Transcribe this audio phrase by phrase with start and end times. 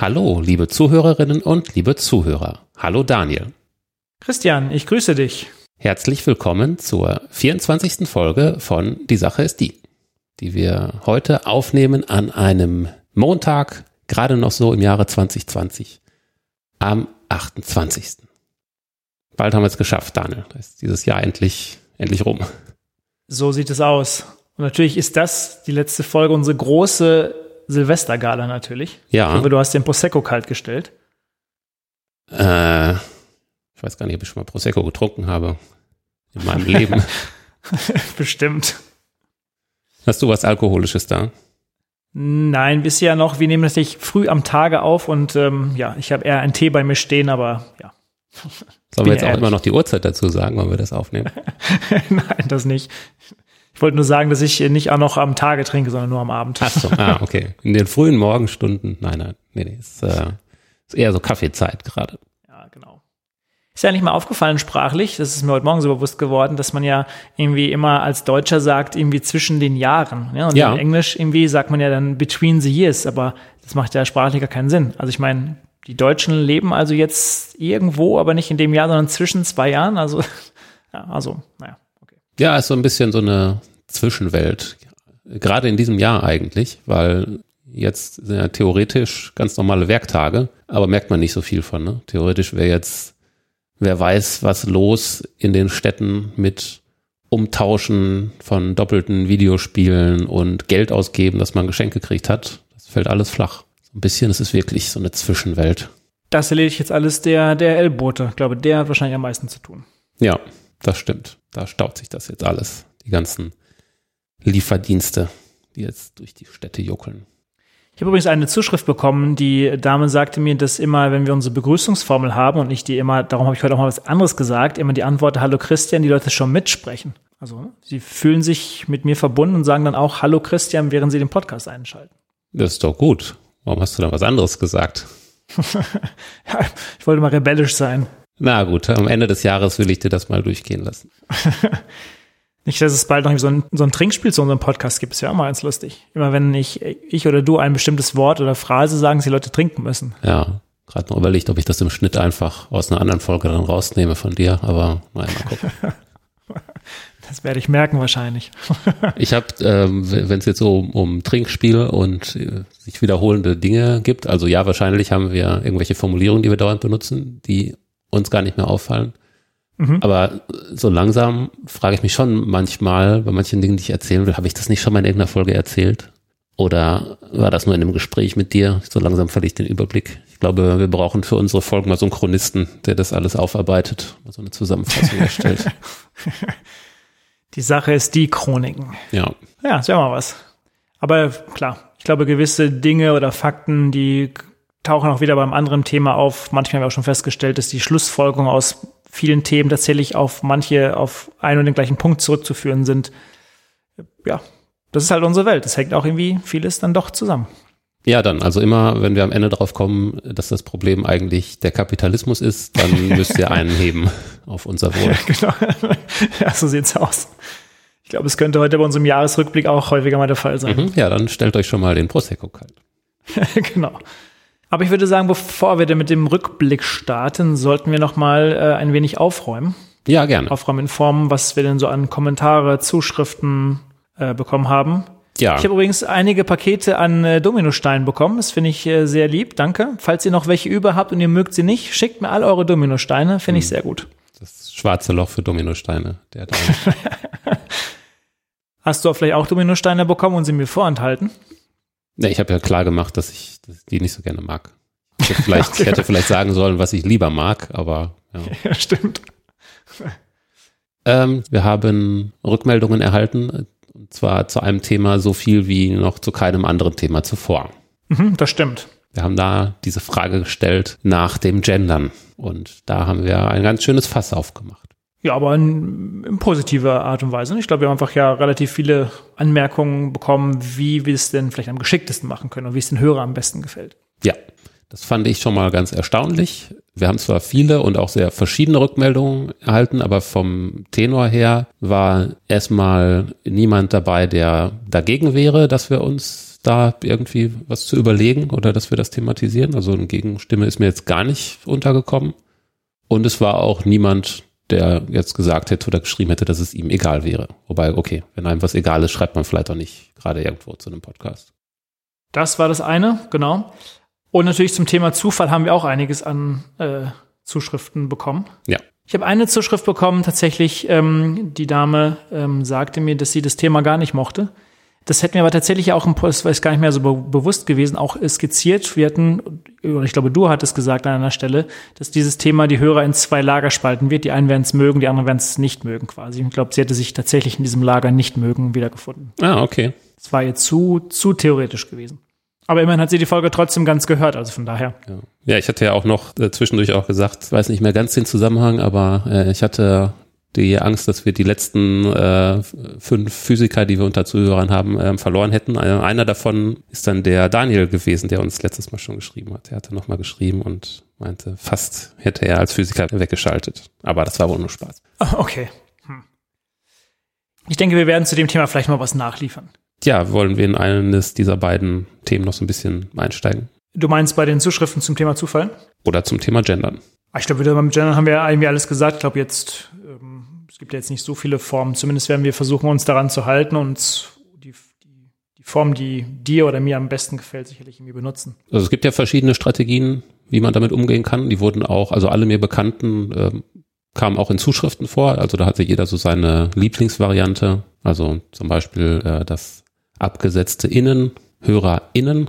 [0.00, 2.60] Hallo, liebe Zuhörerinnen und liebe Zuhörer.
[2.74, 3.52] Hallo Daniel.
[4.18, 5.48] Christian, ich grüße dich.
[5.76, 8.08] Herzlich willkommen zur 24.
[8.08, 9.78] Folge von Die Sache ist die,
[10.40, 16.00] die wir heute aufnehmen an einem Montag, gerade noch so im Jahre 2020,
[16.78, 18.26] am 28.
[19.36, 20.46] Bald haben wir es geschafft, Daniel.
[20.48, 22.38] Da ist dieses Jahr endlich, endlich rum.
[23.28, 24.24] So sieht es aus.
[24.56, 27.34] Und natürlich ist das die letzte Folge, unsere große
[27.70, 29.00] Silvestergala natürlich.
[29.10, 29.32] Ja.
[29.34, 30.92] Hoffe, du hast den Prosecco kalt gestellt.
[32.30, 35.56] Äh, ich weiß gar nicht, ob ich schon mal Prosecco getrunken habe
[36.34, 37.02] in meinem Leben.
[38.16, 38.76] Bestimmt.
[40.06, 41.30] Hast du was Alkoholisches da?
[42.12, 43.38] Nein, bisher noch.
[43.38, 46.70] Wir nehmen natürlich früh am Tage auf und ähm, ja, ich habe eher einen Tee
[46.70, 47.92] bei mir stehen, aber ja.
[48.94, 49.40] Sollen wir jetzt auch ehrlich.
[49.40, 51.30] immer noch die Uhrzeit dazu sagen, wann wir das aufnehmen?
[52.10, 52.90] Nein, das nicht.
[53.72, 56.30] Ich wollte nur sagen, dass ich nicht auch noch am Tage trinke, sondern nur am
[56.30, 56.60] Abend.
[56.62, 57.54] Ach so, ah, okay.
[57.62, 60.32] In den frühen Morgenstunden, nein, nein, nee, nee, ist, äh,
[60.86, 62.18] ist eher so Kaffeezeit gerade.
[62.48, 63.00] Ja, genau.
[63.72, 66.72] Ist ja nicht mal aufgefallen sprachlich, das ist mir heute Morgen so bewusst geworden, dass
[66.72, 67.06] man ja
[67.36, 70.30] irgendwie immer als Deutscher sagt, irgendwie zwischen den Jahren.
[70.34, 70.48] Ja?
[70.48, 70.72] Und Ja.
[70.72, 74.40] in Englisch irgendwie sagt man ja dann between the years, aber das macht ja sprachlich
[74.40, 74.92] gar keinen Sinn.
[74.98, 75.56] Also ich meine,
[75.86, 79.96] die Deutschen leben also jetzt irgendwo, aber nicht in dem Jahr, sondern zwischen zwei Jahren.
[79.96, 80.20] Also,
[80.92, 81.78] ja, also, naja.
[82.40, 84.78] Ja, ist so ein bisschen so eine Zwischenwelt.
[85.26, 91.10] Gerade in diesem Jahr eigentlich, weil jetzt sind ja theoretisch ganz normale Werktage, aber merkt
[91.10, 91.84] man nicht so viel von.
[91.84, 92.00] Ne?
[92.06, 93.14] Theoretisch wäre jetzt,
[93.78, 96.80] wer weiß, was los in den Städten mit
[97.28, 102.60] Umtauschen von doppelten Videospielen und Geld ausgeben, dass man Geschenke gekriegt hat.
[102.72, 103.64] Das fällt alles flach.
[103.82, 105.90] So ein bisschen, es ist wirklich so eine Zwischenwelt.
[106.30, 108.28] Das erledigt jetzt alles der, der L-Bote.
[108.30, 109.84] Ich glaube, der hat wahrscheinlich am meisten zu tun.
[110.20, 110.40] Ja,
[110.82, 111.38] das stimmt.
[111.50, 112.86] Da staut sich das jetzt alles.
[113.04, 113.52] Die ganzen
[114.42, 115.28] Lieferdienste,
[115.76, 117.26] die jetzt durch die Städte juckeln.
[117.94, 119.36] Ich habe übrigens eine Zuschrift bekommen.
[119.36, 123.22] Die Dame sagte mir, dass immer, wenn wir unsere Begrüßungsformel haben und ich die immer,
[123.22, 126.08] darum habe ich heute auch mal was anderes gesagt, immer die Antwort Hallo Christian, die
[126.08, 127.14] Leute schon mitsprechen.
[127.38, 131.12] Also ne, sie fühlen sich mit mir verbunden und sagen dann auch Hallo Christian, während
[131.12, 132.14] sie den Podcast einschalten.
[132.52, 133.36] Das ist doch gut.
[133.64, 135.06] Warum hast du da was anderes gesagt?
[136.46, 136.60] Ja,
[136.98, 138.06] ich wollte mal rebellisch sein.
[138.40, 141.10] Na gut, am Ende des Jahres will ich dir das mal durchgehen lassen.
[142.64, 145.12] Nicht, dass es bald noch so ein, so ein Trinkspiel zu unserem Podcast gibt.
[145.12, 146.06] Ist ja auch mal ganz lustig.
[146.14, 149.50] Immer wenn ich, ich oder du ein bestimmtes Wort oder Phrase sagen, dass die Leute
[149.50, 150.14] trinken müssen.
[150.22, 153.64] Ja, gerade noch überlegt, ob ich das im Schnitt einfach aus einer anderen Folge dann
[153.64, 155.70] rausnehme von dir, aber naja, mal gucken.
[157.28, 158.50] Das werde ich merken wahrscheinlich.
[159.16, 164.00] Ich habe, ähm, wenn es jetzt so um, um Trinkspiel und äh, sich wiederholende Dinge
[164.02, 167.76] gibt, also ja, wahrscheinlich haben wir irgendwelche Formulierungen, die wir dauernd benutzen, die
[168.10, 169.14] uns gar nicht mehr auffallen.
[170.02, 170.42] Aber
[170.74, 174.46] so langsam frage ich mich schon manchmal, bei manchen Dingen, die ich erzählen will, habe
[174.46, 176.12] ich das nicht schon mal in irgendeiner Folge erzählt?
[176.56, 178.82] Oder war das nur in einem Gespräch mit dir?
[178.90, 180.20] So langsam verliere ich den Überblick.
[180.30, 184.16] Ich glaube, wir brauchen für unsere Folgen mal so einen Chronisten, der das alles aufarbeitet,
[184.22, 185.64] mal so eine Zusammenfassung erstellt.
[187.54, 188.94] Die Sache ist die Chroniken.
[189.10, 189.34] Ja.
[189.64, 190.36] Ja, ist ja mal was.
[190.98, 194.32] Aber klar, ich glaube, gewisse Dinge oder Fakten, die
[194.82, 196.52] tauchen auch wieder beim anderen Thema auf.
[196.52, 200.96] Manchmal haben wir auch schon festgestellt, dass die Schlussfolgerungen aus vielen Themen tatsächlich auf manche,
[200.96, 203.10] auf einen und den gleichen Punkt zurückzuführen sind.
[204.24, 204.40] Ja,
[204.92, 205.66] das ist halt unsere Welt.
[205.66, 207.46] Es hängt auch irgendwie vieles dann doch zusammen.
[208.06, 211.70] Ja, dann, also immer, wenn wir am Ende drauf kommen, dass das Problem eigentlich der
[211.70, 214.10] Kapitalismus ist, dann müsst ihr einen heben
[214.46, 215.14] auf unser Wohl.
[215.26, 215.52] Genau.
[216.40, 217.28] ja, so sieht's aus.
[218.02, 220.76] Ich glaube, es könnte heute bei unserem Jahresrückblick auch häufiger mal der Fall sein.
[220.76, 222.72] Mhm, Ja, dann stellt euch schon mal den Prosecco kalt.
[223.74, 223.98] genau.
[224.70, 228.52] Aber ich würde sagen, bevor wir denn mit dem Rückblick starten, sollten wir noch mal
[228.52, 229.74] äh, ein wenig aufräumen.
[230.06, 230.50] Ja, gerne.
[230.50, 233.80] Aufräumen in Form, was wir denn so an Kommentare, Zuschriften
[234.16, 235.04] äh, bekommen haben.
[235.38, 238.36] Ja, Ich habe übrigens einige Pakete an äh, Dominosteinen bekommen.
[238.36, 239.56] Das finde ich äh, sehr lieb.
[239.56, 239.94] Danke.
[239.98, 242.64] Falls ihr noch welche über habt und ihr mögt sie nicht, schickt mir all eure
[242.64, 243.40] Dominosteine.
[243.40, 244.06] Finde ich sehr gut.
[244.38, 246.18] das schwarze Loch für Dominosteine.
[246.34, 246.56] Der da.
[248.82, 251.30] Hast du vielleicht auch Dominosteine bekommen und sie mir vorenthalten?
[252.16, 254.70] Ja, ich habe ja klar gemacht, dass ich dass ich die nicht so gerne mag.
[255.18, 258.40] Ich hätte vielleicht, ich hätte vielleicht sagen sollen, was ich lieber mag, aber ja.
[258.64, 259.22] Ja, stimmt.
[261.04, 266.30] Ähm, wir haben Rückmeldungen erhalten, und zwar zu einem Thema so viel wie noch zu
[266.32, 267.70] keinem anderen Thema zuvor.
[268.08, 268.88] Mhm, das stimmt.
[269.12, 272.12] Wir haben da diese Frage gestellt nach dem Gendern.
[272.36, 274.88] Und da haben wir ein ganz schönes Fass aufgemacht.
[275.22, 277.58] Ja, aber in, in positiver Art und Weise.
[277.58, 281.68] Ich glaube, wir haben einfach ja relativ viele Anmerkungen bekommen, wie wir es denn vielleicht
[281.68, 283.96] am geschicktesten machen können und wie es den Hörer am besten gefällt.
[284.24, 284.34] Ja,
[284.88, 286.74] das fand ich schon mal ganz erstaunlich.
[286.94, 292.30] Wir haben zwar viele und auch sehr verschiedene Rückmeldungen erhalten, aber vom Tenor her war
[292.48, 298.72] erstmal niemand dabei, der dagegen wäre, dass wir uns da irgendwie was zu überlegen oder
[298.72, 299.74] dass wir das thematisieren.
[299.74, 302.34] Also eine Gegenstimme ist mir jetzt gar nicht untergekommen.
[303.08, 306.90] Und es war auch niemand, der jetzt gesagt hätte oder geschrieben hätte, dass es ihm
[306.90, 307.48] egal wäre.
[307.66, 310.90] Wobei, okay, wenn einem was egal ist, schreibt man vielleicht auch nicht gerade irgendwo zu
[310.90, 311.52] einem Podcast.
[312.32, 313.72] Das war das eine, genau.
[314.30, 317.06] Und natürlich zum Thema Zufall haben wir auch einiges an äh,
[317.44, 318.46] Zuschriften bekommen.
[318.66, 318.78] Ja.
[319.06, 323.56] Ich habe eine Zuschrift bekommen, tatsächlich, ähm, die Dame ähm, sagte mir, dass sie das
[323.56, 324.50] Thema gar nicht mochte.
[325.06, 327.66] Das hätten wir aber tatsächlich auch, im, das ist gar nicht mehr so be bewusst
[327.66, 328.96] gewesen, auch skizziert.
[328.96, 331.66] Wir hatten, ich glaube, du hattest gesagt an einer Stelle,
[331.98, 334.24] dass dieses Thema die Hörer in zwei Lager spalten wird.
[334.24, 336.42] Die einen werden es mögen, die anderen werden es nicht mögen quasi.
[336.42, 339.32] Ich glaube, sie hätte sich tatsächlich in diesem Lager nicht mögen wiedergefunden.
[339.40, 339.94] Ah, okay.
[340.16, 342.18] Das war ihr zu, zu theoretisch gewesen.
[342.66, 344.94] Aber immerhin hat sie die Folge trotzdem ganz gehört, also von daher.
[345.08, 348.14] Ja, ja ich hatte ja auch noch äh, zwischendurch auch gesagt, weiß nicht mehr ganz
[348.14, 350.12] den Zusammenhang, aber äh, ich hatte
[350.56, 352.62] die Angst, dass wir die letzten äh,
[352.98, 355.78] fünf Physiker, die wir unter Zuhörern haben, äh, verloren hätten.
[355.78, 359.70] Einer davon ist dann der Daniel gewesen, der uns letztes Mal schon geschrieben hat.
[359.70, 363.90] Er hatte nochmal geschrieben und meinte, fast hätte er als Physiker weggeschaltet.
[364.02, 365.02] Aber das war wohl nur Spaß.
[365.36, 365.68] Okay.
[366.06, 366.24] Hm.
[367.68, 369.68] Ich denke, wir werden zu dem Thema vielleicht mal was nachliefern.
[370.02, 373.68] Ja, wollen wir in eines dieser beiden Themen noch so ein bisschen einsteigen?
[373.94, 375.70] Du meinst bei den Zuschriften zum Thema Zufall?
[376.04, 377.00] Oder zum Thema Gendern?
[377.38, 379.16] Ich glaube, beim Gendern haben wir irgendwie alles gesagt.
[379.16, 379.90] Ich glaube, jetzt
[380.80, 381.94] gibt ja jetzt nicht so viele Formen.
[381.94, 384.30] Zumindest werden wir versuchen, uns daran zu halten und
[384.64, 384.72] die,
[385.04, 388.56] die, die Form, die dir oder mir am besten gefällt, sicherlich irgendwie benutzen.
[388.72, 391.50] Also es gibt ja verschiedene Strategien, wie man damit umgehen kann.
[391.50, 393.62] Die wurden auch, also alle mir Bekannten ähm,
[394.14, 395.38] kamen auch in Zuschriften vor.
[395.38, 397.84] Also da hatte jeder so seine Lieblingsvariante.
[398.02, 399.84] Also zum Beispiel äh, das
[400.18, 402.48] abgesetzte Innen, HörerInnen,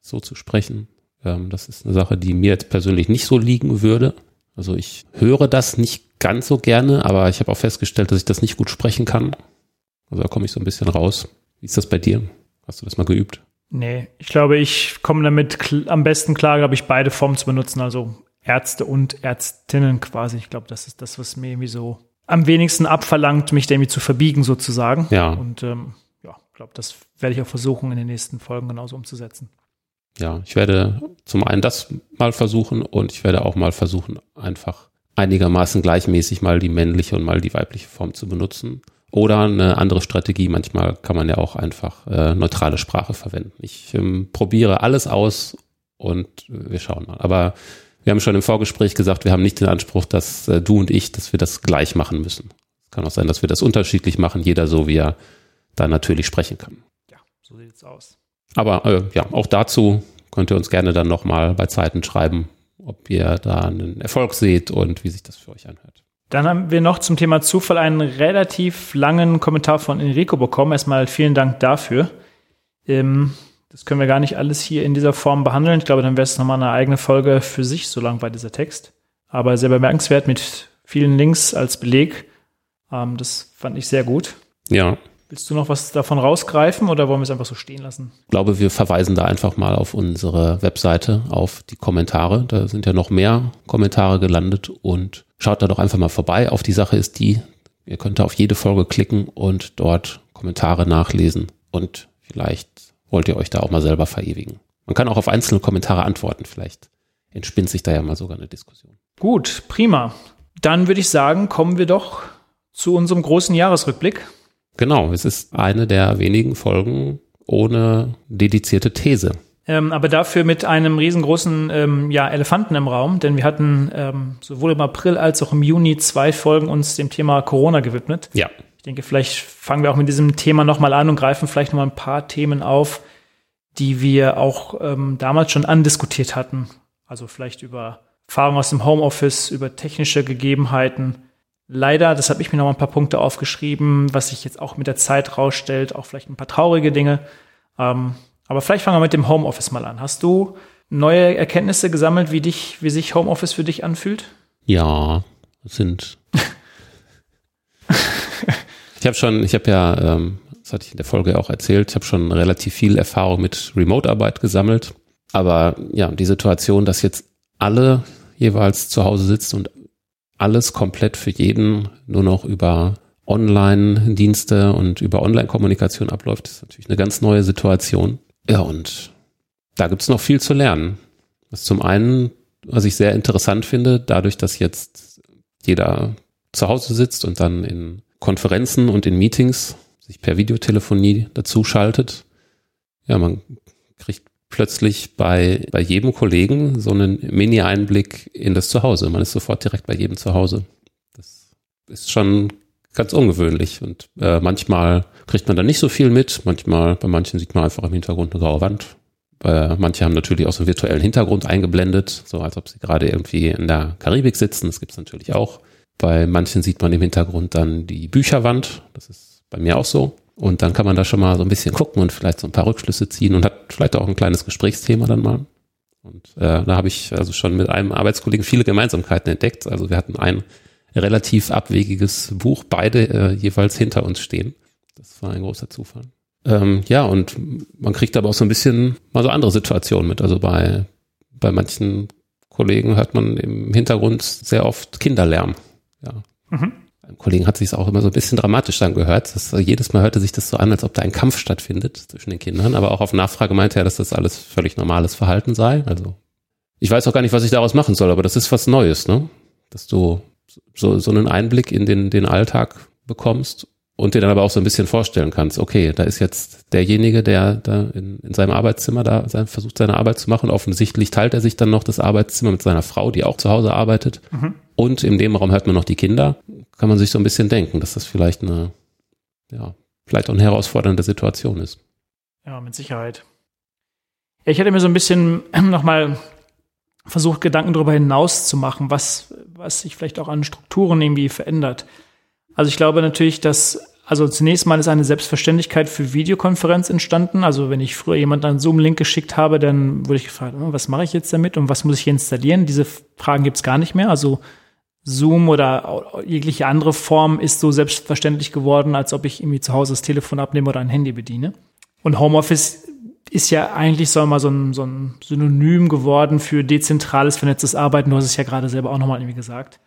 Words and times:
so 0.00 0.20
zu 0.20 0.34
sprechen. 0.34 0.88
Ähm, 1.24 1.48
das 1.48 1.70
ist 1.70 1.86
eine 1.86 1.94
Sache, 1.94 2.18
die 2.18 2.34
mir 2.34 2.50
jetzt 2.50 2.68
persönlich 2.68 3.08
nicht 3.08 3.24
so 3.24 3.38
liegen 3.38 3.80
würde. 3.80 4.14
Also 4.56 4.74
ich 4.76 5.04
höre 5.12 5.48
das 5.48 5.78
nicht 5.78 6.18
ganz 6.18 6.46
so 6.46 6.58
gerne, 6.58 7.04
aber 7.04 7.28
ich 7.28 7.40
habe 7.40 7.52
auch 7.52 7.56
festgestellt, 7.56 8.10
dass 8.10 8.18
ich 8.18 8.24
das 8.24 8.42
nicht 8.42 8.56
gut 8.56 8.70
sprechen 8.70 9.04
kann. 9.04 9.36
Also 10.10 10.22
da 10.22 10.28
komme 10.28 10.44
ich 10.44 10.52
so 10.52 10.60
ein 10.60 10.64
bisschen 10.64 10.88
raus. 10.88 11.28
Wie 11.60 11.66
ist 11.66 11.76
das 11.76 11.88
bei 11.88 11.98
dir? 11.98 12.22
Hast 12.66 12.80
du 12.80 12.84
das 12.86 12.96
mal 12.96 13.04
geübt? 13.04 13.42
Nee, 13.70 14.08
ich 14.18 14.28
glaube, 14.28 14.56
ich 14.58 15.02
komme 15.02 15.24
damit 15.24 15.74
am 15.88 16.04
besten 16.04 16.34
klar, 16.34 16.58
glaube 16.58 16.74
ich, 16.74 16.84
beide 16.84 17.10
Formen 17.10 17.36
zu 17.36 17.46
benutzen, 17.46 17.80
also 17.80 18.14
Ärzte 18.42 18.84
und 18.84 19.24
Ärztinnen 19.24 20.00
quasi. 20.00 20.36
Ich 20.36 20.50
glaube, 20.50 20.68
das 20.68 20.86
ist 20.86 21.02
das, 21.02 21.18
was 21.18 21.36
mir 21.36 21.50
irgendwie 21.50 21.66
so 21.66 21.98
am 22.26 22.46
wenigsten 22.46 22.86
abverlangt, 22.86 23.52
mich 23.52 23.66
da 23.66 23.74
irgendwie 23.74 23.88
zu 23.88 24.00
verbiegen 24.00 24.44
sozusagen. 24.44 25.08
Ja. 25.10 25.30
Und 25.30 25.62
ähm, 25.62 25.94
ja, 26.22 26.36
ich 26.48 26.54
glaube, 26.54 26.72
das 26.74 26.94
werde 27.18 27.34
ich 27.34 27.42
auch 27.42 27.46
versuchen, 27.46 27.90
in 27.90 27.98
den 27.98 28.06
nächsten 28.06 28.38
Folgen 28.38 28.68
genauso 28.68 28.96
umzusetzen. 28.96 29.50
Ja, 30.18 30.42
ich 30.44 30.54
werde 30.56 31.00
zum 31.24 31.44
einen 31.44 31.62
das 31.62 31.92
mal 32.16 32.32
versuchen 32.32 32.82
und 32.82 33.12
ich 33.12 33.24
werde 33.24 33.44
auch 33.44 33.56
mal 33.56 33.72
versuchen, 33.72 34.18
einfach 34.34 34.88
einigermaßen 35.16 35.82
gleichmäßig 35.82 36.42
mal 36.42 36.58
die 36.58 36.68
männliche 36.68 37.16
und 37.16 37.22
mal 37.22 37.40
die 37.40 37.54
weibliche 37.54 37.88
Form 37.88 38.14
zu 38.14 38.28
benutzen. 38.28 38.82
Oder 39.10 39.40
eine 39.40 39.78
andere 39.78 40.00
Strategie, 40.00 40.48
manchmal 40.48 40.96
kann 40.96 41.14
man 41.14 41.28
ja 41.28 41.38
auch 41.38 41.54
einfach 41.54 42.06
äh, 42.08 42.34
neutrale 42.34 42.78
Sprache 42.78 43.14
verwenden. 43.14 43.52
Ich 43.58 43.94
ähm, 43.94 44.30
probiere 44.32 44.82
alles 44.82 45.06
aus 45.06 45.56
und 45.96 46.28
wir 46.48 46.80
schauen 46.80 47.06
mal. 47.06 47.18
Aber 47.20 47.54
wir 48.02 48.10
haben 48.10 48.20
schon 48.20 48.34
im 48.34 48.42
Vorgespräch 48.42 48.94
gesagt, 48.96 49.24
wir 49.24 49.30
haben 49.30 49.42
nicht 49.42 49.60
den 49.60 49.68
Anspruch, 49.68 50.04
dass 50.04 50.48
äh, 50.48 50.60
du 50.60 50.80
und 50.80 50.90
ich, 50.90 51.12
dass 51.12 51.32
wir 51.32 51.38
das 51.38 51.62
gleich 51.62 51.94
machen 51.94 52.20
müssen. 52.20 52.50
Es 52.84 52.90
kann 52.90 53.06
auch 53.06 53.12
sein, 53.12 53.28
dass 53.28 53.42
wir 53.42 53.48
das 53.48 53.62
unterschiedlich 53.62 54.18
machen, 54.18 54.42
jeder 54.42 54.66
so, 54.66 54.88
wie 54.88 54.96
er 54.96 55.16
da 55.76 55.86
natürlich 55.86 56.26
sprechen 56.26 56.58
kann. 56.58 56.82
Ja, 57.10 57.18
so 57.40 57.56
sieht 57.56 57.74
es 57.74 57.84
aus. 57.84 58.18
Aber 58.56 58.84
äh, 58.86 59.02
ja, 59.14 59.26
auch 59.32 59.46
dazu 59.46 60.02
könnt 60.30 60.50
ihr 60.50 60.56
uns 60.56 60.70
gerne 60.70 60.92
dann 60.92 61.08
nochmal 61.08 61.54
bei 61.54 61.66
Zeiten 61.66 62.02
schreiben, 62.02 62.48
ob 62.84 63.08
ihr 63.10 63.36
da 63.36 63.60
einen 63.60 64.00
Erfolg 64.00 64.34
seht 64.34 64.70
und 64.70 65.04
wie 65.04 65.08
sich 65.08 65.22
das 65.22 65.36
für 65.36 65.52
euch 65.52 65.68
anhört. 65.68 66.02
Dann 66.30 66.48
haben 66.48 66.70
wir 66.70 66.80
noch 66.80 66.98
zum 66.98 67.16
Thema 67.16 67.40
Zufall 67.40 67.78
einen 67.78 68.00
relativ 68.00 68.94
langen 68.94 69.40
Kommentar 69.40 69.78
von 69.78 70.00
Enrico 70.00 70.36
bekommen. 70.36 70.72
Erstmal 70.72 71.06
vielen 71.06 71.34
Dank 71.34 71.60
dafür. 71.60 72.10
Ähm, 72.86 73.34
das 73.68 73.84
können 73.84 74.00
wir 74.00 74.06
gar 74.06 74.20
nicht 74.20 74.36
alles 74.36 74.60
hier 74.60 74.84
in 74.84 74.94
dieser 74.94 75.12
Form 75.12 75.44
behandeln. 75.44 75.78
Ich 75.78 75.84
glaube, 75.84 76.02
dann 76.02 76.16
wäre 76.16 76.22
es 76.22 76.38
nochmal 76.38 76.62
eine 76.62 76.70
eigene 76.70 76.96
Folge 76.96 77.40
für 77.40 77.64
sich, 77.64 77.88
so 77.88 78.00
lang 78.00 78.22
war 78.22 78.30
dieser 78.30 78.52
Text. 78.52 78.92
Aber 79.28 79.56
sehr 79.56 79.68
bemerkenswert 79.68 80.26
mit 80.26 80.68
vielen 80.84 81.18
Links 81.18 81.54
als 81.54 81.78
Beleg. 81.78 82.30
Ähm, 82.90 83.16
das 83.16 83.52
fand 83.56 83.76
ich 83.78 83.88
sehr 83.88 84.04
gut. 84.04 84.34
Ja, 84.68 84.96
Willst 85.34 85.50
du 85.50 85.54
noch 85.54 85.68
was 85.68 85.90
davon 85.90 86.20
rausgreifen 86.20 86.88
oder 86.88 87.08
wollen 87.08 87.18
wir 87.18 87.24
es 87.24 87.30
einfach 87.32 87.44
so 87.44 87.56
stehen 87.56 87.82
lassen? 87.82 88.12
Ich 88.20 88.28
glaube, 88.28 88.60
wir 88.60 88.70
verweisen 88.70 89.16
da 89.16 89.24
einfach 89.24 89.56
mal 89.56 89.74
auf 89.74 89.92
unsere 89.92 90.62
Webseite, 90.62 91.22
auf 91.28 91.64
die 91.68 91.74
Kommentare. 91.74 92.44
Da 92.46 92.68
sind 92.68 92.86
ja 92.86 92.92
noch 92.92 93.10
mehr 93.10 93.50
Kommentare 93.66 94.20
gelandet 94.20 94.70
und 94.82 95.24
schaut 95.36 95.60
da 95.60 95.66
doch 95.66 95.80
einfach 95.80 95.98
mal 95.98 96.08
vorbei. 96.08 96.52
Auf 96.52 96.62
die 96.62 96.70
Sache 96.70 96.96
ist 96.96 97.18
die, 97.18 97.42
ihr 97.84 97.96
könnt 97.96 98.20
da 98.20 98.24
auf 98.24 98.34
jede 98.34 98.54
Folge 98.54 98.84
klicken 98.84 99.26
und 99.26 99.80
dort 99.80 100.20
Kommentare 100.34 100.86
nachlesen 100.86 101.48
und 101.72 102.06
vielleicht 102.20 102.94
wollt 103.10 103.26
ihr 103.26 103.36
euch 103.36 103.50
da 103.50 103.58
auch 103.58 103.70
mal 103.70 103.82
selber 103.82 104.06
verewigen. 104.06 104.60
Man 104.86 104.94
kann 104.94 105.08
auch 105.08 105.16
auf 105.16 105.26
einzelne 105.26 105.58
Kommentare 105.58 106.04
antworten. 106.04 106.44
Vielleicht 106.44 106.90
entspinnt 107.32 107.70
sich 107.70 107.82
da 107.82 107.90
ja 107.90 108.02
mal 108.02 108.14
sogar 108.14 108.38
eine 108.38 108.46
Diskussion. 108.46 108.98
Gut, 109.18 109.64
prima. 109.66 110.14
Dann 110.60 110.86
würde 110.86 111.00
ich 111.00 111.08
sagen, 111.08 111.48
kommen 111.48 111.76
wir 111.76 111.86
doch 111.86 112.22
zu 112.72 112.94
unserem 112.94 113.22
großen 113.22 113.56
Jahresrückblick. 113.56 114.24
Genau, 114.76 115.12
es 115.12 115.24
ist 115.24 115.54
eine 115.54 115.86
der 115.86 116.18
wenigen 116.18 116.54
Folgen 116.54 117.20
ohne 117.46 118.14
dedizierte 118.28 118.92
These. 118.92 119.32
Ähm, 119.66 119.92
aber 119.92 120.08
dafür 120.08 120.44
mit 120.44 120.64
einem 120.64 120.98
riesengroßen 120.98 121.70
ähm, 121.72 122.10
ja, 122.10 122.28
Elefanten 122.28 122.74
im 122.74 122.86
Raum, 122.88 123.18
denn 123.18 123.36
wir 123.36 123.44
hatten 123.44 123.90
ähm, 123.94 124.36
sowohl 124.40 124.72
im 124.72 124.80
April 124.80 125.16
als 125.16 125.42
auch 125.42 125.52
im 125.52 125.62
Juni 125.62 125.96
zwei 125.96 126.32
Folgen 126.32 126.68
uns 126.68 126.96
dem 126.96 127.08
Thema 127.08 127.40
Corona 127.40 127.80
gewidmet. 127.80 128.28
Ja. 128.34 128.50
Ich 128.76 128.82
denke, 128.82 129.02
vielleicht 129.02 129.38
fangen 129.38 129.82
wir 129.82 129.90
auch 129.90 129.96
mit 129.96 130.08
diesem 130.08 130.36
Thema 130.36 130.64
nochmal 130.64 130.92
an 130.92 131.08
und 131.08 131.16
greifen 131.16 131.48
vielleicht 131.48 131.72
nochmal 131.72 131.86
ein 131.86 131.94
paar 131.94 132.28
Themen 132.28 132.62
auf, 132.62 133.00
die 133.78 134.02
wir 134.02 134.36
auch 134.36 134.80
ähm, 134.82 135.16
damals 135.16 135.50
schon 135.50 135.64
andiskutiert 135.64 136.36
hatten. 136.36 136.68
Also 137.06 137.26
vielleicht 137.26 137.62
über 137.62 138.00
Erfahrungen 138.28 138.58
aus 138.58 138.68
dem 138.68 138.84
Homeoffice, 138.84 139.50
über 139.50 139.76
technische 139.76 140.24
Gegebenheiten, 140.24 141.16
Leider, 141.66 142.14
das 142.14 142.28
habe 142.28 142.42
ich 142.42 142.52
mir 142.52 142.58
noch 142.58 142.64
mal 142.64 142.72
ein 142.72 142.76
paar 142.76 142.88
Punkte 142.88 143.18
aufgeschrieben, 143.18 144.12
was 144.12 144.28
sich 144.28 144.44
jetzt 144.44 144.60
auch 144.60 144.76
mit 144.76 144.86
der 144.86 144.96
Zeit 144.96 145.38
rausstellt, 145.38 145.94
auch 145.94 146.04
vielleicht 146.04 146.28
ein 146.28 146.36
paar 146.36 146.46
traurige 146.46 146.92
Dinge. 146.92 147.20
Ähm, 147.78 148.14
aber 148.48 148.60
vielleicht 148.60 148.84
fangen 148.84 148.96
wir 148.96 149.00
mit 149.00 149.14
dem 149.14 149.28
Homeoffice 149.28 149.70
mal 149.70 149.86
an. 149.86 150.00
Hast 150.00 150.22
du 150.22 150.56
neue 150.90 151.36
Erkenntnisse 151.36 151.90
gesammelt, 151.90 152.30
wie 152.30 152.42
dich, 152.42 152.82
wie 152.82 152.90
sich 152.90 153.14
Homeoffice 153.14 153.54
für 153.54 153.64
dich 153.64 153.82
anfühlt? 153.82 154.26
Ja, 154.66 155.24
sind. 155.64 156.18
ich 159.00 159.06
habe 159.06 159.14
schon, 159.14 159.42
ich 159.42 159.54
habe 159.54 159.70
ja, 159.70 160.14
ähm, 160.16 160.38
das 160.62 160.74
hatte 160.74 160.86
ich 160.86 160.92
in 160.92 160.98
der 160.98 161.06
Folge 161.06 161.38
auch 161.38 161.48
erzählt, 161.48 161.90
ich 161.90 161.94
habe 161.94 162.04
schon 162.04 162.30
relativ 162.30 162.74
viel 162.74 162.98
Erfahrung 162.98 163.40
mit 163.40 163.72
Remote-Arbeit 163.74 164.40
gesammelt. 164.40 164.94
Aber 165.32 165.76
ja, 165.92 166.08
die 166.08 166.26
Situation, 166.26 166.84
dass 166.84 167.02
jetzt 167.02 167.24
alle 167.58 168.04
jeweils 168.36 168.88
zu 168.88 169.04
Hause 169.04 169.24
sitzt 169.24 169.54
und 169.54 169.70
alles 170.44 170.74
komplett 170.74 171.16
für 171.16 171.30
jeden 171.30 171.88
nur 172.06 172.22
noch 172.22 172.44
über 172.44 172.96
Online-Dienste 173.26 174.74
und 174.74 175.00
über 175.00 175.22
Online-Kommunikation 175.22 176.10
abläuft, 176.10 176.48
ist 176.48 176.60
natürlich 176.60 176.88
eine 176.90 176.98
ganz 176.98 177.22
neue 177.22 177.42
Situation. 177.42 178.18
Ja, 178.48 178.60
und 178.60 179.10
da 179.76 179.88
gibt's 179.88 180.10
noch 180.10 180.20
viel 180.20 180.42
zu 180.42 180.52
lernen. 180.52 180.98
Was 181.48 181.64
zum 181.64 181.80
einen, 181.80 182.30
was 182.66 182.84
ich 182.84 182.94
sehr 182.94 183.14
interessant 183.14 183.64
finde, 183.64 183.98
dadurch, 183.98 184.36
dass 184.36 184.58
jetzt 184.58 185.22
jeder 185.64 186.14
zu 186.52 186.68
Hause 186.68 186.92
sitzt 186.92 187.24
und 187.24 187.40
dann 187.40 187.64
in 187.64 188.02
Konferenzen 188.18 188.90
und 188.90 189.06
in 189.06 189.16
Meetings 189.16 189.76
sich 189.98 190.20
per 190.20 190.36
Videotelefonie 190.36 191.28
dazu 191.32 191.64
schaltet. 191.64 192.26
Ja, 193.06 193.16
man 193.16 193.40
kriegt 193.98 194.28
plötzlich 194.54 195.16
bei, 195.16 195.66
bei 195.72 195.80
jedem 195.80 196.14
Kollegen 196.14 196.80
so 196.80 196.92
einen 196.92 197.18
Mini-Einblick 197.28 198.30
in 198.32 198.54
das 198.54 198.68
Zuhause. 198.68 199.10
Man 199.10 199.20
ist 199.20 199.32
sofort 199.32 199.64
direkt 199.64 199.88
bei 199.88 199.94
jedem 199.94 200.16
zu 200.16 200.32
Hause. 200.32 200.64
Das 201.16 201.50
ist 201.88 202.12
schon 202.12 202.52
ganz 202.94 203.12
ungewöhnlich 203.12 203.82
und 203.82 204.08
äh, 204.20 204.38
manchmal 204.38 205.06
kriegt 205.26 205.48
man 205.48 205.56
da 205.56 205.64
nicht 205.64 205.80
so 205.80 205.88
viel 205.88 206.08
mit. 206.08 206.42
Manchmal, 206.44 206.94
bei 206.94 207.08
manchen 207.08 207.40
sieht 207.40 207.56
man 207.56 207.64
einfach 207.64 207.82
im 207.82 207.92
Hintergrund 207.92 208.32
eine 208.32 208.44
graue 208.44 208.60
Wand. 208.60 208.94
Äh, 209.42 209.74
manche 209.74 210.04
haben 210.04 210.14
natürlich 210.14 210.46
auch 210.46 210.52
so 210.52 210.60
einen 210.60 210.68
virtuellen 210.68 211.02
Hintergrund 211.02 211.46
eingeblendet, 211.46 212.22
so 212.24 212.40
als 212.40 212.56
ob 212.56 212.68
sie 212.68 212.78
gerade 212.78 213.08
irgendwie 213.08 213.48
in 213.48 213.66
der 213.66 213.96
Karibik 213.98 214.36
sitzen. 214.36 214.68
Das 214.68 214.78
gibt's 214.78 214.96
natürlich 214.96 215.34
auch. 215.34 215.58
Bei 215.98 216.28
manchen 216.28 216.62
sieht 216.62 216.80
man 216.80 216.92
im 216.92 217.02
Hintergrund 217.02 217.56
dann 217.56 217.88
die 217.88 218.06
Bücherwand. 218.06 218.82
Das 218.92 219.10
ist 219.10 219.42
bei 219.50 219.58
mir 219.58 219.76
auch 219.76 219.84
so. 219.84 220.14
Und 220.36 220.62
dann 220.62 220.72
kann 220.72 220.86
man 220.86 220.96
da 220.96 221.04
schon 221.04 221.20
mal 221.20 221.36
so 221.36 221.42
ein 221.42 221.48
bisschen 221.48 221.74
gucken 221.74 222.02
und 222.02 222.12
vielleicht 222.12 222.40
so 222.40 222.48
ein 222.48 222.52
paar 222.52 222.66
Rückschlüsse 222.66 223.08
ziehen 223.08 223.34
und 223.34 223.44
hat 223.44 223.72
vielleicht 223.72 223.96
auch 223.96 224.08
ein 224.08 224.16
kleines 224.16 224.44
Gesprächsthema 224.44 225.06
dann 225.06 225.22
mal. 225.22 225.46
Und 226.02 226.36
äh, 226.36 226.64
da 226.64 226.76
habe 226.76 226.88
ich 226.88 227.12
also 227.16 227.32
schon 227.32 227.56
mit 227.56 227.68
einem 227.70 227.92
Arbeitskollegen 227.92 228.44
viele 228.44 228.64
Gemeinsamkeiten 228.64 229.32
entdeckt. 229.32 229.66
Also 229.66 229.88
wir 229.90 229.96
hatten 229.96 230.16
ein 230.16 230.42
relativ 230.94 231.50
abwegiges 231.50 232.32
Buch, 232.34 232.64
beide 232.64 233.08
äh, 233.08 233.32
jeweils 233.32 233.76
hinter 233.76 234.04
uns 234.04 234.20
stehen. 234.20 234.54
Das 234.96 235.22
war 235.22 235.30
ein 235.30 235.42
großer 235.42 235.70
Zufall. 235.70 236.02
Ähm, 236.44 236.82
ja, 236.88 237.04
und 237.04 237.36
man 237.80 237.92
kriegt 237.92 238.16
aber 238.16 238.28
auch 238.28 238.34
so 238.34 238.44
ein 238.44 238.48
bisschen 238.48 238.96
mal 239.12 239.22
so 239.22 239.30
andere 239.30 239.50
Situationen 239.50 240.08
mit. 240.08 240.20
Also 240.20 240.38
bei, 240.38 240.84
bei 241.30 241.52
manchen 241.52 242.08
Kollegen 242.48 242.96
hört 242.96 243.14
man 243.14 243.36
im 243.36 243.72
Hintergrund 243.72 244.22
sehr 244.22 244.66
oft 244.66 245.00
Kinderlärm. 245.00 245.54
Ja. 246.04 246.22
Mhm. 246.50 246.72
Kollegen 247.18 247.46
hat 247.46 247.56
sich 247.56 247.68
es 247.68 247.74
auch 247.74 247.88
immer 247.88 248.00
so 248.02 248.08
ein 248.08 248.12
bisschen 248.12 248.36
dramatisch 248.36 248.78
dann 248.78 248.94
gehört. 248.94 249.34
Das, 249.34 249.52
jedes 249.58 249.92
Mal 249.92 250.02
hörte 250.02 250.20
sich 250.20 250.32
das 250.32 250.48
so 250.48 250.56
an, 250.56 250.70
als 250.70 250.84
ob 250.84 250.94
da 250.94 251.02
ein 251.02 251.12
Kampf 251.12 251.38
stattfindet 251.38 251.96
zwischen 251.96 252.30
den 252.30 252.38
Kindern. 252.38 252.74
Aber 252.74 252.90
auch 252.90 253.00
auf 253.00 253.12
Nachfrage 253.12 253.54
meinte 253.54 253.78
er, 253.78 253.84
dass 253.84 253.96
das 253.96 254.12
alles 254.12 254.36
völlig 254.36 254.76
normales 254.76 255.14
Verhalten 255.14 255.54
sei. 255.54 255.82
Also 255.86 256.14
ich 256.80 256.90
weiß 256.90 257.06
auch 257.06 257.12
gar 257.12 257.22
nicht, 257.22 257.32
was 257.32 257.44
ich 257.44 257.50
daraus 257.50 257.74
machen 257.74 257.94
soll, 257.94 258.10
aber 258.10 258.22
das 258.22 258.36
ist 258.36 258.50
was 258.52 258.66
Neues, 258.66 259.08
ne? 259.08 259.28
Dass 259.70 259.86
du 259.86 260.20
so, 260.74 260.98
so 260.98 261.10
einen 261.10 261.28
Einblick 261.28 261.72
in 261.72 261.86
den, 261.86 262.10
den 262.10 262.26
Alltag 262.26 262.88
bekommst 263.06 263.66
und 263.96 264.14
dir 264.14 264.20
dann 264.20 264.30
aber 264.30 264.42
auch 264.42 264.50
so 264.50 264.60
ein 264.60 264.64
bisschen 264.64 264.86
vorstellen 264.86 265.30
kannst, 265.30 265.58
okay, 265.58 265.92
da 265.94 266.02
ist 266.02 266.18
jetzt 266.18 266.72
derjenige, 266.72 267.22
der 267.22 267.54
da 267.54 267.82
in, 267.94 268.18
in 268.18 268.34
seinem 268.34 268.50
Arbeitszimmer 268.50 269.04
da 269.04 269.28
sein, 269.28 269.46
versucht, 269.46 269.78
seine 269.78 269.96
Arbeit 269.96 270.18
zu 270.18 270.28
machen. 270.28 270.50
Offensichtlich 270.50 271.10
teilt 271.10 271.34
er 271.34 271.40
sich 271.40 271.56
dann 271.56 271.70
noch 271.70 271.84
das 271.84 272.00
Arbeitszimmer 272.00 272.50
mit 272.50 272.62
seiner 272.62 272.82
Frau, 272.82 273.10
die 273.10 273.24
auch 273.24 273.36
zu 273.36 273.50
Hause 273.50 273.72
arbeitet. 273.72 274.20
Mhm. 274.32 274.54
Und 274.76 275.04
in 275.04 275.18
dem 275.18 275.36
Raum 275.36 275.52
hört 275.52 275.66
man 275.66 275.74
noch 275.74 275.84
die 275.84 275.96
Kinder. 275.96 276.36
Kann 276.76 276.88
man 276.88 276.98
sich 276.98 277.10
so 277.10 277.18
ein 277.18 277.24
bisschen 277.24 277.48
denken, 277.48 277.80
dass 277.80 277.94
das 277.94 278.04
vielleicht 278.04 278.42
eine, 278.42 278.72
ja, 279.50 279.74
vielleicht 280.06 280.28
auch 280.28 280.34
eine 280.34 280.42
herausfordernde 280.42 281.02
Situation 281.02 281.58
ist. 281.58 281.78
Ja, 282.44 282.60
mit 282.60 282.74
Sicherheit. 282.74 283.24
Ich 284.44 284.58
hätte 284.58 284.70
mir 284.70 284.80
so 284.80 284.88
ein 284.88 284.92
bisschen 284.92 285.42
nochmal 285.62 286.18
versucht, 287.06 287.40
Gedanken 287.40 287.72
darüber 287.72 287.92
hinaus 287.92 288.48
zu 288.48 288.56
machen, 288.56 288.90
was, 288.90 289.32
was 289.54 289.82
sich 289.82 289.96
vielleicht 289.96 290.18
auch 290.18 290.28
an 290.28 290.44
Strukturen 290.44 291.00
irgendwie 291.00 291.28
verändert. 291.28 291.86
Also 292.54 292.68
ich 292.68 292.76
glaube 292.76 293.02
natürlich, 293.02 293.40
dass 293.40 293.94
also 294.06 294.28
zunächst 294.28 294.66
mal 294.66 294.78
ist 294.78 294.88
eine 294.88 295.04
Selbstverständlichkeit 295.04 295.88
für 295.88 296.12
Videokonferenz 296.12 296.90
entstanden. 296.90 297.42
Also 297.42 297.70
wenn 297.70 297.80
ich 297.80 297.96
früher 297.96 298.16
jemand 298.16 298.44
einen 298.44 298.58
Zoom-Link 298.58 298.98
geschickt 298.98 299.36
habe, 299.38 299.58
dann 299.58 300.06
wurde 300.06 300.16
ich 300.16 300.24
gefragt, 300.24 300.54
oh, 300.60 300.72
was 300.72 300.88
mache 300.88 301.04
ich 301.04 301.14
jetzt 301.14 301.32
damit 301.32 301.56
und 301.56 301.70
was 301.70 301.84
muss 301.84 301.98
ich 301.98 302.04
hier 302.04 302.12
installieren? 302.12 302.66
Diese 302.66 302.84
Fragen 302.84 303.44
gibt 303.44 303.56
es 303.56 303.62
gar 303.62 303.78
nicht 303.78 303.94
mehr. 303.94 304.10
Also 304.10 304.40
Zoom 305.04 305.50
oder 305.50 306.22
jegliche 306.26 306.66
andere 306.66 306.94
Form 306.94 307.38
ist 307.38 307.60
so 307.60 307.70
selbstverständlich 307.70 308.52
geworden, 308.52 308.94
als 308.94 309.12
ob 309.12 309.26
ich 309.26 309.40
irgendwie 309.40 309.60
zu 309.60 309.72
Hause 309.72 309.92
das 309.92 310.02
Telefon 310.02 310.40
abnehme 310.40 310.68
oder 310.68 310.80
ein 310.80 310.88
Handy 310.88 311.12
bediene. 311.12 311.52
Und 312.02 312.18
Homeoffice 312.18 312.88
ist 313.30 313.50
ja 313.50 313.72
eigentlich 313.74 314.10
so 314.10 314.24
mal 314.24 314.40
so 314.40 314.48
ein, 314.48 314.72
so 314.72 314.84
ein 314.84 315.14
Synonym 315.22 315.88
geworden 315.88 316.38
für 316.38 316.64
dezentrales, 316.64 317.36
vernetztes 317.36 317.74
Arbeiten. 317.74 318.10
Du 318.10 318.16
hast 318.16 318.24
es 318.24 318.36
ja 318.36 318.44
gerade 318.44 318.68
selber 318.68 318.90
auch 318.90 318.98
nochmal 318.98 319.20
irgendwie 319.20 319.36
gesagt. 319.36 319.80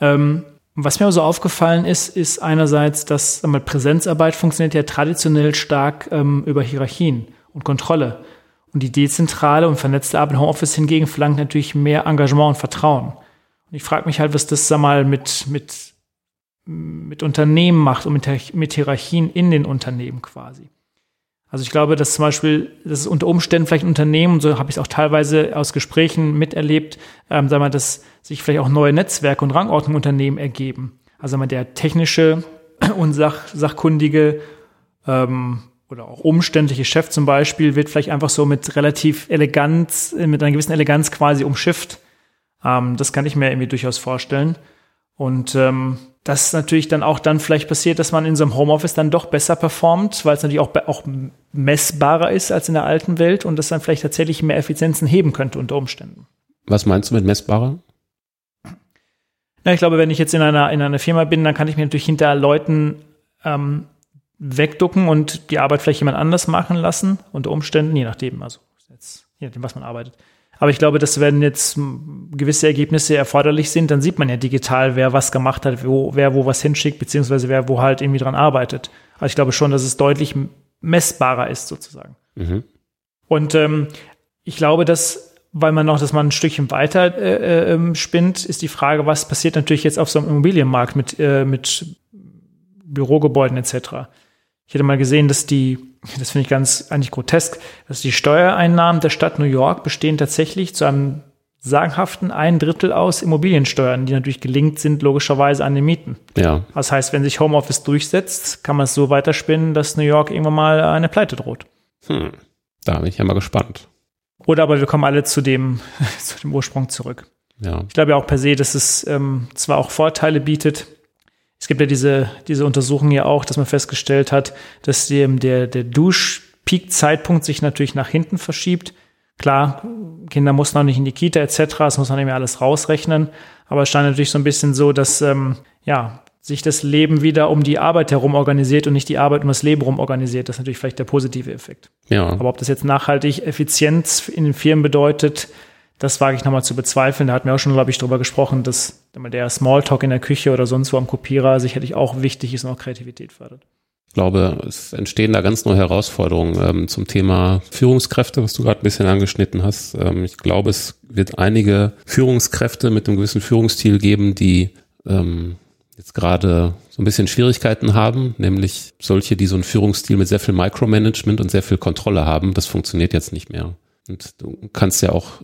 Ähm, 0.00 0.44
was 0.74 1.00
mir 1.00 1.12
so 1.12 1.22
aufgefallen 1.22 1.84
ist, 1.84 2.16
ist 2.16 2.42
einerseits, 2.42 3.04
dass 3.04 3.42
mal, 3.42 3.60
Präsenzarbeit 3.60 4.34
funktioniert 4.34 4.74
ja 4.74 4.82
traditionell 4.82 5.54
stark 5.54 6.08
ähm, 6.10 6.44
über 6.46 6.62
Hierarchien 6.62 7.28
und 7.52 7.64
Kontrolle. 7.64 8.24
Und 8.72 8.82
die 8.82 8.90
dezentrale 8.90 9.68
und 9.68 9.76
vernetzte 9.76 10.18
Arbeit 10.18 10.34
im 10.34 10.40
Homeoffice 10.40 10.74
hingegen 10.74 11.06
verlangt 11.06 11.36
natürlich 11.36 11.74
mehr 11.74 12.06
Engagement 12.06 12.50
und 12.50 12.56
Vertrauen. 12.56 13.12
Ich 13.72 13.82
frage 13.82 14.06
mich 14.06 14.20
halt, 14.20 14.34
was 14.34 14.46
das 14.46 14.68
sag 14.68 14.78
mal 14.78 15.04
mit, 15.04 15.46
mit, 15.48 15.94
mit 16.66 17.22
Unternehmen 17.22 17.78
macht 17.78 18.04
und 18.04 18.12
mit, 18.12 18.54
mit 18.54 18.74
Hierarchien 18.74 19.30
in 19.30 19.50
den 19.50 19.64
Unternehmen 19.64 20.20
quasi. 20.20 20.68
Also 21.48 21.62
ich 21.62 21.70
glaube, 21.70 21.96
dass 21.96 22.14
zum 22.14 22.24
Beispiel, 22.24 22.70
dass 22.84 23.00
es 23.00 23.06
unter 23.06 23.26
Umständen 23.26 23.66
vielleicht 23.66 23.84
Unternehmen, 23.84 24.34
und 24.34 24.40
so 24.40 24.58
habe 24.58 24.70
ich 24.70 24.76
es 24.76 24.78
auch 24.78 24.86
teilweise 24.86 25.56
aus 25.56 25.72
Gesprächen 25.72 26.38
miterlebt, 26.38 26.98
ähm, 27.30 27.48
sagen 27.48 27.62
wir, 27.62 27.70
dass 27.70 28.04
sich 28.20 28.42
vielleicht 28.42 28.60
auch 28.60 28.68
neue 28.68 28.92
Netzwerke 28.92 29.44
und 29.44 29.50
Rangordnungen 29.50 29.96
Unternehmen 29.96 30.38
ergeben. 30.38 30.98
Also 31.18 31.32
sagen 31.32 31.42
wir, 31.42 31.46
der 31.46 31.74
technische 31.74 32.44
und 32.96 33.14
sach, 33.14 33.48
sachkundige 33.48 34.40
ähm, 35.06 35.62
oder 35.88 36.08
auch 36.08 36.20
umständliche 36.20 36.84
Chef 36.84 37.08
zum 37.08 37.26
Beispiel 37.26 37.74
wird 37.74 37.88
vielleicht 37.88 38.10
einfach 38.10 38.30
so 38.30 38.44
mit 38.44 38.76
relativ 38.76 39.28
Eleganz, 39.30 40.14
mit 40.18 40.42
einer 40.42 40.52
gewissen 40.52 40.72
Eleganz 40.72 41.10
quasi 41.10 41.44
umschifft. 41.44 41.98
Ähm, 42.64 42.96
das 42.96 43.12
kann 43.12 43.26
ich 43.26 43.36
mir 43.36 43.50
irgendwie 43.50 43.66
durchaus 43.66 43.98
vorstellen. 43.98 44.56
Und 45.16 45.54
ähm, 45.54 45.98
das 46.24 46.52
natürlich 46.52 46.88
dann 46.88 47.02
auch 47.02 47.18
dann 47.18 47.40
vielleicht 47.40 47.68
passiert, 47.68 47.98
dass 47.98 48.12
man 48.12 48.24
in 48.24 48.36
so 48.36 48.44
einem 48.44 48.56
Homeoffice 48.56 48.94
dann 48.94 49.10
doch 49.10 49.26
besser 49.26 49.56
performt, 49.56 50.24
weil 50.24 50.36
es 50.36 50.42
natürlich 50.42 50.60
auch, 50.60 50.74
auch 50.86 51.02
messbarer 51.52 52.30
ist 52.30 52.52
als 52.52 52.68
in 52.68 52.74
der 52.74 52.84
alten 52.84 53.18
Welt 53.18 53.44
und 53.44 53.56
das 53.56 53.68
dann 53.68 53.80
vielleicht 53.80 54.02
tatsächlich 54.02 54.42
mehr 54.42 54.56
Effizienzen 54.56 55.06
heben 55.06 55.32
könnte 55.32 55.58
unter 55.58 55.76
Umständen. 55.76 56.26
Was 56.66 56.86
meinst 56.86 57.10
du 57.10 57.14
mit 57.14 57.24
messbarer? 57.24 57.78
Na, 59.64 59.72
ich 59.72 59.78
glaube, 59.78 59.98
wenn 59.98 60.10
ich 60.10 60.18
jetzt 60.18 60.34
in 60.34 60.42
einer, 60.42 60.70
in 60.72 60.82
einer 60.82 60.98
Firma 60.98 61.24
bin, 61.24 61.44
dann 61.44 61.54
kann 61.54 61.68
ich 61.68 61.76
mir 61.76 61.84
natürlich 61.84 62.06
hinter 62.06 62.34
Leuten 62.34 62.96
ähm, 63.44 63.86
wegducken 64.38 65.08
und 65.08 65.50
die 65.50 65.58
Arbeit 65.58 65.82
vielleicht 65.82 66.00
jemand 66.00 66.16
anders 66.16 66.48
machen 66.48 66.76
lassen, 66.76 67.18
unter 67.32 67.50
Umständen, 67.50 67.94
je 67.94 68.04
nachdem, 68.04 68.42
also 68.42 68.60
jetzt, 68.88 69.26
je 69.38 69.46
nachdem, 69.46 69.62
was 69.62 69.74
man 69.74 69.84
arbeitet. 69.84 70.16
Aber 70.62 70.70
ich 70.70 70.78
glaube, 70.78 71.00
dass 71.00 71.18
wenn 71.18 71.42
jetzt 71.42 71.76
gewisse 72.30 72.68
Ergebnisse 72.68 73.16
erforderlich 73.16 73.72
sind, 73.72 73.90
dann 73.90 74.00
sieht 74.00 74.20
man 74.20 74.28
ja 74.28 74.36
digital, 74.36 74.94
wer 74.94 75.12
was 75.12 75.32
gemacht 75.32 75.66
hat, 75.66 75.84
wo, 75.84 76.14
wer 76.14 76.34
wo 76.34 76.46
was 76.46 76.62
hinschickt, 76.62 77.00
beziehungsweise 77.00 77.48
wer 77.48 77.68
wo 77.68 77.80
halt 77.82 78.00
irgendwie 78.00 78.20
dran 78.20 78.36
arbeitet. 78.36 78.88
Also 79.14 79.26
ich 79.26 79.34
glaube 79.34 79.50
schon, 79.50 79.72
dass 79.72 79.82
es 79.82 79.96
deutlich 79.96 80.36
messbarer 80.80 81.50
ist, 81.50 81.66
sozusagen. 81.66 82.14
Mhm. 82.36 82.62
Und 83.26 83.56
ähm, 83.56 83.88
ich 84.44 84.54
glaube, 84.54 84.84
dass, 84.84 85.34
weil 85.50 85.72
man 85.72 85.84
noch, 85.84 85.98
dass 85.98 86.12
man 86.12 86.28
ein 86.28 86.30
Stückchen 86.30 86.70
weiter 86.70 87.12
äh, 87.18 87.34
äh, 87.34 87.72
ähm, 87.72 87.96
spinnt, 87.96 88.44
ist 88.44 88.62
die 88.62 88.68
Frage, 88.68 89.04
was 89.04 89.26
passiert 89.26 89.56
natürlich 89.56 89.82
jetzt 89.82 89.98
auf 89.98 90.10
so 90.10 90.20
einem 90.20 90.28
Immobilienmarkt 90.28 90.94
mit, 90.94 91.18
äh, 91.18 91.44
mit 91.44 91.86
Bürogebäuden 92.84 93.56
etc. 93.56 94.06
Ich 94.72 94.74
hätte 94.74 94.84
mal 94.84 94.96
gesehen, 94.96 95.28
dass 95.28 95.44
die, 95.44 95.78
das 96.18 96.30
finde 96.30 96.44
ich 96.44 96.48
ganz 96.48 96.86
eigentlich 96.88 97.10
grotesk, 97.10 97.60
dass 97.88 98.00
die 98.00 98.10
Steuereinnahmen 98.10 99.02
der 99.02 99.10
Stadt 99.10 99.38
New 99.38 99.44
York 99.44 99.84
bestehen 99.84 100.16
tatsächlich 100.16 100.74
zu 100.74 100.86
einem 100.86 101.20
sagenhaften 101.58 102.30
ein 102.30 102.58
Drittel 102.58 102.90
aus 102.90 103.20
Immobiliensteuern, 103.20 104.06
die 104.06 104.14
natürlich 104.14 104.40
gelingt 104.40 104.78
sind, 104.78 105.02
logischerweise 105.02 105.62
an 105.62 105.74
den 105.74 105.84
Mieten. 105.84 106.16
Ja. 106.38 106.62
Das 106.74 106.90
heißt, 106.90 107.12
wenn 107.12 107.22
sich 107.22 107.38
Homeoffice 107.38 107.82
durchsetzt, 107.82 108.64
kann 108.64 108.76
man 108.76 108.84
es 108.84 108.94
so 108.94 109.10
weiterspinnen, 109.10 109.74
dass 109.74 109.98
New 109.98 110.04
York 110.04 110.30
irgendwann 110.30 110.54
mal 110.54 110.82
eine 110.82 111.10
Pleite 111.10 111.36
droht. 111.36 111.66
Hm. 112.06 112.32
Da 112.86 113.00
bin 113.00 113.08
ich 113.08 113.18
ja 113.18 113.26
mal 113.26 113.34
gespannt. 113.34 113.88
Oder 114.46 114.62
aber 114.62 114.80
wir 114.80 114.86
kommen 114.86 115.04
alle 115.04 115.22
zu 115.22 115.42
dem, 115.42 115.80
zu 116.18 116.40
dem 116.40 116.54
Ursprung 116.54 116.88
zurück. 116.88 117.26
Ja. 117.60 117.84
Ich 117.86 117.92
glaube 117.92 118.12
ja 118.12 118.16
auch 118.16 118.26
per 118.26 118.38
se, 118.38 118.56
dass 118.56 118.74
es 118.74 119.06
ähm, 119.06 119.48
zwar 119.52 119.76
auch 119.76 119.90
Vorteile 119.90 120.40
bietet, 120.40 120.86
es 121.62 121.68
gibt 121.68 121.80
ja 121.80 121.86
diese, 121.86 122.28
diese 122.48 122.66
Untersuchung 122.66 123.12
ja 123.12 123.24
auch, 123.24 123.44
dass 123.44 123.56
man 123.56 123.66
festgestellt 123.66 124.32
hat, 124.32 124.52
dass 124.82 125.06
die, 125.06 125.24
der, 125.36 125.68
der 125.68 125.84
Dusch-Peak-Zeitpunkt 125.84 127.44
sich 127.44 127.62
natürlich 127.62 127.94
nach 127.94 128.08
hinten 128.08 128.36
verschiebt. 128.36 128.94
Klar, 129.38 129.84
Kinder 130.28 130.52
muss 130.52 130.74
noch 130.74 130.82
nicht 130.82 130.98
in 130.98 131.04
die 131.04 131.12
Kita 131.12 131.38
etc., 131.38 131.76
das 131.78 131.98
muss 131.98 132.08
man 132.08 132.18
eben 132.18 132.30
alles 132.30 132.60
rausrechnen. 132.60 133.28
Aber 133.68 133.82
es 133.82 133.90
scheint 133.90 134.08
natürlich 134.08 134.32
so 134.32 134.40
ein 134.40 134.44
bisschen 134.44 134.74
so, 134.74 134.92
dass 134.92 135.22
ähm, 135.22 135.54
ja, 135.84 136.24
sich 136.40 136.62
das 136.62 136.82
Leben 136.82 137.22
wieder 137.22 137.48
um 137.48 137.62
die 137.62 137.78
Arbeit 137.78 138.10
herum 138.10 138.34
organisiert 138.34 138.88
und 138.88 138.94
nicht 138.94 139.08
die 139.08 139.18
Arbeit 139.18 139.42
um 139.42 139.48
das 139.48 139.62
Leben 139.62 139.82
herum 139.82 140.00
organisiert. 140.00 140.48
Das 140.48 140.56
ist 140.56 140.58
natürlich 140.58 140.78
vielleicht 140.78 140.98
der 140.98 141.04
positive 141.04 141.52
Effekt. 141.52 141.90
Ja. 142.08 142.26
Aber 142.26 142.48
ob 142.48 142.58
das 142.58 142.66
jetzt 142.66 142.84
nachhaltig 142.84 143.46
Effizienz 143.46 144.28
in 144.28 144.42
den 144.42 144.54
Firmen 144.54 144.82
bedeutet, 144.82 145.46
das 146.02 146.20
wage 146.20 146.36
ich 146.36 146.44
nochmal 146.44 146.64
zu 146.64 146.74
bezweifeln. 146.74 147.28
Da 147.28 147.34
hatten 147.34 147.46
wir 147.46 147.54
auch 147.54 147.60
schon, 147.60 147.74
glaube 147.74 147.92
ich, 147.92 147.98
drüber 147.98 148.18
gesprochen, 148.18 148.64
dass 148.64 149.04
der 149.14 149.48
Smalltalk 149.48 150.02
in 150.02 150.10
der 150.10 150.18
Küche 150.18 150.52
oder 150.52 150.66
sonst 150.66 150.92
wo 150.92 150.96
am 150.96 151.06
Kopierer 151.06 151.60
sicherlich 151.60 151.94
auch 151.94 152.22
wichtig 152.22 152.52
ist 152.54 152.64
und 152.64 152.72
auch 152.72 152.76
Kreativität 152.76 153.32
fördert. 153.32 153.62
Ich 154.08 154.14
glaube, 154.14 154.60
es 154.66 154.92
entstehen 154.92 155.32
da 155.32 155.42
ganz 155.42 155.64
neue 155.64 155.76
Herausforderungen 155.76 156.58
ähm, 156.60 156.88
zum 156.88 157.06
Thema 157.06 157.62
Führungskräfte, 157.70 158.42
was 158.42 158.52
du 158.52 158.64
gerade 158.64 158.80
ein 158.80 158.82
bisschen 158.82 159.06
angeschnitten 159.06 159.62
hast. 159.62 159.94
Ähm, 159.94 160.24
ich 160.24 160.38
glaube, 160.38 160.70
es 160.70 160.98
wird 161.02 161.38
einige 161.38 161.92
Führungskräfte 162.04 162.90
mit 162.90 163.06
einem 163.06 163.16
gewissen 163.16 163.40
Führungsstil 163.40 163.98
geben, 163.98 164.34
die 164.34 164.70
ähm, 165.06 165.54
jetzt 165.96 166.14
gerade 166.14 166.74
so 166.90 167.00
ein 167.00 167.04
bisschen 167.04 167.28
Schwierigkeiten 167.28 167.94
haben, 167.94 168.34
nämlich 168.38 168.92
solche, 169.00 169.36
die 169.36 169.46
so 169.46 169.54
einen 169.54 169.64
Führungsstil 169.64 170.16
mit 170.16 170.26
sehr 170.26 170.40
viel 170.40 170.54
Micromanagement 170.54 171.40
und 171.40 171.52
sehr 171.52 171.62
viel 171.62 171.78
Kontrolle 171.78 172.26
haben. 172.26 172.54
Das 172.54 172.66
funktioniert 172.66 173.12
jetzt 173.12 173.32
nicht 173.32 173.50
mehr. 173.50 173.76
Und 174.08 174.42
du 174.42 174.68
kannst 174.72 175.00
ja 175.00 175.10
auch 175.10 175.42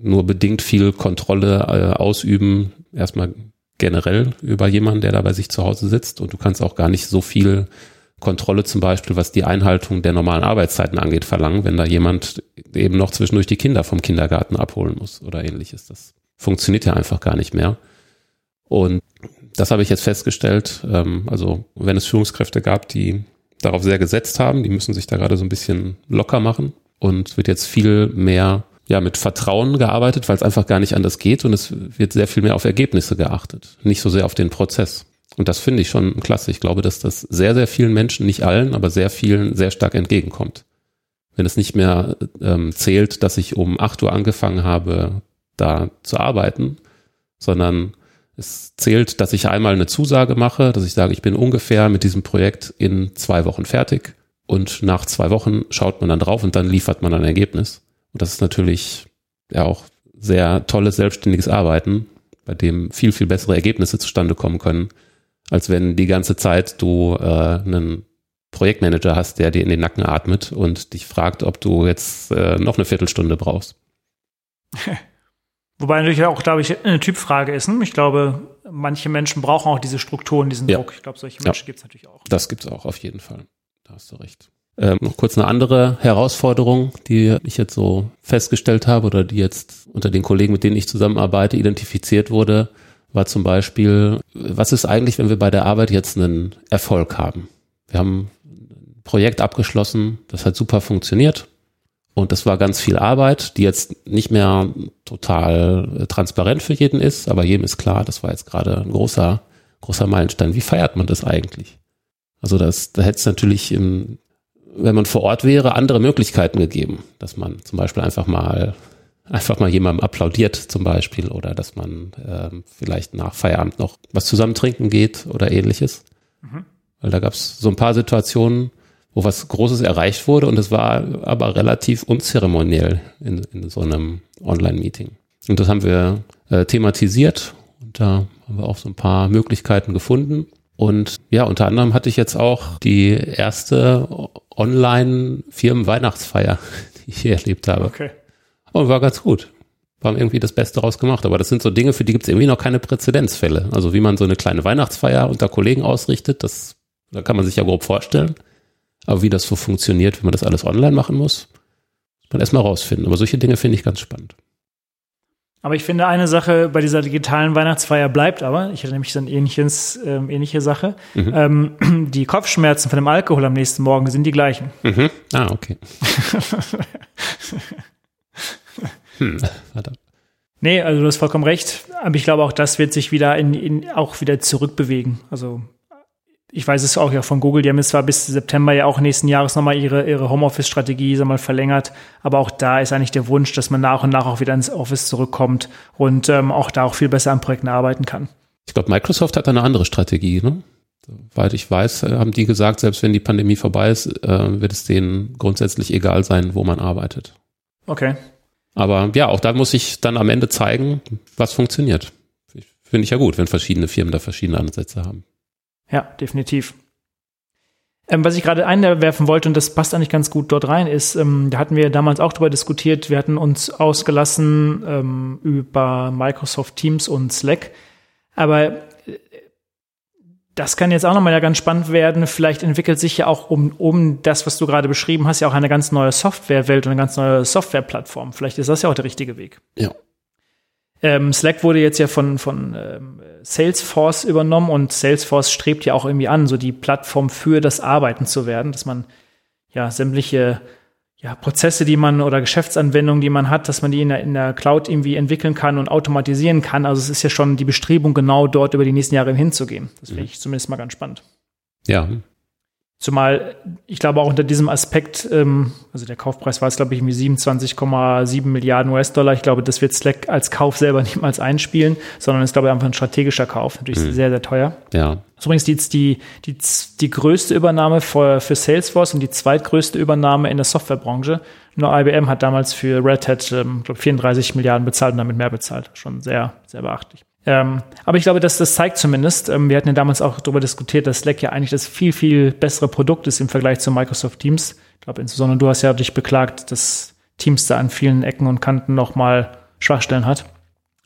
nur 0.00 0.24
bedingt 0.26 0.62
viel 0.62 0.92
Kontrolle 0.92 1.66
äh, 1.68 1.96
ausüben, 1.96 2.72
erstmal 2.92 3.34
generell 3.78 4.30
über 4.42 4.66
jemanden, 4.68 5.00
der 5.00 5.12
da 5.12 5.22
bei 5.22 5.32
sich 5.32 5.48
zu 5.48 5.64
Hause 5.64 5.88
sitzt. 5.88 6.20
Und 6.20 6.32
du 6.32 6.36
kannst 6.36 6.62
auch 6.62 6.74
gar 6.74 6.88
nicht 6.88 7.06
so 7.06 7.20
viel 7.20 7.66
Kontrolle 8.20 8.64
zum 8.64 8.80
Beispiel, 8.80 9.16
was 9.16 9.30
die 9.30 9.44
Einhaltung 9.44 10.02
der 10.02 10.12
normalen 10.12 10.42
Arbeitszeiten 10.42 10.98
angeht, 10.98 11.24
verlangen, 11.24 11.64
wenn 11.64 11.76
da 11.76 11.84
jemand 11.84 12.42
eben 12.74 12.96
noch 12.96 13.12
zwischendurch 13.12 13.46
die 13.46 13.56
Kinder 13.56 13.84
vom 13.84 14.02
Kindergarten 14.02 14.56
abholen 14.56 14.96
muss 14.98 15.22
oder 15.22 15.44
ähnliches. 15.44 15.86
Das 15.86 16.14
funktioniert 16.36 16.84
ja 16.84 16.94
einfach 16.94 17.20
gar 17.20 17.36
nicht 17.36 17.54
mehr. 17.54 17.76
Und 18.64 19.00
das 19.54 19.70
habe 19.70 19.82
ich 19.82 19.88
jetzt 19.88 20.02
festgestellt. 20.02 20.84
Ähm, 20.90 21.24
also 21.26 21.64
wenn 21.74 21.96
es 21.96 22.06
Führungskräfte 22.06 22.60
gab, 22.60 22.88
die 22.88 23.24
darauf 23.62 23.82
sehr 23.82 23.98
gesetzt 23.98 24.40
haben, 24.40 24.62
die 24.62 24.70
müssen 24.70 24.94
sich 24.94 25.06
da 25.06 25.16
gerade 25.16 25.36
so 25.36 25.44
ein 25.44 25.48
bisschen 25.48 25.96
locker 26.08 26.40
machen 26.40 26.72
und 26.98 27.36
wird 27.36 27.48
jetzt 27.48 27.66
viel 27.66 28.08
mehr 28.08 28.64
ja 28.88 29.00
mit 29.00 29.16
Vertrauen 29.16 29.78
gearbeitet, 29.78 30.28
weil 30.28 30.36
es 30.36 30.42
einfach 30.42 30.66
gar 30.66 30.80
nicht 30.80 30.94
anders 30.94 31.18
geht 31.18 31.44
und 31.44 31.52
es 31.52 31.72
wird 31.72 32.12
sehr 32.12 32.26
viel 32.26 32.42
mehr 32.42 32.54
auf 32.54 32.64
Ergebnisse 32.64 33.16
geachtet, 33.16 33.76
nicht 33.82 34.00
so 34.00 34.08
sehr 34.08 34.24
auf 34.24 34.34
den 34.34 34.50
Prozess. 34.50 35.04
Und 35.36 35.48
das 35.48 35.58
finde 35.58 35.82
ich 35.82 35.90
schon 35.90 36.18
klasse. 36.20 36.50
Ich 36.50 36.58
glaube, 36.58 36.82
dass 36.82 36.98
das 36.98 37.20
sehr, 37.20 37.54
sehr 37.54 37.66
vielen 37.66 37.92
Menschen, 37.92 38.26
nicht 38.26 38.42
allen, 38.42 38.74
aber 38.74 38.90
sehr 38.90 39.10
vielen 39.10 39.54
sehr 39.54 39.70
stark 39.70 39.94
entgegenkommt. 39.94 40.64
Wenn 41.36 41.46
es 41.46 41.56
nicht 41.56 41.76
mehr 41.76 42.16
ähm, 42.40 42.72
zählt, 42.72 43.22
dass 43.22 43.36
ich 43.36 43.56
um 43.56 43.78
acht 43.78 44.02
Uhr 44.02 44.12
angefangen 44.12 44.64
habe, 44.64 45.22
da 45.56 45.90
zu 46.02 46.18
arbeiten, 46.18 46.78
sondern 47.38 47.92
es 48.36 48.74
zählt, 48.76 49.20
dass 49.20 49.32
ich 49.32 49.48
einmal 49.48 49.74
eine 49.74 49.86
Zusage 49.86 50.34
mache, 50.34 50.72
dass 50.72 50.84
ich 50.84 50.94
sage, 50.94 51.12
ich 51.12 51.22
bin 51.22 51.36
ungefähr 51.36 51.88
mit 51.88 52.04
diesem 52.04 52.22
Projekt 52.22 52.72
in 52.78 53.14
zwei 53.14 53.44
Wochen 53.44 53.64
fertig 53.64 54.14
und 54.46 54.82
nach 54.82 55.04
zwei 55.04 55.30
Wochen 55.30 55.64
schaut 55.70 56.00
man 56.00 56.08
dann 56.08 56.20
drauf 56.20 56.42
und 56.42 56.56
dann 56.56 56.68
liefert 56.68 57.02
man 57.02 57.14
ein 57.14 57.24
Ergebnis. 57.24 57.82
Und 58.12 58.22
das 58.22 58.34
ist 58.34 58.40
natürlich 58.40 59.06
ja 59.52 59.64
auch 59.64 59.84
sehr 60.18 60.66
tolles 60.66 60.96
selbstständiges 60.96 61.48
Arbeiten, 61.48 62.06
bei 62.44 62.54
dem 62.54 62.90
viel, 62.90 63.12
viel 63.12 63.26
bessere 63.26 63.54
Ergebnisse 63.54 63.98
zustande 63.98 64.34
kommen 64.34 64.58
können, 64.58 64.88
als 65.50 65.68
wenn 65.68 65.96
die 65.96 66.06
ganze 66.06 66.36
Zeit 66.36 66.80
du 66.80 67.16
äh, 67.20 67.24
einen 67.24 68.04
Projektmanager 68.50 69.14
hast, 69.14 69.38
der 69.38 69.50
dir 69.50 69.62
in 69.62 69.68
den 69.68 69.80
Nacken 69.80 70.04
atmet 70.04 70.52
und 70.52 70.92
dich 70.94 71.06
fragt, 71.06 71.42
ob 71.42 71.60
du 71.60 71.86
jetzt 71.86 72.30
äh, 72.30 72.56
noch 72.56 72.78
eine 72.78 72.84
Viertelstunde 72.84 73.36
brauchst. 73.36 73.76
Wobei 75.78 76.00
natürlich 76.00 76.24
auch, 76.24 76.42
glaube 76.42 76.60
ich, 76.60 76.84
eine 76.84 76.98
Typfrage 76.98 77.54
ist. 77.54 77.68
Ne? 77.68 77.78
Ich 77.82 77.92
glaube, 77.92 78.40
manche 78.68 79.08
Menschen 79.08 79.42
brauchen 79.42 79.70
auch 79.70 79.78
diese 79.78 79.98
Strukturen, 79.98 80.50
diesen 80.50 80.68
ja. 80.68 80.76
Druck. 80.76 80.92
Ich 80.96 81.02
glaube, 81.02 81.18
solche 81.18 81.42
Menschen 81.42 81.62
ja. 81.62 81.66
gibt 81.66 81.78
es 81.78 81.84
natürlich 81.84 82.08
auch. 82.08 82.24
Das 82.28 82.48
gibt 82.48 82.64
es 82.64 82.70
auch, 82.70 82.84
auf 82.84 82.96
jeden 82.98 83.20
Fall. 83.20 83.46
Da 83.84 83.94
hast 83.94 84.10
du 84.10 84.16
recht. 84.16 84.50
Ähm, 84.80 84.98
noch 85.00 85.16
kurz 85.16 85.36
eine 85.36 85.48
andere 85.48 85.98
Herausforderung, 86.00 86.92
die 87.08 87.36
ich 87.42 87.56
jetzt 87.56 87.74
so 87.74 88.10
festgestellt 88.22 88.86
habe 88.86 89.06
oder 89.08 89.24
die 89.24 89.36
jetzt 89.36 89.88
unter 89.92 90.08
den 90.08 90.22
Kollegen, 90.22 90.52
mit 90.52 90.62
denen 90.62 90.76
ich 90.76 90.88
zusammenarbeite, 90.88 91.56
identifiziert 91.56 92.30
wurde, 92.30 92.68
war 93.12 93.26
zum 93.26 93.42
Beispiel, 93.42 94.20
was 94.34 94.70
ist 94.70 94.84
eigentlich, 94.84 95.18
wenn 95.18 95.30
wir 95.30 95.38
bei 95.38 95.50
der 95.50 95.66
Arbeit 95.66 95.90
jetzt 95.90 96.16
einen 96.16 96.54
Erfolg 96.70 97.18
haben? 97.18 97.48
Wir 97.88 97.98
haben 97.98 98.30
ein 98.44 99.02
Projekt 99.02 99.40
abgeschlossen, 99.40 100.18
das 100.28 100.46
hat 100.46 100.54
super 100.54 100.80
funktioniert 100.80 101.48
und 102.14 102.30
das 102.30 102.46
war 102.46 102.56
ganz 102.56 102.80
viel 102.80 102.98
Arbeit, 102.98 103.56
die 103.56 103.62
jetzt 103.62 104.06
nicht 104.06 104.30
mehr 104.30 104.68
total 105.04 106.06
transparent 106.08 106.62
für 106.62 106.74
jeden 106.74 107.00
ist, 107.00 107.28
aber 107.28 107.44
jedem 107.44 107.64
ist 107.64 107.78
klar, 107.78 108.04
das 108.04 108.22
war 108.22 108.30
jetzt 108.30 108.46
gerade 108.46 108.78
ein 108.78 108.92
großer, 108.92 109.42
großer 109.80 110.06
Meilenstein. 110.06 110.54
Wie 110.54 110.60
feiert 110.60 110.94
man 110.94 111.06
das 111.06 111.24
eigentlich? 111.24 111.78
Also 112.40 112.58
das, 112.58 112.92
da 112.92 113.02
hätte 113.02 113.18
es 113.18 113.26
natürlich 113.26 113.72
im, 113.72 114.18
wenn 114.78 114.94
man 114.94 115.06
vor 115.06 115.22
Ort 115.22 115.44
wäre, 115.44 115.74
andere 115.74 116.00
Möglichkeiten 116.00 116.58
gegeben, 116.58 117.04
dass 117.18 117.36
man 117.36 117.56
zum 117.64 117.78
Beispiel 117.78 118.02
einfach 118.02 118.26
mal 118.26 118.74
einfach 119.30 119.58
mal 119.58 119.68
jemandem 119.68 120.02
applaudiert 120.02 120.56
zum 120.56 120.84
Beispiel 120.84 121.28
oder 121.28 121.54
dass 121.54 121.76
man 121.76 122.12
ähm, 122.26 122.64
vielleicht 122.66 123.14
nach 123.14 123.34
Feierabend 123.34 123.78
noch 123.78 123.98
was 124.12 124.26
zusammen 124.26 124.54
trinken 124.54 124.88
geht 124.88 125.26
oder 125.28 125.52
ähnliches. 125.52 126.04
Mhm. 126.40 126.64
Weil 127.00 127.10
da 127.10 127.18
gab 127.18 127.34
es 127.34 127.58
so 127.58 127.68
ein 127.68 127.76
paar 127.76 127.94
Situationen, 127.94 128.70
wo 129.14 129.24
was 129.24 129.48
Großes 129.48 129.80
erreicht 129.82 130.26
wurde 130.28 130.46
und 130.46 130.58
es 130.58 130.70
war 130.70 131.04
aber 131.22 131.56
relativ 131.56 132.02
unzeremoniell 132.02 133.00
in, 133.20 133.42
in 133.52 133.68
so 133.68 133.80
einem 133.80 134.20
Online-Meeting. 134.42 135.10
Und 135.48 135.60
das 135.60 135.68
haben 135.68 135.82
wir 135.82 136.22
äh, 136.50 136.64
thematisiert 136.64 137.54
und 137.80 138.00
da 138.00 138.26
haben 138.46 138.58
wir 138.58 138.64
auch 138.64 138.76
so 138.76 138.88
ein 138.88 138.94
paar 138.94 139.28
Möglichkeiten 139.28 139.94
gefunden. 139.94 140.46
Und 140.76 141.16
ja, 141.30 141.42
unter 141.44 141.66
anderem 141.66 141.92
hatte 141.92 142.08
ich 142.08 142.16
jetzt 142.16 142.36
auch 142.36 142.78
die 142.78 143.10
erste 143.10 144.08
Online-Firmen-Weihnachtsfeier, 144.58 146.58
die 147.06 147.10
ich 147.10 147.22
hier 147.22 147.32
erlebt 147.32 147.68
habe. 147.68 147.86
Okay. 147.86 148.10
Und 148.72 148.88
war 148.88 149.00
ganz 149.00 149.22
gut. 149.22 149.50
Wir 150.00 150.08
haben 150.08 150.18
irgendwie 150.18 150.40
das 150.40 150.52
Beste 150.52 150.80
draus 150.80 150.98
gemacht. 150.98 151.26
Aber 151.26 151.38
das 151.38 151.48
sind 151.48 151.62
so 151.62 151.70
Dinge, 151.70 151.92
für 151.92 152.04
die 152.04 152.12
gibt 152.12 152.24
es 152.24 152.28
irgendwie 152.28 152.46
noch 152.46 152.58
keine 152.58 152.78
Präzedenzfälle. 152.78 153.68
Also 153.72 153.92
wie 153.92 154.00
man 154.00 154.16
so 154.16 154.24
eine 154.24 154.36
kleine 154.36 154.64
Weihnachtsfeier 154.64 155.28
unter 155.28 155.48
Kollegen 155.48 155.82
ausrichtet, 155.82 156.42
das 156.42 156.76
da 157.10 157.22
kann 157.22 157.36
man 157.36 157.46
sich 157.46 157.56
ja 157.56 157.64
grob 157.64 157.84
vorstellen. 157.84 158.34
Aber 159.06 159.22
wie 159.22 159.30
das 159.30 159.44
so 159.44 159.56
funktioniert, 159.56 160.18
wenn 160.18 160.26
man 160.26 160.32
das 160.32 160.44
alles 160.44 160.64
online 160.64 160.92
machen 160.92 161.16
muss, 161.16 161.48
muss 162.20 162.32
man 162.32 162.40
erstmal 162.40 162.62
rausfinden. 162.62 163.06
Aber 163.06 163.16
solche 163.16 163.38
Dinge 163.38 163.56
finde 163.56 163.76
ich 163.76 163.84
ganz 163.84 164.00
spannend. 164.00 164.34
Aber 165.60 165.74
ich 165.74 165.82
finde, 165.82 166.06
eine 166.06 166.28
Sache 166.28 166.68
bei 166.68 166.80
dieser 166.80 167.02
digitalen 167.02 167.54
Weihnachtsfeier 167.54 168.08
bleibt 168.08 168.42
aber, 168.42 168.70
ich 168.72 168.84
hatte 168.84 168.92
nämlich 168.92 169.12
so 169.12 169.18
eine 169.18 169.30
ähnliches, 169.30 169.98
ähm, 170.04 170.30
ähnliche 170.30 170.60
Sache, 170.60 170.94
mhm. 171.14 171.32
ähm, 171.34 172.10
die 172.10 172.26
Kopfschmerzen 172.26 172.90
von 172.90 172.96
dem 172.96 173.08
Alkohol 173.08 173.44
am 173.44 173.54
nächsten 173.54 173.82
Morgen 173.82 174.08
sind 174.08 174.22
die 174.24 174.30
gleichen. 174.30 174.70
Mhm. 174.82 175.10
Ah, 175.32 175.48
okay. 175.50 175.76
Hm, 179.18 179.40
verdammt. 179.72 179.98
Nee, 180.60 180.80
also 180.80 181.00
du 181.00 181.06
hast 181.06 181.16
vollkommen 181.16 181.44
recht. 181.44 181.84
Aber 182.02 182.16
ich 182.16 182.24
glaube, 182.24 182.42
auch 182.42 182.52
das 182.52 182.78
wird 182.78 182.92
sich 182.92 183.12
wieder 183.12 183.36
in, 183.36 183.54
in 183.54 183.90
auch 183.90 184.20
wieder 184.20 184.40
zurückbewegen. 184.40 185.20
Also 185.30 185.62
ich 186.50 186.66
weiß 186.66 186.82
es 186.82 186.96
auch 186.96 187.12
ja 187.12 187.22
von 187.22 187.40
Google, 187.40 187.62
die 187.62 187.68
haben 187.68 187.76
jetzt 187.76 187.90
zwar 187.90 188.02
bis 188.02 188.26
September 188.26 188.72
ja 188.72 188.86
auch 188.86 189.00
nächsten 189.00 189.28
Jahres 189.28 189.54
nochmal 189.54 189.76
ihre, 189.76 190.08
ihre 190.08 190.30
Homeoffice-Strategie 190.30 191.14
sag 191.16 191.26
mal, 191.26 191.38
verlängert, 191.38 191.92
aber 192.22 192.38
auch 192.38 192.50
da 192.50 192.80
ist 192.80 192.92
eigentlich 192.92 193.10
der 193.10 193.28
Wunsch, 193.28 193.52
dass 193.52 193.70
man 193.70 193.80
nach 193.80 194.02
und 194.02 194.10
nach 194.10 194.26
auch 194.26 194.40
wieder 194.40 194.54
ins 194.54 194.70
Office 194.70 195.08
zurückkommt 195.08 195.68
und 195.98 196.28
ähm, 196.28 196.50
auch 196.50 196.70
da 196.70 196.84
auch 196.84 196.94
viel 196.94 197.08
besser 197.08 197.32
an 197.32 197.40
Projekten 197.40 197.68
arbeiten 197.68 198.06
kann. 198.06 198.28
Ich 198.66 198.74
glaube, 198.74 198.90
Microsoft 198.90 199.36
hat 199.36 199.48
eine 199.48 199.62
andere 199.62 199.84
Strategie, 199.84 200.40
ne? 200.42 200.62
Soweit 201.34 201.54
ich 201.54 201.70
weiß, 201.70 202.02
äh, 202.02 202.10
haben 202.12 202.32
die 202.32 202.44
gesagt, 202.44 202.80
selbst 202.80 203.02
wenn 203.02 203.12
die 203.12 203.20
Pandemie 203.20 203.56
vorbei 203.56 203.90
ist, 203.90 204.06
äh, 204.24 204.60
wird 204.60 204.72
es 204.72 204.84
denen 204.84 205.34
grundsätzlich 205.38 205.92
egal 205.92 206.24
sein, 206.24 206.54
wo 206.54 206.64
man 206.64 206.80
arbeitet. 206.80 207.34
Okay. 207.86 208.14
Aber 208.74 209.10
ja, 209.14 209.28
auch 209.28 209.40
da 209.40 209.52
muss 209.52 209.74
ich 209.74 210.00
dann 210.00 210.16
am 210.16 210.28
Ende 210.28 210.48
zeigen, 210.48 211.00
was 211.36 211.52
funktioniert. 211.52 212.12
Finde 212.84 213.04
ich 213.04 213.10
ja 213.10 213.16
gut, 213.16 213.38
wenn 213.38 213.46
verschiedene 213.46 213.88
Firmen 213.88 214.12
da 214.12 214.18
verschiedene 214.18 214.58
Ansätze 214.58 215.02
haben. 215.02 215.24
Ja, 215.90 216.02
definitiv. 216.20 216.74
Ähm, 218.08 218.24
was 218.24 218.36
ich 218.36 218.42
gerade 218.42 218.66
einwerfen 218.66 219.28
wollte, 219.28 219.48
und 219.48 219.56
das 219.56 219.74
passt 219.74 219.94
eigentlich 219.94 220.08
ganz 220.08 220.30
gut 220.30 220.50
dort 220.50 220.66
rein, 220.66 220.86
ist, 220.86 221.14
ähm, 221.14 221.48
da 221.50 221.58
hatten 221.58 221.76
wir 221.76 221.90
damals 221.90 222.20
auch 222.20 222.32
drüber 222.32 222.50
diskutiert, 222.50 223.10
wir 223.10 223.18
hatten 223.18 223.36
uns 223.36 223.70
ausgelassen 223.70 224.82
ähm, 224.86 225.38
über 225.42 226.10
Microsoft 226.10 226.76
Teams 226.76 227.08
und 227.08 227.32
Slack. 227.32 227.70
Aber 228.34 228.76
das 230.58 230.76
kann 230.76 230.90
jetzt 230.90 231.06
auch 231.06 231.14
nochmal 231.14 231.32
ja 231.32 231.40
ganz 231.40 231.58
spannend 231.58 231.92
werden. 231.92 232.26
Vielleicht 232.26 232.62
entwickelt 232.62 232.98
sich 232.98 233.18
ja 233.18 233.26
auch 233.26 233.50
um, 233.50 233.74
um 233.78 234.22
das, 234.22 234.46
was 234.46 234.58
du 234.58 234.66
gerade 234.66 234.88
beschrieben 234.88 235.26
hast, 235.26 235.40
ja 235.40 235.48
auch 235.48 235.54
eine 235.54 235.68
ganz 235.68 235.92
neue 235.92 236.10
Softwarewelt 236.10 236.86
und 236.86 236.92
eine 236.92 237.00
ganz 237.00 237.16
neue 237.16 237.44
Softwareplattform. 237.44 238.32
Vielleicht 238.32 238.58
ist 238.58 238.68
das 238.68 238.82
ja 238.82 238.90
auch 238.90 238.94
der 238.94 239.04
richtige 239.04 239.36
Weg. 239.36 239.60
Ja. 239.76 239.92
Ähm, 241.02 241.32
Slack 241.32 241.62
wurde 241.62 241.80
jetzt 241.80 241.98
ja 241.98 242.06
von, 242.06 242.38
von 242.38 242.74
ähm, 242.76 243.20
Salesforce 243.42 244.24
übernommen 244.24 244.70
und 244.70 244.92
Salesforce 244.92 245.52
strebt 245.52 245.84
ja 245.84 245.94
auch 245.94 246.04
irgendwie 246.04 246.28
an, 246.28 246.46
so 246.46 246.56
die 246.56 246.72
Plattform 246.72 247.30
für 247.30 247.60
das 247.60 247.80
Arbeiten 247.80 248.26
zu 248.26 248.46
werden, 248.46 248.72
dass 248.72 248.84
man 248.84 249.04
ja 249.70 249.90
sämtliche 249.90 250.60
ja, 251.20 251.34
Prozesse, 251.34 251.84
die 251.84 251.96
man 251.96 252.20
oder 252.20 252.40
Geschäftsanwendungen, 252.40 253.20
die 253.20 253.30
man 253.30 253.50
hat, 253.50 253.68
dass 253.68 253.82
man 253.82 253.90
die 253.90 254.02
in 254.02 254.08
der, 254.08 254.20
in 254.20 254.34
der 254.34 254.52
Cloud 254.52 254.88
irgendwie 254.88 255.16
entwickeln 255.16 255.54
kann 255.54 255.78
und 255.78 255.88
automatisieren 255.88 256.62
kann. 256.62 256.86
Also 256.86 257.00
es 257.00 257.10
ist 257.10 257.22
ja 257.22 257.30
schon 257.30 257.56
die 257.56 257.64
Bestrebung, 257.64 258.14
genau 258.14 258.46
dort 258.46 258.74
über 258.74 258.84
die 258.84 258.92
nächsten 258.92 259.16
Jahre 259.16 259.34
hinzugehen. 259.34 259.90
Das 260.00 260.10
finde 260.10 260.22
mhm. 260.22 260.26
ich 260.26 260.40
zumindest 260.40 260.68
mal 260.68 260.76
ganz 260.76 260.92
spannend. 260.92 261.24
Ja, 261.86 262.08
Zumal 263.00 263.54
ich 263.86 264.00
glaube 264.00 264.20
auch 264.20 264.26
unter 264.26 264.42
diesem 264.42 264.68
Aspekt, 264.68 265.28
ähm, 265.30 265.72
also 265.92 266.04
der 266.04 266.16
Kaufpreis 266.16 266.60
war 266.60 266.68
jetzt 266.68 266.76
glaube 266.76 266.94
ich 266.94 267.00
irgendwie 267.00 267.14
27,7 267.14 268.44
Milliarden 268.46 268.92
US-Dollar. 268.92 269.34
Ich 269.34 269.42
glaube, 269.42 269.62
das 269.62 269.80
wird 269.80 269.94
Slack 269.94 270.28
als 270.28 270.50
Kauf 270.50 270.76
selber 270.76 271.02
niemals 271.14 271.38
einspielen, 271.38 271.96
sondern 272.18 272.42
ist 272.42 272.54
glaube 272.54 272.68
ich 272.68 272.72
einfach 272.72 272.86
ein 272.86 272.92
strategischer 272.92 273.46
Kauf. 273.46 273.76
Natürlich 273.76 274.00
mhm. 274.00 274.12
sehr, 274.12 274.30
sehr 274.30 274.42
teuer. 274.42 274.76
Ja. 274.92 275.18
Das 275.36 275.42
ist 275.42 275.46
übrigens 275.46 275.64
die, 275.64 275.76
die, 275.76 276.18
die, 276.44 276.58
die 277.00 277.10
größte 277.10 277.54
Übernahme 277.54 278.00
für, 278.00 278.40
für 278.40 278.56
Salesforce 278.56 279.14
und 279.14 279.20
die 279.20 279.30
zweitgrößte 279.30 279.96
Übernahme 279.96 280.50
in 280.50 280.56
der 280.56 280.64
Softwarebranche. 280.64 281.40
Nur 281.76 281.96
IBM 281.96 282.28
hat 282.28 282.42
damals 282.42 282.72
für 282.72 283.04
Red 283.04 283.28
Hat, 283.28 283.52
ähm, 283.52 283.84
glaube 283.84 284.00
34 284.00 284.56
Milliarden 284.56 284.84
bezahlt 284.84 285.12
und 285.12 285.18
damit 285.18 285.36
mehr 285.36 285.50
bezahlt. 285.50 285.90
Schon 285.94 286.20
sehr, 286.20 286.54
sehr 286.66 286.82
beachtlich. 286.82 287.24
Ähm, 287.48 287.82
aber 288.04 288.18
ich 288.18 288.24
glaube, 288.24 288.40
dass 288.40 288.58
das 288.58 288.74
zeigt 288.74 288.98
zumindest, 288.98 289.48
ähm, 289.48 289.70
wir 289.70 289.78
hatten 289.78 289.88
ja 289.88 289.94
damals 289.94 290.20
auch 290.20 290.38
darüber 290.38 290.60
diskutiert, 290.60 291.06
dass 291.06 291.20
Slack 291.20 291.40
ja 291.40 291.48
eigentlich 291.48 291.70
das 291.70 291.86
viel, 291.86 292.12
viel 292.12 292.52
bessere 292.52 292.88
Produkt 292.88 293.26
ist 293.26 293.40
im 293.40 293.48
Vergleich 293.48 293.78
zu 293.78 293.90
Microsoft 293.90 294.40
Teams. 294.40 294.76
Ich 294.96 295.00
glaube, 295.00 295.22
insbesondere 295.22 295.56
du 295.56 295.66
hast 295.66 295.80
ja 295.80 295.94
dich 295.94 296.12
beklagt, 296.12 296.70
dass 296.70 297.14
Teams 297.38 297.66
da 297.66 297.78
an 297.78 297.88
vielen 297.88 298.22
Ecken 298.22 298.46
und 298.46 298.60
Kanten 298.60 298.94
nochmal 298.94 299.56
Schwachstellen 299.78 300.26
hat. 300.26 300.44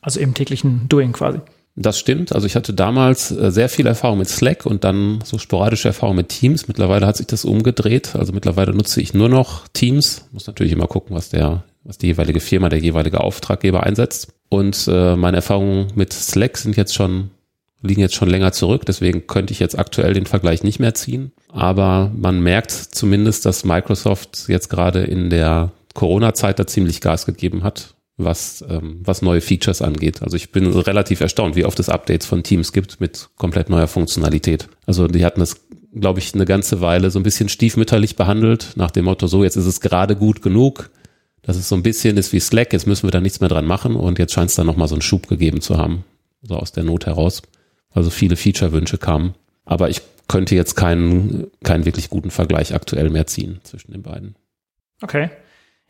Also 0.01 0.19
im 0.19 0.35
täglichen 0.35 0.89
Doing 0.89 1.13
quasi. 1.13 1.39
Das 1.77 1.97
stimmt. 1.97 2.35
Also 2.35 2.49
ich 2.49 2.57
hatte 2.57 2.75
damals 2.75 3.31
äh, 3.31 3.53
sehr 3.53 3.69
viel 3.69 3.87
Erfahrung 3.87 4.19
mit 4.19 4.29
Slack 4.29 4.67
und 4.67 4.83
dann 4.83 5.21
so 5.23 5.39
sporadische 5.39 5.87
Erfahrung 5.87 6.17
mit 6.17 6.29
Teams. 6.29 6.67
Mittlerweile 6.67 7.07
hat 7.07 7.19
sich 7.19 7.29
das 7.29 7.45
umgedreht. 7.45 8.17
Also 8.17 8.33
mittlerweile 8.33 8.75
nutze 8.75 9.01
ich 9.01 9.15
nur 9.15 9.29
noch 9.29 9.69
Teams. 9.69 10.27
Muss 10.33 10.49
natürlich 10.49 10.73
immer 10.73 10.89
gucken, 10.89 11.15
was 11.15 11.29
der, 11.29 11.63
was 11.85 11.99
die 11.99 12.07
jeweilige 12.07 12.40
Firma, 12.40 12.68
der 12.68 12.79
jeweilige 12.79 13.21
Auftraggeber 13.21 13.83
einsetzt. 13.83 14.33
Und 14.49 14.88
äh, 14.88 15.16
meine 15.16 15.38
Erfahrungen 15.38 15.88
mit 15.95 16.12
Slack 16.12 16.59
sind 16.59 16.77
jetzt 16.77 16.95
schon, 16.95 17.31
liegen 17.83 18.01
jetzt 18.01 18.14
schon 18.14 18.29
länger 18.29 18.53
zurück, 18.53 18.85
deswegen 18.87 19.27
könnte 19.27 19.53
ich 19.53 19.59
jetzt 19.59 19.79
aktuell 19.79 20.14
den 20.14 20.27
Vergleich 20.27 20.62
nicht 20.62 20.79
mehr 20.79 20.95
ziehen. 20.95 21.33
Aber 21.49 22.12
man 22.16 22.40
merkt 22.40 22.71
zumindest, 22.71 23.47
dass 23.47 23.64
Microsoft 23.64 24.45
jetzt 24.49 24.68
gerade 24.68 25.03
in 25.03 25.31
der 25.31 25.73
Corona-Zeit 25.95 26.59
da 26.59 26.66
ziemlich 26.66 27.01
Gas 27.01 27.27
gegeben 27.27 27.64
hat, 27.64 27.95
was, 28.16 28.64
ähm, 28.68 29.01
was 29.05 29.23
neue 29.23 29.40
Features 29.40 29.83
angeht. 29.83 30.23
Also 30.23 30.37
ich 30.37 30.53
bin 30.53 30.66
relativ 30.66 31.21
erstaunt, 31.21 31.57
wie 31.57 31.64
oft 31.64 31.81
es 31.81 31.88
Updates 31.88 32.27
von 32.27 32.42
Teams 32.42 32.73
gibt 32.73 33.01
mit 33.01 33.29
komplett 33.37 33.68
neuer 33.68 33.88
Funktionalität. 33.88 34.68
Also 34.87 35.09
die 35.09 35.25
hatten 35.25 35.40
das, 35.40 35.57
glaube 35.95 36.21
ich, 36.21 36.35
eine 36.35 36.45
ganze 36.45 36.81
Weile 36.81 37.11
so 37.11 37.18
ein 37.18 37.25
bisschen 37.25 37.49
stiefmütterlich 37.49 38.16
behandelt, 38.16 38.73
nach 38.77 38.90
dem 38.90 39.07
Motto, 39.07 39.27
so 39.27 39.42
jetzt 39.42 39.57
ist 39.57 39.66
es 39.66 39.81
gerade 39.81 40.14
gut 40.14 40.40
genug 40.40 40.90
dass 41.43 41.57
es 41.57 41.69
so 41.69 41.75
ein 41.75 41.83
bisschen 41.83 42.17
ist 42.17 42.33
wie 42.33 42.41
Slack, 42.41 42.73
jetzt 42.73 42.87
müssen 42.87 43.07
wir 43.07 43.11
da 43.11 43.21
nichts 43.21 43.41
mehr 43.41 43.49
dran 43.49 43.67
machen 43.67 43.97
und 43.97 44.19
jetzt 44.19 44.33
scheint 44.33 44.51
es 44.51 44.57
da 44.57 44.65
nochmal 44.65 44.89
so 44.89 44.95
einen 44.95 45.03
Schub 45.03 45.29
gegeben 45.29 45.61
zu 45.61 45.77
haben, 45.77 46.05
so 46.43 46.57
aus 46.57 46.73
der 46.73 46.85
Not 46.85 47.07
heraus. 47.07 47.43
Also 47.91 48.11
viele 48.11 48.37
Feature-Wünsche 48.37 48.99
kamen. 48.99 49.35
Aber 49.65 49.91
ich 49.91 50.01
könnte 50.29 50.55
jetzt 50.55 50.77
keinen, 50.77 51.51
keinen 51.63 51.85
wirklich 51.85 52.09
guten 52.09 52.31
Vergleich 52.31 52.75
aktuell 52.75 53.11
mehr 53.11 53.27
ziehen 53.27 53.61
zwischen 53.65 53.93
den 53.93 54.03
beiden. 54.03 54.37
Okay. 55.03 55.31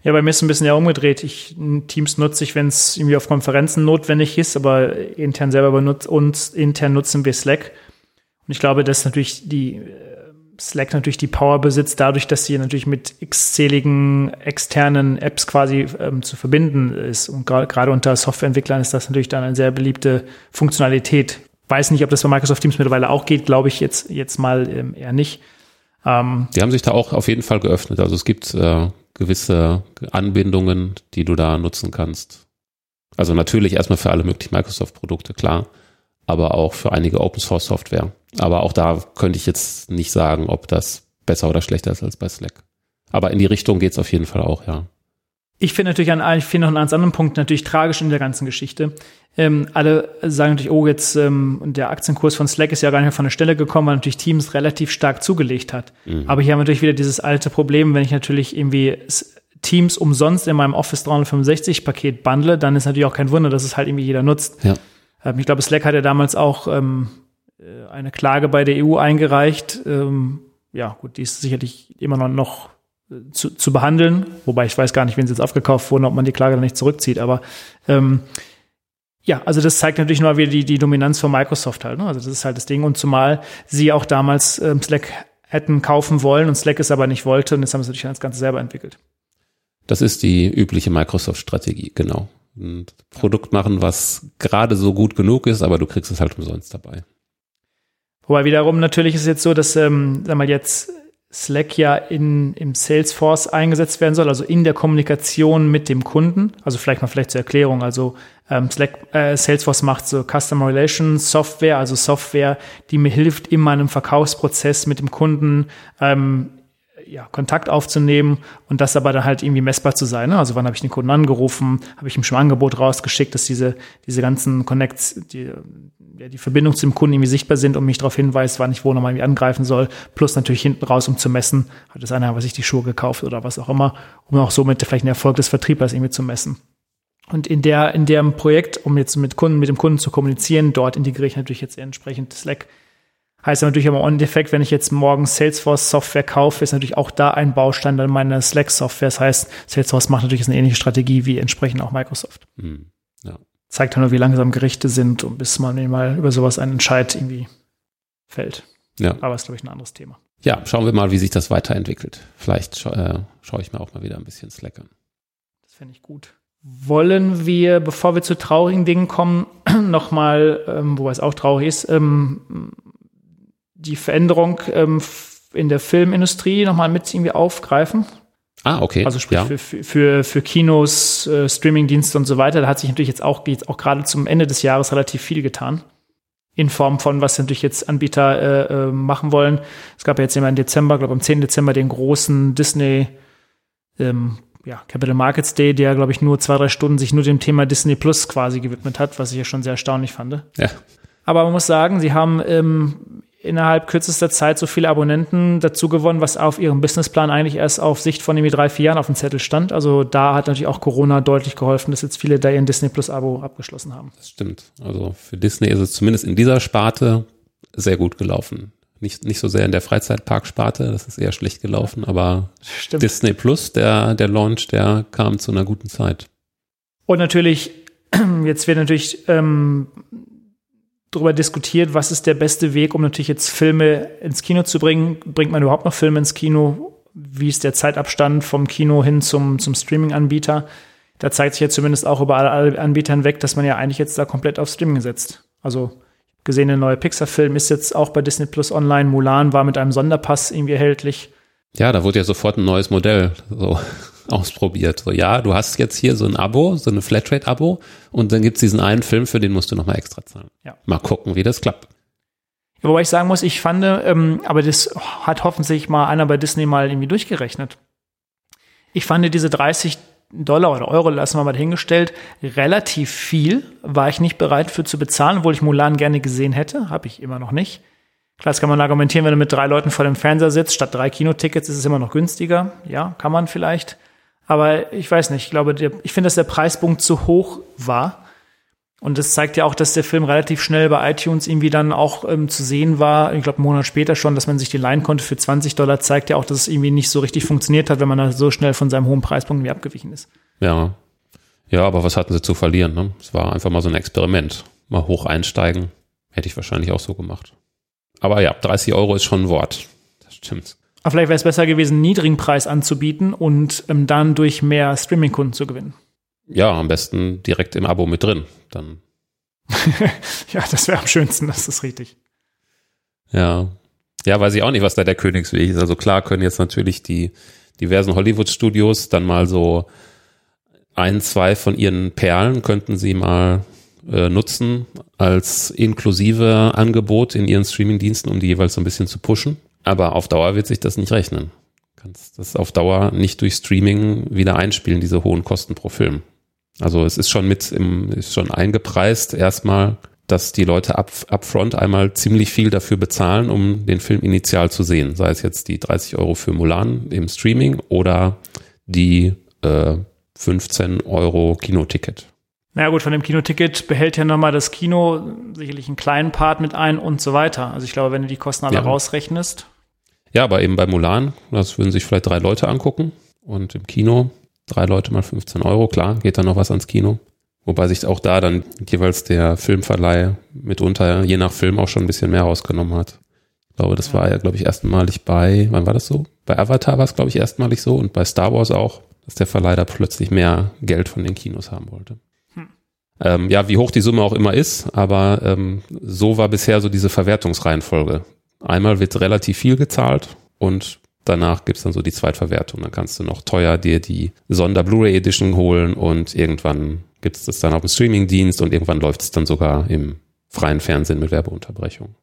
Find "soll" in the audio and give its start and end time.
104.14-104.28, 129.66-129.88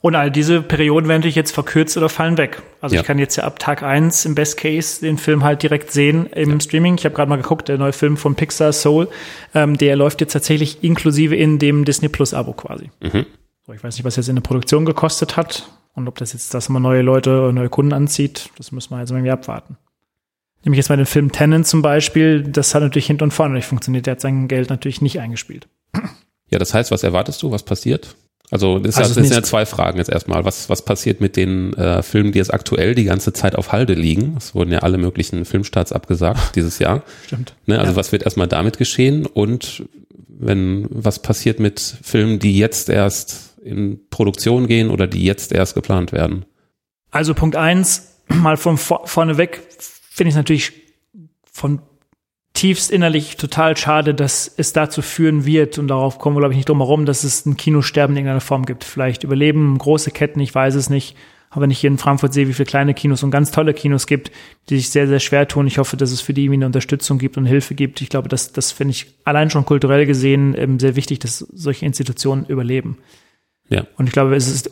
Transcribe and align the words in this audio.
Und 0.00 0.14
all 0.14 0.30
diese 0.30 0.62
Perioden 0.62 1.08
werden 1.08 1.20
natürlich 1.20 1.34
jetzt 1.34 1.50
verkürzt 1.50 1.96
oder 1.96 2.08
fallen 2.08 2.38
weg. 2.38 2.62
Also 2.80 2.94
ja. 2.94 3.00
ich 3.00 3.06
kann 3.06 3.18
jetzt 3.18 3.36
ja 3.36 3.44
ab 3.44 3.58
Tag 3.58 3.82
eins 3.82 4.24
im 4.24 4.34
Best 4.36 4.56
Case 4.56 5.00
den 5.00 5.18
Film 5.18 5.42
halt 5.42 5.62
direkt 5.62 5.90
sehen 5.90 6.26
im 6.26 6.52
ja. 6.52 6.60
Streaming. 6.60 6.96
Ich 6.96 7.04
habe 7.04 7.14
gerade 7.14 7.28
mal 7.28 7.36
geguckt, 7.36 7.68
der 7.68 7.78
neue 7.78 7.92
Film 7.92 8.16
von 8.16 8.36
Pixar 8.36 8.72
Soul, 8.72 9.08
ähm, 9.54 9.76
der 9.76 9.96
läuft 9.96 10.20
jetzt 10.20 10.32
tatsächlich 10.32 10.84
inklusive 10.84 11.34
in 11.34 11.58
dem 11.58 11.84
Disney 11.84 12.08
Plus 12.08 12.32
Abo 12.32 12.52
quasi. 12.52 12.90
Mhm. 13.00 13.26
So, 13.66 13.72
ich 13.72 13.82
weiß 13.82 13.96
nicht, 13.96 14.04
was 14.04 14.16
jetzt 14.16 14.28
in 14.28 14.36
der 14.36 14.42
Produktion 14.42 14.84
gekostet 14.84 15.36
hat 15.36 15.68
und 15.94 16.06
ob 16.06 16.16
das 16.16 16.32
jetzt, 16.32 16.54
dass 16.54 16.68
man 16.68 16.80
neue 16.80 17.02
Leute, 17.02 17.50
neue 17.52 17.68
Kunden 17.68 17.92
anzieht, 17.92 18.50
das 18.56 18.70
müssen 18.70 18.94
wir 18.94 19.00
jetzt 19.00 19.10
irgendwie 19.10 19.32
abwarten. 19.32 19.76
Nämlich 20.64 20.78
jetzt 20.78 20.90
mal 20.90 20.96
den 20.96 21.06
Film 21.06 21.32
Tenant 21.32 21.66
zum 21.66 21.82
Beispiel, 21.82 22.42
das 22.42 22.74
hat 22.74 22.82
natürlich 22.82 23.06
hinten 23.06 23.24
und 23.24 23.30
vorne 23.32 23.54
nicht 23.54 23.66
funktioniert. 23.66 24.06
Der 24.06 24.12
hat 24.12 24.20
sein 24.20 24.48
Geld 24.48 24.70
natürlich 24.70 25.00
nicht 25.00 25.20
eingespielt. 25.20 25.68
Ja, 26.50 26.58
das 26.58 26.72
heißt, 26.72 26.90
was 26.90 27.02
erwartest 27.02 27.42
du? 27.42 27.50
Was 27.50 27.62
passiert? 27.62 28.16
Also 28.50 28.78
das, 28.78 28.96
also 28.96 29.14
das 29.14 29.28
sind 29.28 29.34
ja 29.34 29.42
zwei 29.42 29.66
Fragen 29.66 29.98
jetzt 29.98 30.10
erstmal. 30.10 30.44
Was, 30.44 30.70
was 30.70 30.82
passiert 30.82 31.20
mit 31.20 31.36
den 31.36 31.74
äh, 31.74 32.02
Filmen, 32.02 32.32
die 32.32 32.38
jetzt 32.38 32.52
aktuell 32.52 32.94
die 32.94 33.04
ganze 33.04 33.32
Zeit 33.32 33.56
auf 33.56 33.72
Halde 33.72 33.94
liegen? 33.94 34.36
Es 34.38 34.54
wurden 34.54 34.72
ja 34.72 34.78
alle 34.80 34.96
möglichen 34.96 35.44
Filmstarts 35.44 35.92
abgesagt 35.92 36.40
dieses 36.56 36.78
Jahr. 36.78 37.02
Stimmt. 37.26 37.54
Ne, 37.66 37.78
also 37.78 37.92
ja. 37.92 37.96
was 37.96 38.12
wird 38.12 38.22
erstmal 38.22 38.48
damit 38.48 38.78
geschehen? 38.78 39.26
Und 39.26 39.84
wenn 40.28 40.86
was 40.90 41.20
passiert 41.20 41.60
mit 41.60 41.80
Filmen, 41.80 42.38
die 42.38 42.56
jetzt 42.58 42.88
erst 42.88 43.58
in 43.62 44.00
Produktion 44.08 44.66
gehen 44.66 44.88
oder 44.88 45.06
die 45.06 45.24
jetzt 45.24 45.52
erst 45.52 45.74
geplant 45.74 46.12
werden? 46.12 46.46
Also 47.10 47.34
Punkt 47.34 47.56
eins, 47.56 48.14
mal 48.28 48.56
von 48.56 48.78
vorneweg 48.78 49.60
finde 50.10 50.28
ich 50.28 50.34
es 50.34 50.36
natürlich 50.36 50.72
von 51.52 51.80
tiefst 52.58 52.90
innerlich 52.90 53.36
total 53.36 53.76
schade, 53.76 54.14
dass 54.14 54.52
es 54.56 54.72
dazu 54.72 55.00
führen 55.00 55.46
wird, 55.46 55.78
und 55.78 55.86
darauf 55.86 56.18
kommen 56.18 56.34
wir, 56.34 56.40
glaube 56.40 56.54
ich, 56.54 56.58
nicht 56.58 56.68
drum 56.68 56.78
herum, 56.78 57.06
dass 57.06 57.22
es 57.22 57.46
ein 57.46 57.56
Kinosterben 57.56 58.16
in 58.16 58.18
irgendeiner 58.18 58.40
Form 58.40 58.66
gibt. 58.66 58.82
Vielleicht 58.82 59.22
überleben 59.22 59.78
große 59.78 60.10
Ketten, 60.10 60.40
ich 60.40 60.52
weiß 60.52 60.74
es 60.74 60.90
nicht. 60.90 61.16
Aber 61.50 61.62
wenn 61.62 61.70
ich 61.70 61.78
hier 61.78 61.88
in 61.88 61.98
Frankfurt 61.98 62.34
sehe, 62.34 62.48
wie 62.48 62.52
viele 62.52 62.66
kleine 62.66 62.94
Kinos 62.94 63.22
und 63.22 63.30
ganz 63.30 63.52
tolle 63.52 63.74
Kinos 63.74 64.08
gibt, 64.08 64.32
die 64.68 64.76
sich 64.76 64.90
sehr, 64.90 65.06
sehr 65.06 65.20
schwer 65.20 65.46
tun, 65.46 65.68
ich 65.68 65.78
hoffe, 65.78 65.96
dass 65.96 66.10
es 66.10 66.20
für 66.20 66.34
die 66.34 66.50
eine 66.50 66.66
Unterstützung 66.66 67.18
gibt 67.18 67.36
und 67.38 67.46
Hilfe 67.46 67.76
gibt. 67.76 68.00
Ich 68.00 68.08
glaube, 68.08 68.28
das, 68.28 68.52
das 68.52 68.72
finde 68.72 68.90
ich 68.90 69.06
allein 69.24 69.50
schon 69.50 69.64
kulturell 69.64 70.04
gesehen 70.04 70.56
ähm, 70.58 70.80
sehr 70.80 70.96
wichtig, 70.96 71.20
dass 71.20 71.38
solche 71.38 71.86
Institutionen 71.86 72.44
überleben. 72.44 72.98
Ja. 73.68 73.86
Und 73.96 74.08
ich 74.08 74.12
glaube, 74.12 74.34
es 74.34 74.48
ist 74.48 74.70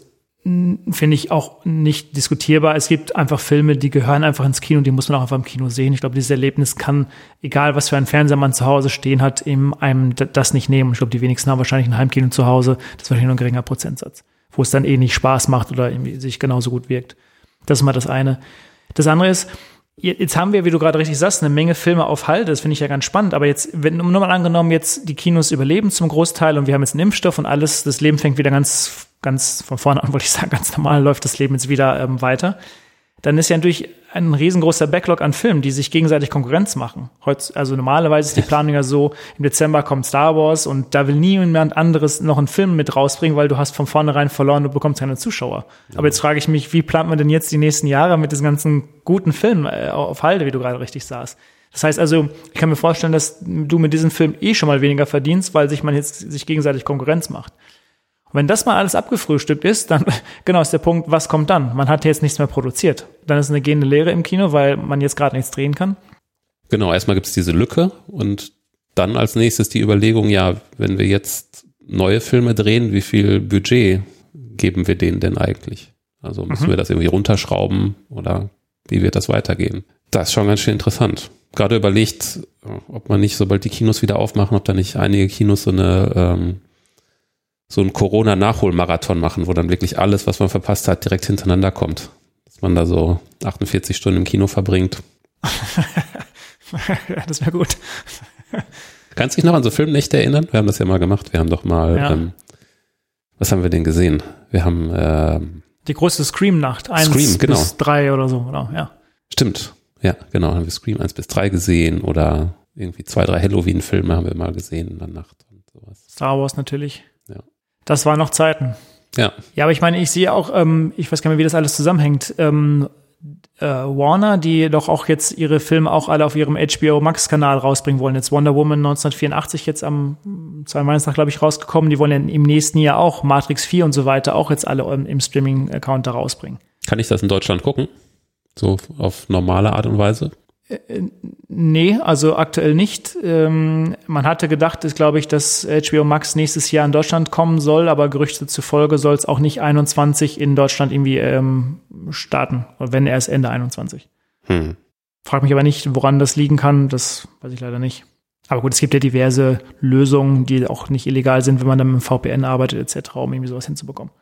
finde 0.90 1.14
ich 1.14 1.32
auch 1.32 1.64
nicht 1.64 2.16
diskutierbar. 2.16 2.76
Es 2.76 2.86
gibt 2.86 3.16
einfach 3.16 3.40
Filme, 3.40 3.76
die 3.76 3.90
gehören 3.90 4.22
einfach 4.22 4.44
ins 4.44 4.60
Kino, 4.60 4.80
die 4.80 4.92
muss 4.92 5.08
man 5.08 5.18
auch 5.18 5.22
einfach 5.22 5.36
im 5.36 5.44
Kino 5.44 5.68
sehen. 5.68 5.92
Ich 5.92 6.00
glaube, 6.00 6.14
dieses 6.14 6.30
Erlebnis 6.30 6.76
kann, 6.76 7.08
egal 7.42 7.74
was 7.74 7.88
für 7.88 7.96
ein 7.96 8.06
Fernseher 8.06 8.36
man 8.36 8.52
zu 8.52 8.64
Hause 8.64 8.88
stehen 8.88 9.22
hat, 9.22 9.42
eben 9.42 9.74
einem 9.74 10.14
das 10.14 10.54
nicht 10.54 10.68
nehmen. 10.68 10.92
Ich 10.92 10.98
glaube, 10.98 11.10
die 11.10 11.20
wenigsten 11.20 11.50
haben 11.50 11.58
wahrscheinlich 11.58 11.88
ein 11.88 11.96
Heimkino 11.96 12.28
zu 12.28 12.46
Hause. 12.46 12.76
Das 12.96 13.04
ist 13.04 13.10
wahrscheinlich 13.10 13.26
nur 13.26 13.34
ein 13.34 13.38
geringer 13.38 13.62
Prozentsatz, 13.62 14.22
wo 14.52 14.62
es 14.62 14.70
dann 14.70 14.84
eh 14.84 14.96
nicht 14.96 15.14
Spaß 15.14 15.48
macht 15.48 15.72
oder 15.72 15.90
irgendwie 15.90 16.16
sich 16.16 16.38
genauso 16.38 16.70
gut 16.70 16.88
wirkt. 16.88 17.16
Das 17.66 17.80
ist 17.80 17.82
mal 17.82 17.92
das 17.92 18.06
eine. 18.06 18.38
Das 18.94 19.08
andere 19.08 19.28
ist, 19.28 19.48
Jetzt 19.98 20.36
haben 20.36 20.52
wir, 20.52 20.66
wie 20.66 20.70
du 20.70 20.78
gerade 20.78 20.98
richtig 20.98 21.16
sagst, 21.16 21.42
eine 21.42 21.48
Menge 21.48 21.74
Filme 21.74 22.04
auf 22.04 22.28
Halde. 22.28 22.52
Das 22.52 22.60
finde 22.60 22.74
ich 22.74 22.80
ja 22.80 22.86
ganz 22.86 23.06
spannend. 23.06 23.32
Aber 23.32 23.46
jetzt, 23.46 23.70
wenn 23.72 23.96
nur 23.96 24.20
mal 24.20 24.30
angenommen, 24.30 24.70
jetzt 24.70 25.08
die 25.08 25.14
Kinos 25.14 25.52
überleben 25.52 25.90
zum 25.90 26.08
Großteil 26.08 26.58
und 26.58 26.66
wir 26.66 26.74
haben 26.74 26.82
jetzt 26.82 26.92
einen 26.92 27.00
Impfstoff 27.00 27.38
und 27.38 27.46
alles, 27.46 27.82
das 27.82 28.02
Leben 28.02 28.18
fängt 28.18 28.36
wieder 28.36 28.50
ganz, 28.50 29.08
ganz 29.22 29.62
von 29.62 29.78
vorne 29.78 30.02
an, 30.02 30.12
wollte 30.12 30.24
ich 30.24 30.32
sagen, 30.32 30.50
ganz 30.50 30.76
normal 30.76 31.02
läuft 31.02 31.24
das 31.24 31.38
Leben 31.38 31.54
jetzt 31.54 31.68
wieder 31.68 32.00
ähm, 32.00 32.22
weiter 32.22 32.58
dann 33.22 33.38
ist 33.38 33.48
ja 33.48 33.56
natürlich 33.56 33.88
ein 34.12 34.34
riesengroßer 34.34 34.86
Backlog 34.86 35.20
an 35.20 35.32
Filmen, 35.32 35.60
die 35.60 35.70
sich 35.70 35.90
gegenseitig 35.90 36.30
Konkurrenz 36.30 36.76
machen. 36.76 37.10
Heutz, 37.24 37.52
also 37.54 37.74
normalerweise 37.74 38.28
ist 38.28 38.36
die 38.36 38.42
Planung 38.42 38.72
ja 38.72 38.82
so, 38.82 39.14
im 39.36 39.42
Dezember 39.42 39.82
kommt 39.82 40.06
Star 40.06 40.36
Wars 40.36 40.66
und 40.66 40.94
da 40.94 41.06
will 41.08 41.16
niemand 41.16 41.76
anderes 41.76 42.20
noch 42.20 42.38
einen 42.38 42.46
Film 42.46 42.76
mit 42.76 42.94
rausbringen, 42.94 43.36
weil 43.36 43.48
du 43.48 43.56
hast 43.56 43.74
von 43.74 43.86
vornherein 43.86 44.28
verloren, 44.28 44.62
du 44.62 44.68
bekommst 44.68 45.00
keine 45.00 45.16
Zuschauer. 45.16 45.66
Ja. 45.88 45.98
Aber 45.98 46.06
jetzt 46.06 46.20
frage 46.20 46.38
ich 46.38 46.46
mich, 46.46 46.72
wie 46.72 46.82
plant 46.82 47.08
man 47.08 47.18
denn 47.18 47.28
jetzt 47.28 47.50
die 47.50 47.58
nächsten 47.58 47.88
Jahre 47.88 48.16
mit 48.16 48.32
diesen 48.32 48.44
ganzen 48.44 48.84
guten 49.04 49.32
Filmen 49.32 49.66
äh, 49.66 49.90
auf 49.90 50.22
Halde, 50.22 50.46
wie 50.46 50.50
du 50.50 50.60
gerade 50.60 50.78
richtig 50.78 51.04
sagst? 51.04 51.36
Das 51.72 51.84
heißt 51.84 51.98
also, 51.98 52.28
ich 52.54 52.60
kann 52.60 52.68
mir 52.68 52.76
vorstellen, 52.76 53.12
dass 53.12 53.38
du 53.44 53.78
mit 53.78 53.92
diesem 53.92 54.10
Film 54.10 54.34
eh 54.40 54.54
schon 54.54 54.68
mal 54.68 54.80
weniger 54.80 55.04
verdienst, 55.04 55.52
weil 55.52 55.68
sich 55.68 55.82
man 55.82 55.94
jetzt 55.94 56.30
sich 56.30 56.46
gegenseitig 56.46 56.84
Konkurrenz 56.84 57.28
macht. 57.28 57.52
Und 58.26 58.34
wenn 58.34 58.46
das 58.46 58.66
mal 58.66 58.76
alles 58.76 58.94
abgefrühstückt 58.94 59.64
ist, 59.64 59.90
dann 59.90 60.04
genau 60.44 60.60
ist 60.60 60.72
der 60.72 60.78
Punkt, 60.78 61.10
was 61.10 61.28
kommt 61.28 61.50
dann? 61.50 61.74
Man 61.76 61.88
hat 61.88 62.04
jetzt 62.04 62.22
nichts 62.22 62.38
mehr 62.38 62.48
produziert. 62.48 63.06
Dann 63.26 63.38
ist 63.38 63.50
eine 63.50 63.60
gehende 63.60 63.86
Lehre 63.86 64.10
im 64.10 64.22
Kino, 64.22 64.52
weil 64.52 64.76
man 64.76 65.00
jetzt 65.00 65.16
gerade 65.16 65.36
nichts 65.36 65.50
drehen 65.50 65.74
kann. 65.74 65.96
Genau, 66.68 66.92
erstmal 66.92 67.14
gibt 67.14 67.26
es 67.26 67.32
diese 67.32 67.52
Lücke 67.52 67.92
und 68.08 68.52
dann 68.94 69.16
als 69.16 69.36
nächstes 69.36 69.68
die 69.68 69.80
Überlegung, 69.80 70.28
ja, 70.28 70.56
wenn 70.78 70.98
wir 70.98 71.06
jetzt 71.06 71.66
neue 71.86 72.20
Filme 72.20 72.54
drehen, 72.54 72.92
wie 72.92 73.02
viel 73.02 73.40
Budget 73.40 74.02
geben 74.56 74.88
wir 74.88 74.96
denen 74.96 75.20
denn 75.20 75.38
eigentlich? 75.38 75.92
Also 76.20 76.44
müssen 76.44 76.66
mhm. 76.66 76.70
wir 76.70 76.76
das 76.76 76.90
irgendwie 76.90 77.06
runterschrauben 77.06 77.94
oder 78.08 78.50
wie 78.88 79.02
wird 79.02 79.14
das 79.14 79.28
weitergehen? 79.28 79.84
Das 80.10 80.28
ist 80.28 80.32
schon 80.32 80.46
ganz 80.46 80.60
schön 80.60 80.72
interessant. 80.72 81.30
Gerade 81.54 81.76
überlegt, 81.76 82.40
ob 82.88 83.08
man 83.08 83.20
nicht, 83.20 83.36
sobald 83.36 83.64
die 83.64 83.70
Kinos 83.70 84.02
wieder 84.02 84.18
aufmachen, 84.18 84.56
ob 84.56 84.64
da 84.64 84.74
nicht 84.74 84.96
einige 84.96 85.28
Kinos 85.28 85.62
so 85.62 85.70
eine 85.70 86.12
ähm, 86.14 86.60
so 87.68 87.80
einen 87.80 87.92
Corona-Nachholmarathon 87.92 89.18
machen, 89.18 89.46
wo 89.46 89.52
dann 89.52 89.68
wirklich 89.68 89.98
alles, 89.98 90.26
was 90.26 90.38
man 90.38 90.48
verpasst 90.48 90.88
hat, 90.88 91.04
direkt 91.04 91.26
hintereinander 91.26 91.70
kommt. 91.70 92.10
Dass 92.44 92.62
man 92.62 92.74
da 92.74 92.86
so 92.86 93.20
48 93.44 93.96
Stunden 93.96 94.18
im 94.18 94.24
Kino 94.24 94.46
verbringt. 94.46 95.02
das 97.26 97.40
wäre 97.40 97.50
gut. 97.52 97.76
Kannst 99.14 99.36
du 99.36 99.40
dich 99.40 99.46
noch 99.46 99.54
an 99.54 99.62
so 99.62 99.70
Filmnächte 99.70 100.18
erinnern? 100.18 100.46
Wir 100.50 100.58
haben 100.58 100.66
das 100.66 100.78
ja 100.78 100.86
mal 100.86 100.98
gemacht. 100.98 101.32
Wir 101.32 101.40
haben 101.40 101.50
doch 101.50 101.64
mal, 101.64 101.96
ja. 101.96 102.12
ähm, 102.12 102.32
was 103.38 103.50
haben 103.50 103.62
wir 103.62 103.70
denn 103.70 103.84
gesehen? 103.84 104.22
Wir 104.50 104.64
haben 104.64 104.90
ähm, 104.94 105.62
die 105.88 105.94
große 105.94 106.24
Scream-Nacht, 106.24 106.90
eins 106.90 107.08
Scream, 107.08 107.38
genau. 107.38 107.58
bis 107.58 107.76
drei 107.76 108.12
oder 108.12 108.28
so, 108.28 108.38
oder? 108.48 108.70
Ja. 108.74 108.90
Stimmt. 109.32 109.74
Ja, 110.02 110.16
genau. 110.30 110.54
Haben 110.54 110.64
wir 110.64 110.70
Scream 110.70 111.00
eins 111.00 111.14
bis 111.14 111.26
drei 111.26 111.48
gesehen 111.48 112.00
oder 112.02 112.54
irgendwie 112.74 113.04
zwei, 113.04 113.24
drei 113.24 113.40
Halloween-Filme 113.40 114.14
haben 114.14 114.26
wir 114.26 114.36
mal 114.36 114.52
gesehen 114.52 114.88
in 114.88 114.98
der 114.98 115.08
Nacht 115.08 115.46
und 115.50 115.64
sowas. 115.70 116.04
Star 116.10 116.38
Wars 116.38 116.56
natürlich. 116.56 117.04
Das 117.86 118.04
waren 118.04 118.18
noch 118.18 118.30
Zeiten. 118.30 118.76
Ja. 119.16 119.32
Ja, 119.54 119.64
aber 119.64 119.72
ich 119.72 119.80
meine, 119.80 119.98
ich 119.98 120.10
sehe 120.10 120.30
auch, 120.30 120.50
ähm, 120.52 120.92
ich 120.98 121.10
weiß 121.10 121.22
gar 121.22 121.30
nicht 121.30 121.36
mehr, 121.36 121.38
wie 121.38 121.44
das 121.44 121.54
alles 121.54 121.74
zusammenhängt. 121.74 122.34
Ähm, 122.36 122.88
äh, 123.58 123.64
Warner, 123.64 124.36
die 124.36 124.68
doch 124.68 124.90
auch 124.90 125.08
jetzt 125.08 125.38
ihre 125.38 125.60
Filme 125.60 125.90
auch 125.90 126.10
alle 126.10 126.26
auf 126.26 126.36
ihrem 126.36 126.56
HBO 126.56 127.00
Max 127.00 127.28
Kanal 127.28 127.56
rausbringen 127.56 128.00
wollen. 128.00 128.14
Jetzt 128.14 128.30
Wonder 128.30 128.54
Woman 128.54 128.80
1984 128.80 129.64
jetzt 129.64 129.82
am 129.82 130.18
2. 130.66 130.80
Weihnachtstag, 130.80 131.14
glaube 131.14 131.30
ich, 131.30 131.40
rausgekommen. 131.40 131.88
Die 131.88 131.98
wollen 131.98 132.10
ja 132.10 132.34
im 132.34 132.42
nächsten 132.42 132.78
Jahr 132.78 132.98
auch 132.98 133.22
Matrix 133.22 133.64
4 133.64 133.86
und 133.86 133.92
so 133.92 134.04
weiter 134.04 134.34
auch 134.34 134.50
jetzt 134.50 134.66
alle 134.66 134.82
im, 134.92 135.06
im 135.06 135.20
Streaming-Account 135.20 136.06
da 136.06 136.10
rausbringen. 136.10 136.58
Kann 136.86 136.98
ich 136.98 137.08
das 137.08 137.22
in 137.22 137.28
Deutschland 137.28 137.62
gucken? 137.62 137.88
So 138.58 138.76
auf 138.98 139.28
normale 139.28 139.72
Art 139.72 139.86
und 139.86 139.96
Weise? 139.96 140.32
Nee, 141.48 141.98
also 142.02 142.36
aktuell 142.36 142.74
nicht. 142.74 143.16
Ähm, 143.22 143.94
man 144.08 144.26
hatte 144.26 144.48
gedacht, 144.48 144.84
ist, 144.84 144.96
glaube 144.96 145.20
ich, 145.20 145.28
dass 145.28 145.64
HBO 145.64 146.02
Max 146.02 146.34
nächstes 146.34 146.72
Jahr 146.72 146.84
in 146.84 146.90
Deutschland 146.90 147.30
kommen 147.30 147.60
soll, 147.60 147.88
aber 147.88 148.08
Gerüchte 148.08 148.48
zufolge 148.48 148.98
soll 148.98 149.14
es 149.14 149.26
auch 149.26 149.38
nicht 149.38 149.60
21 149.60 150.40
in 150.40 150.56
Deutschland 150.56 150.90
irgendwie 150.90 151.18
ähm, 151.18 151.78
starten, 152.10 152.66
wenn 152.78 153.06
erst 153.06 153.28
Ende 153.28 153.48
21. 153.48 154.08
Hm. 154.42 154.76
Frag 155.24 155.44
mich 155.44 155.52
aber 155.52 155.62
nicht, 155.62 155.94
woran 155.94 156.18
das 156.18 156.34
liegen 156.34 156.56
kann, 156.56 156.88
das 156.88 157.28
weiß 157.42 157.52
ich 157.52 157.60
leider 157.60 157.78
nicht. 157.78 158.04
Aber 158.48 158.60
gut, 158.60 158.74
es 158.74 158.80
gibt 158.80 158.94
ja 158.94 159.00
diverse 159.00 159.60
Lösungen, 159.80 160.46
die 160.46 160.66
auch 160.66 160.88
nicht 160.88 161.06
illegal 161.06 161.42
sind, 161.42 161.60
wenn 161.60 161.66
man 161.68 161.78
dann 161.78 161.92
mit 161.92 162.00
dem 162.00 162.04
VPN 162.04 162.44
arbeitet 162.44 162.96
etc., 162.96 163.16
um 163.16 163.32
irgendwie 163.32 163.48
sowas 163.48 163.66
hinzubekommen. 163.66 164.12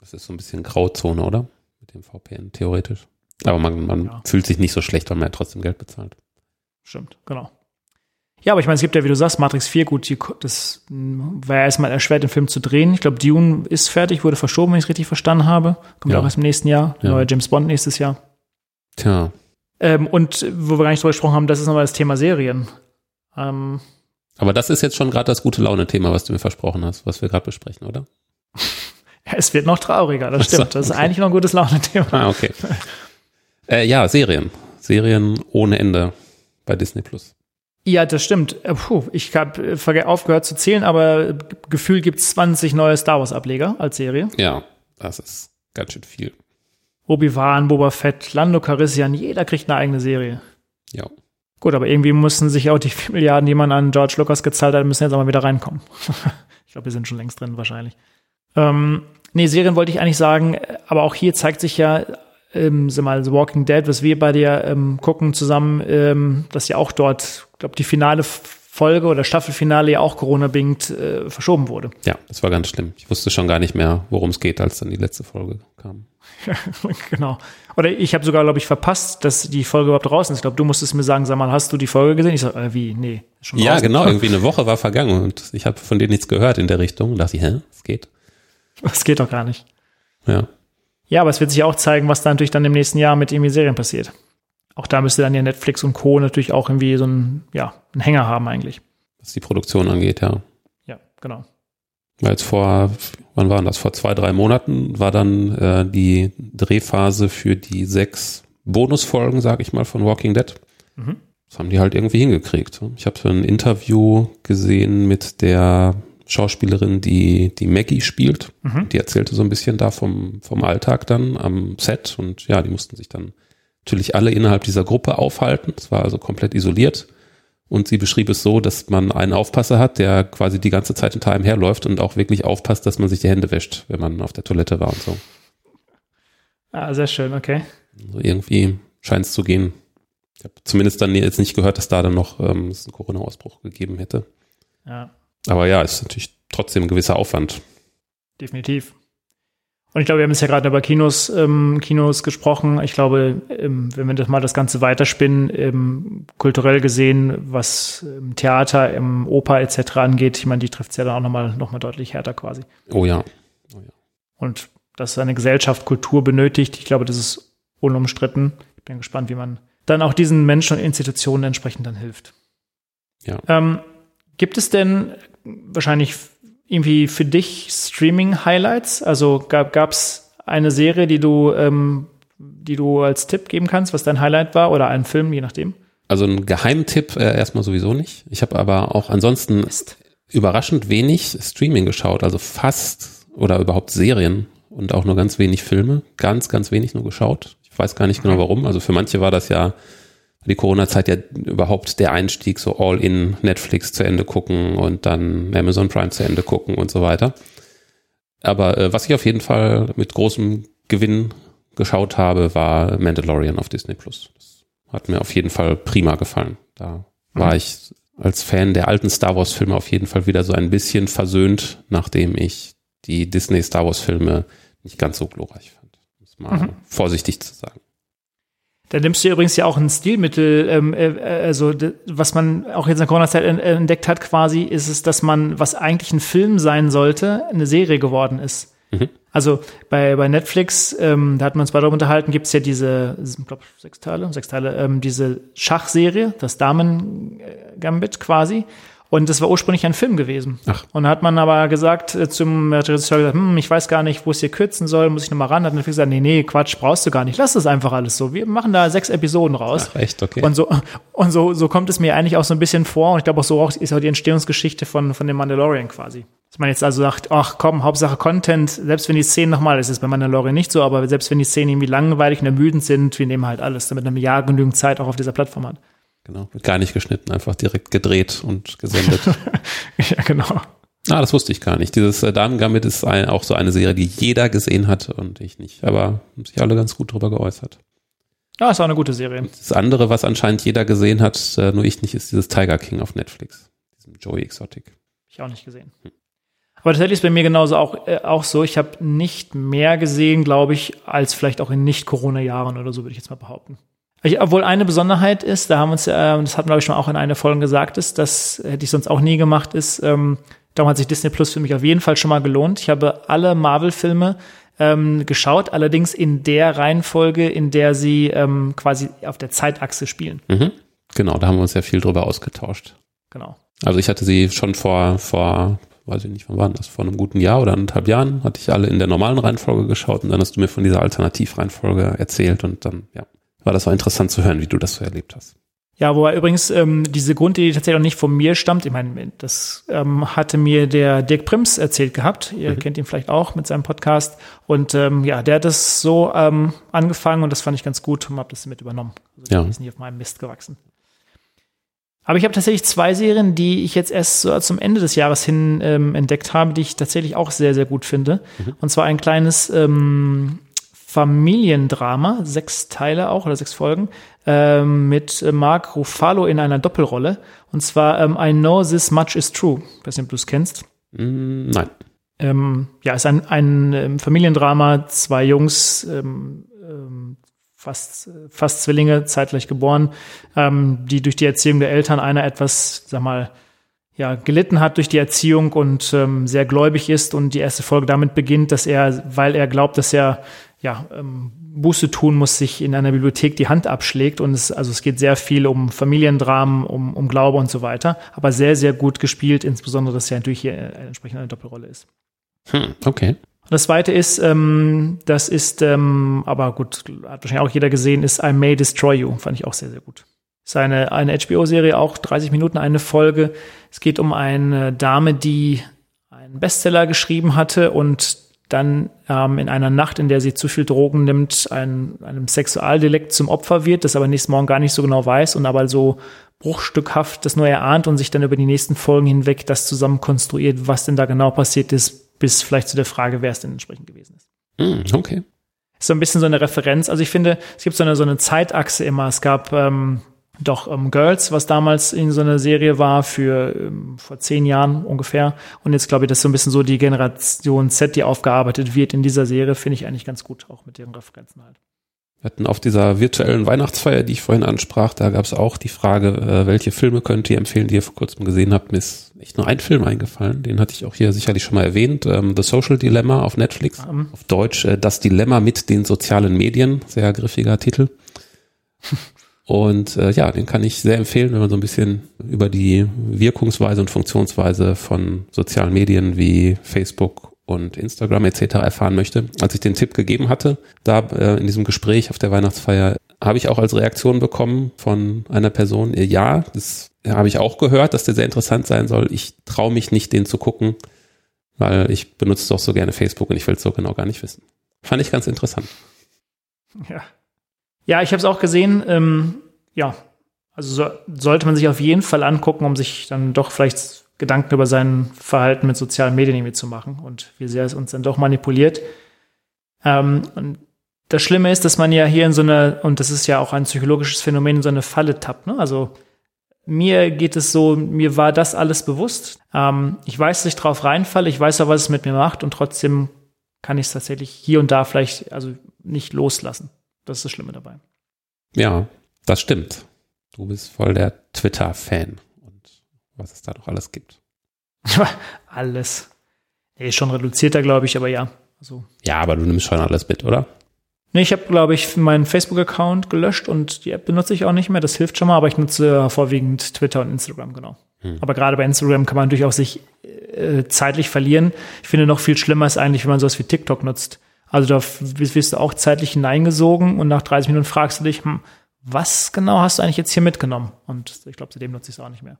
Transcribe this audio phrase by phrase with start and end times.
[0.00, 1.46] Das ist so ein bisschen Grauzone, oder?
[1.80, 3.06] Mit dem VPN, theoretisch.
[3.46, 4.22] Aber man, man ja.
[4.24, 6.16] fühlt sich nicht so schlecht, weil man ja trotzdem Geld bezahlt.
[6.82, 7.50] Stimmt, genau.
[8.42, 10.84] Ja, aber ich meine, es gibt ja, wie du sagst, Matrix 4, gut, die, das
[10.90, 12.92] war ja erstmal erschwert, den Film zu drehen.
[12.92, 15.76] Ich glaube, Dune ist fertig, wurde verschoben, wenn ich es richtig verstanden habe.
[16.00, 16.20] Kommt ja.
[16.20, 16.96] auch erst im nächsten Jahr.
[17.00, 17.10] Ja.
[17.10, 18.18] Neuer James Bond nächstes Jahr.
[18.96, 19.32] Tja.
[19.80, 22.68] Ähm, und wo wir gar nicht drüber gesprochen haben, das ist nochmal das Thema Serien.
[23.34, 23.80] Ähm,
[24.36, 27.22] aber das ist jetzt schon gerade das gute Laune-Thema, was du mir versprochen hast, was
[27.22, 28.04] wir gerade besprechen, oder?
[29.24, 30.74] es wird noch trauriger, das stimmt.
[30.74, 32.12] Das ist eigentlich noch ein gutes Laune-Thema.
[32.12, 32.52] Ah, okay.
[33.68, 34.50] Äh, ja, Serien.
[34.80, 36.12] Serien ohne Ende
[36.66, 37.34] bei Disney Plus.
[37.86, 38.56] Ja, das stimmt.
[38.64, 41.34] Äh, puh, ich habe äh, aufgehört zu zählen, aber
[41.68, 44.28] Gefühl gibt es 20 neue Star Wars Ableger als Serie.
[44.38, 44.62] Ja,
[44.98, 46.32] das ist ganz schön viel.
[47.06, 50.40] Obi-Wan, Boba Fett, Lando Calrissian, jeder kriegt eine eigene Serie.
[50.92, 51.04] Ja.
[51.60, 54.74] Gut, aber irgendwie mussten sich auch die 4 Milliarden, die man an George Lucas gezahlt
[54.74, 55.80] hat, müssen jetzt auch mal wieder reinkommen.
[56.66, 57.96] ich glaube, wir sind schon längst drin wahrscheinlich.
[58.56, 59.02] Ähm,
[59.34, 62.06] nee, Serien wollte ich eigentlich sagen, aber auch hier zeigt sich ja,
[62.54, 66.68] ähm, sag mal, The Walking Dead, was wir bei dir ähm, gucken zusammen, ähm, dass
[66.68, 71.90] ja auch dort, glaube die finale Folge oder Staffelfinale ja auch Corona-bedingt äh, verschoben wurde.
[72.04, 72.92] Ja, das war ganz schlimm.
[72.96, 76.06] Ich wusste schon gar nicht mehr, worum es geht, als dann die letzte Folge kam.
[77.10, 77.38] genau.
[77.76, 80.38] Oder ich habe sogar, glaube ich, verpasst, dass die Folge überhaupt draußen ist.
[80.38, 82.34] Ich glaube, du musstest mir sagen, sag mal, hast du die Folge gesehen?
[82.34, 82.94] Ich sage, äh, wie?
[82.94, 83.22] Nee.
[83.40, 84.04] Schon ja, genau.
[84.06, 87.16] Irgendwie eine Woche war vergangen und ich habe von denen nichts gehört in der Richtung.
[87.16, 88.08] Da dachte ich, hä, es geht.
[88.82, 89.66] Es geht doch gar nicht.
[90.26, 90.48] Ja.
[91.06, 93.32] Ja, aber es wird sich auch zeigen, was da natürlich dann im nächsten Jahr mit
[93.32, 94.12] irgendwie Serien passiert.
[94.74, 96.18] Auch da müsste dann ja Netflix und Co.
[96.18, 98.80] natürlich auch irgendwie so einen, ja, einen Hänger haben eigentlich.
[99.20, 100.40] Was die Produktion angeht, ja.
[100.86, 101.44] Ja, genau.
[102.20, 102.90] Weil jetzt vor,
[103.34, 103.78] wann waren das?
[103.78, 109.72] Vor zwei, drei Monaten war dann äh, die Drehphase für die sechs Bonusfolgen, sag ich
[109.72, 110.54] mal, von Walking Dead.
[110.96, 111.16] Mhm.
[111.48, 112.80] Das haben die halt irgendwie hingekriegt.
[112.96, 115.94] Ich habe so ein Interview gesehen mit der
[116.26, 118.52] Schauspielerin, die, die Maggie spielt.
[118.62, 118.88] Mhm.
[118.90, 122.70] Die erzählte so ein bisschen da vom, vom Alltag dann am Set und ja, die
[122.70, 123.32] mussten sich dann
[123.84, 125.74] natürlich alle innerhalb dieser Gruppe aufhalten.
[125.76, 127.06] Es war also komplett isoliert.
[127.68, 131.12] Und sie beschrieb es so, dass man einen Aufpasser hat, der quasi die ganze Zeit
[131.12, 134.20] hinter einem herläuft und auch wirklich aufpasst, dass man sich die Hände wäscht, wenn man
[134.20, 135.16] auf der Toilette war und so.
[136.72, 137.62] Ah, sehr schön, okay.
[138.06, 139.72] Also irgendwie scheint es zu gehen.
[140.36, 143.62] Ich habe zumindest dann jetzt nicht gehört, dass da dann noch ähm, es einen Corona-Ausbruch
[143.62, 144.26] gegeben hätte.
[144.86, 145.10] Ja.
[145.46, 147.60] Aber ja, ist natürlich trotzdem ein gewisser Aufwand.
[148.40, 148.94] Definitiv.
[149.94, 152.82] Und ich glaube, wir haben jetzt ja gerade über Kinos, ähm, Kinos gesprochen.
[152.82, 158.34] Ich glaube, ähm, wenn wir das mal das Ganze weiterspinnen, ähm, kulturell gesehen, was im
[158.34, 159.98] Theater, im Oper etc.
[159.98, 162.62] angeht, ich meine, die trifft es ja dann auch nochmal noch mal deutlich härter quasi.
[162.90, 163.20] Oh ja.
[163.72, 163.92] Oh ja.
[164.36, 168.52] Und dass eine Gesellschaft Kultur benötigt, ich glaube, das ist unumstritten.
[168.76, 172.34] Ich bin gespannt, wie man dann auch diesen Menschen und Institutionen entsprechend dann hilft.
[173.22, 173.38] Ja.
[173.46, 173.78] Ähm,
[174.38, 175.14] gibt es denn
[175.44, 176.14] wahrscheinlich
[176.66, 179.02] irgendwie für dich Streaming-Highlights?
[179.02, 182.06] Also gab es eine Serie, die du, ähm,
[182.38, 185.74] die du als Tipp geben kannst, was dein Highlight war oder einen Film, je nachdem?
[186.08, 188.24] Also ein Geheimtipp äh, erstmal sowieso nicht.
[188.28, 189.96] Ich habe aber auch ansonsten Mist.
[190.30, 196.02] überraschend wenig Streaming geschaut, also fast oder überhaupt Serien und auch nur ganz wenig Filme.
[196.16, 197.56] Ganz, ganz wenig nur geschaut.
[197.62, 198.66] Ich weiß gar nicht genau warum.
[198.66, 199.74] Also für manche war das ja
[200.46, 205.54] die Corona-Zeit ja überhaupt der Einstieg, so all in Netflix zu Ende gucken und dann
[205.54, 207.34] Amazon Prime zu Ende gucken und so weiter.
[208.42, 211.32] Aber äh, was ich auf jeden Fall mit großem Gewinn
[211.76, 214.30] geschaut habe, war Mandalorian auf Disney Plus.
[214.34, 216.58] Das hat mir auf jeden Fall prima gefallen.
[216.74, 217.40] Da mhm.
[217.40, 220.70] war ich als Fan der alten Star Wars Filme auf jeden Fall wieder so ein
[220.70, 222.74] bisschen versöhnt, nachdem ich
[223.06, 224.44] die Disney Star Wars Filme
[224.82, 225.98] nicht ganz so glorreich fand.
[226.18, 226.76] Um es mal mhm.
[226.86, 227.80] vorsichtig zu sagen.
[228.94, 231.72] Da nimmst du übrigens ja auch ein Stilmittel, ähm, äh, also
[232.06, 235.74] was man auch jetzt in der Corona-Zeit entdeckt hat quasi, ist es, dass man, was
[235.74, 238.72] eigentlich ein Film sein sollte, eine Serie geworden ist.
[238.92, 239.08] Mhm.
[239.32, 239.58] Also
[239.90, 243.44] bei, bei Netflix, ähm, da hat man uns beide unterhalten, gibt es ja diese, ich
[243.48, 248.64] glaube sechs Teile, sechs Teile, ähm, diese Schachserie, das Damen-Gambit quasi.
[249.14, 250.58] Und das war ursprünglich ein Film gewesen.
[250.66, 250.86] Ach.
[250.90, 254.26] Und da hat man aber gesagt äh, zum Regisseur gesagt, hm, ich weiß gar nicht,
[254.26, 255.64] wo es hier kürzen soll, muss ich nochmal ran.
[255.64, 257.38] Hat Netflix gesagt, nee, nee, Quatsch, brauchst du gar nicht.
[257.38, 258.34] Lass das einfach alles so.
[258.34, 259.88] Wir machen da sechs Episoden raus.
[259.94, 260.42] Ach, echt, okay.
[260.42, 260.68] Und so,
[261.12, 263.12] und so, so kommt es mir eigentlich auch so ein bisschen vor.
[263.12, 266.26] Und ich glaube auch so ist auch die Entstehungsgeschichte von, von dem Mandalorian quasi.
[266.50, 269.90] Dass man jetzt also sagt, ach komm, Hauptsache Content, selbst wenn die Szenen nochmal, das
[269.90, 273.16] ist bei Mandalorian nicht so, aber selbst wenn die Szenen irgendwie langweilig und ermüdend sind,
[273.20, 275.76] wir nehmen halt alles, damit man Jahr genügend Zeit auch auf dieser Plattform hat.
[276.24, 279.20] Genau, wird gar nicht geschnitten, einfach direkt gedreht und gesendet.
[279.98, 280.60] ja, genau.
[281.10, 281.94] Ah, das wusste ich gar nicht.
[281.96, 285.42] Dieses äh, Damen Gambit ist ein, auch so eine Serie, die jeder gesehen hat und
[285.42, 285.84] ich nicht.
[285.84, 287.78] Aber haben sich alle ganz gut drüber geäußert.
[288.58, 289.42] Ja, ist auch eine gute Serie.
[289.42, 292.78] Und das andere, was anscheinend jeder gesehen hat, äh, nur ich nicht, ist dieses Tiger
[292.78, 293.70] King auf Netflix.
[293.98, 294.96] Diesem Joey Exotic.
[295.28, 295.92] Ich auch nicht gesehen.
[296.02, 296.12] Hm.
[296.76, 298.62] Aber tatsächlich ist bei mir genauso auch, äh, auch so.
[298.62, 303.12] Ich habe nicht mehr gesehen, glaube ich, als vielleicht auch in Nicht-Corona-Jahren oder so, würde
[303.12, 303.76] ich jetzt mal behaupten.
[304.24, 306.84] Ich, obwohl eine Besonderheit ist, da haben wir uns, äh, das hatten wir, glaube ich,
[306.86, 310.02] schon auch in einer Folge gesagt, ist, das hätte ich sonst auch nie gemacht, ist,
[310.02, 310.38] ähm,
[310.74, 312.80] darum hat sich Disney Plus für mich auf jeden Fall schon mal gelohnt.
[312.80, 314.36] Ich habe alle Marvel-Filme
[314.78, 320.40] ähm, geschaut, allerdings in der Reihenfolge, in der sie ähm, quasi auf der Zeitachse spielen.
[320.48, 320.72] Mhm.
[321.14, 322.94] Genau, da haben wir uns ja viel drüber ausgetauscht.
[323.28, 323.56] Genau.
[323.84, 326.86] Also ich hatte sie schon vor, vor, weiß ich nicht, wann war das?
[326.86, 330.24] Vor einem guten Jahr oder anderthalb Jahren hatte ich alle in der normalen Reihenfolge geschaut
[330.24, 333.26] und dann hast du mir von dieser Alternativreihenfolge erzählt und dann, ja,
[333.64, 335.56] war das auch interessant zu hören, wie du das so erlebt hast.
[335.96, 338.84] Ja, wobei übrigens ähm, diese Grundidee tatsächlich auch nicht von mir stammt.
[338.84, 342.52] Ich meine, das ähm, hatte mir der Dirk Prims erzählt gehabt.
[342.52, 342.78] Ihr mhm.
[342.80, 344.36] kennt ihn vielleicht auch mit seinem Podcast.
[344.66, 348.28] Und ähm, ja, der hat das so ähm, angefangen und das fand ich ganz gut
[348.28, 349.12] und habe das mit übernommen.
[349.38, 349.68] Also ja.
[349.68, 350.76] ist nicht auf meinem Mist gewachsen.
[352.24, 355.44] Aber ich habe tatsächlich zwei Serien, die ich jetzt erst so zum Ende des Jahres
[355.44, 358.40] hin ähm, entdeckt habe, die ich tatsächlich auch sehr, sehr gut finde.
[358.58, 358.74] Mhm.
[358.80, 360.58] Und zwar ein kleines ähm,
[361.14, 364.08] Familiendrama, sechs Teile auch oder sechs Folgen,
[364.46, 367.38] ähm, mit Mark Ruffalo in einer Doppelrolle.
[367.70, 369.80] Und zwar ähm, I Know This Much Is True.
[370.00, 370.86] Ich weiß nicht, ob du es kennst.
[371.12, 371.88] Mm, nein.
[372.40, 377.36] Ähm, ja, ist ein, ein ähm, Familiendrama, zwei Jungs, ähm, ähm,
[377.76, 380.08] fast, fast Zwillinge, zeitgleich geboren,
[380.56, 383.50] die durch die Erziehung der Eltern einer etwas, sag mal,
[384.16, 388.06] ja, gelitten hat durch die Erziehung und ähm, sehr gläubig ist und die erste Folge
[388.06, 390.42] damit beginnt, dass er, weil er glaubt, dass er
[390.84, 394.42] ja, ähm, Buße tun muss, sich in einer Bibliothek die Hand abschlägt.
[394.42, 398.18] Und es, also es geht sehr viel um Familiendramen, um, um Glaube und so weiter.
[398.34, 402.06] Aber sehr, sehr gut gespielt, insbesondere, dass er natürlich hier eine entsprechende Doppelrolle ist.
[402.68, 403.36] Hm, okay.
[403.70, 408.42] Das zweite ist, ähm, das ist, ähm, aber gut, hat wahrscheinlich auch jeder gesehen, ist
[408.42, 409.36] I May Destroy You.
[409.38, 410.26] Fand ich auch sehr, sehr gut.
[410.66, 413.54] Ist eine, eine HBO-Serie, auch 30 Minuten eine Folge.
[413.90, 415.80] Es geht um eine Dame, die
[416.28, 420.84] einen Bestseller geschrieben hatte und dann ähm, in einer Nacht, in der sie zu viel
[420.84, 425.02] Drogen nimmt, ein, einem Sexualdelikt zum Opfer wird, das aber nächsten Morgen gar nicht so
[425.02, 426.18] genau weiß und aber so
[426.58, 430.88] bruchstückhaft das nur erahnt und sich dann über die nächsten Folgen hinweg das zusammen konstruiert,
[430.88, 434.08] was denn da genau passiert ist, bis vielleicht zu der Frage, wer es denn entsprechend
[434.08, 434.48] gewesen ist.
[434.78, 435.42] Mm, okay.
[436.00, 437.08] so ein bisschen so eine Referenz.
[437.08, 439.28] Also ich finde, es gibt so eine, so eine Zeitachse immer.
[439.28, 440.20] Es gab ähm,
[440.60, 445.04] doch ähm, Girls, was damals in so einer Serie war für ähm, vor zehn Jahren
[445.04, 445.54] ungefähr.
[445.82, 448.94] Und jetzt glaube ich, das ist so ein bisschen so die Generation Z, die aufgearbeitet
[448.94, 451.76] wird in dieser Serie, finde ich eigentlich ganz gut, auch mit ihren Referenzen halt.
[452.40, 455.88] Wir hatten auf dieser virtuellen Weihnachtsfeier, die ich vorhin ansprach, da gab es auch die
[455.88, 458.92] Frage, äh, welche Filme könnt ihr empfehlen, die ihr vor kurzem gesehen habt.
[458.92, 461.84] Mir ist echt nur ein Film eingefallen, den hatte ich auch hier sicherlich schon mal
[461.84, 462.26] erwähnt.
[462.26, 464.04] Ähm, The Social Dilemma auf Netflix.
[464.06, 464.28] Mhm.
[464.30, 467.00] Auf Deutsch äh, Das Dilemma mit den sozialen Medien.
[467.06, 468.08] Sehr griffiger Titel.
[469.66, 473.06] Und äh, ja, den kann ich sehr empfehlen, wenn man so ein bisschen über die
[473.16, 478.74] Wirkungsweise und Funktionsweise von sozialen Medien wie Facebook und Instagram etc.
[478.74, 479.46] erfahren möchte.
[479.60, 483.58] Als ich den Tipp gegeben hatte, da äh, in diesem Gespräch auf der Weihnachtsfeier, habe
[483.58, 488.12] ich auch als Reaktion bekommen von einer Person, äh, ja, das habe ich auch gehört,
[488.12, 489.28] dass der sehr interessant sein soll.
[489.32, 490.94] Ich traue mich nicht, den zu gucken,
[491.78, 494.42] weil ich benutze doch so gerne Facebook und ich will es so genau gar nicht
[494.42, 494.62] wissen.
[495.02, 495.86] Fand ich ganz interessant.
[497.08, 497.22] Ja,
[498.06, 499.02] ja ich habe es auch gesehen.
[499.06, 499.56] Ähm,
[499.94, 500.14] ja,
[500.72, 504.74] also so, sollte man sich auf jeden Fall angucken, um sich dann doch vielleicht Gedanken
[504.74, 508.24] über sein Verhalten mit sozialen Medien irgendwie zu machen und wie sehr es uns dann
[508.24, 509.00] doch manipuliert.
[510.04, 510.78] Ähm, und
[511.28, 513.72] das Schlimme ist, dass man ja hier in so eine, und das ist ja auch
[513.72, 515.66] ein psychologisches Phänomen, in so eine Falle tappt.
[515.66, 515.78] Ne?
[515.78, 516.10] Also
[516.84, 519.60] mir geht es so, mir war das alles bewusst.
[519.72, 522.64] Ähm, ich weiß, dass ich drauf reinfalle, ich weiß auch, was es mit mir macht
[522.64, 523.28] und trotzdem
[523.82, 526.90] kann ich es tatsächlich hier und da vielleicht also nicht loslassen.
[527.24, 527.98] Das ist das Schlimme dabei.
[528.74, 529.08] Ja,
[529.46, 530.04] das stimmt.
[530.52, 532.38] Du bist voll der Twitter-Fan
[533.36, 534.40] was es da noch alles gibt.
[535.66, 536.30] alles.
[536.96, 538.48] Ist schon reduzierter, glaube ich, aber ja.
[538.78, 539.04] Also.
[539.24, 540.66] Ja, aber du nimmst schon alles mit, oder?
[541.32, 544.88] Nee, ich habe, glaube ich, meinen Facebook-Account gelöscht und die App benutze ich auch nicht
[544.88, 545.00] mehr.
[545.00, 547.96] Das hilft schon mal, aber ich nutze vorwiegend Twitter und Instagram, genau.
[548.20, 548.38] Hm.
[548.40, 551.72] Aber gerade bei Instagram kann man durchaus sich äh, zeitlich verlieren.
[552.02, 554.38] Ich finde noch viel schlimmer ist eigentlich, wenn man sowas wie TikTok nutzt.
[554.74, 558.58] Also da wirst du auch zeitlich hineingesogen und nach 30 Minuten fragst du dich, hm,
[559.02, 560.90] was genau hast du eigentlich jetzt hier mitgenommen?
[561.06, 562.58] Und ich glaube, seitdem nutze ich es auch nicht mehr.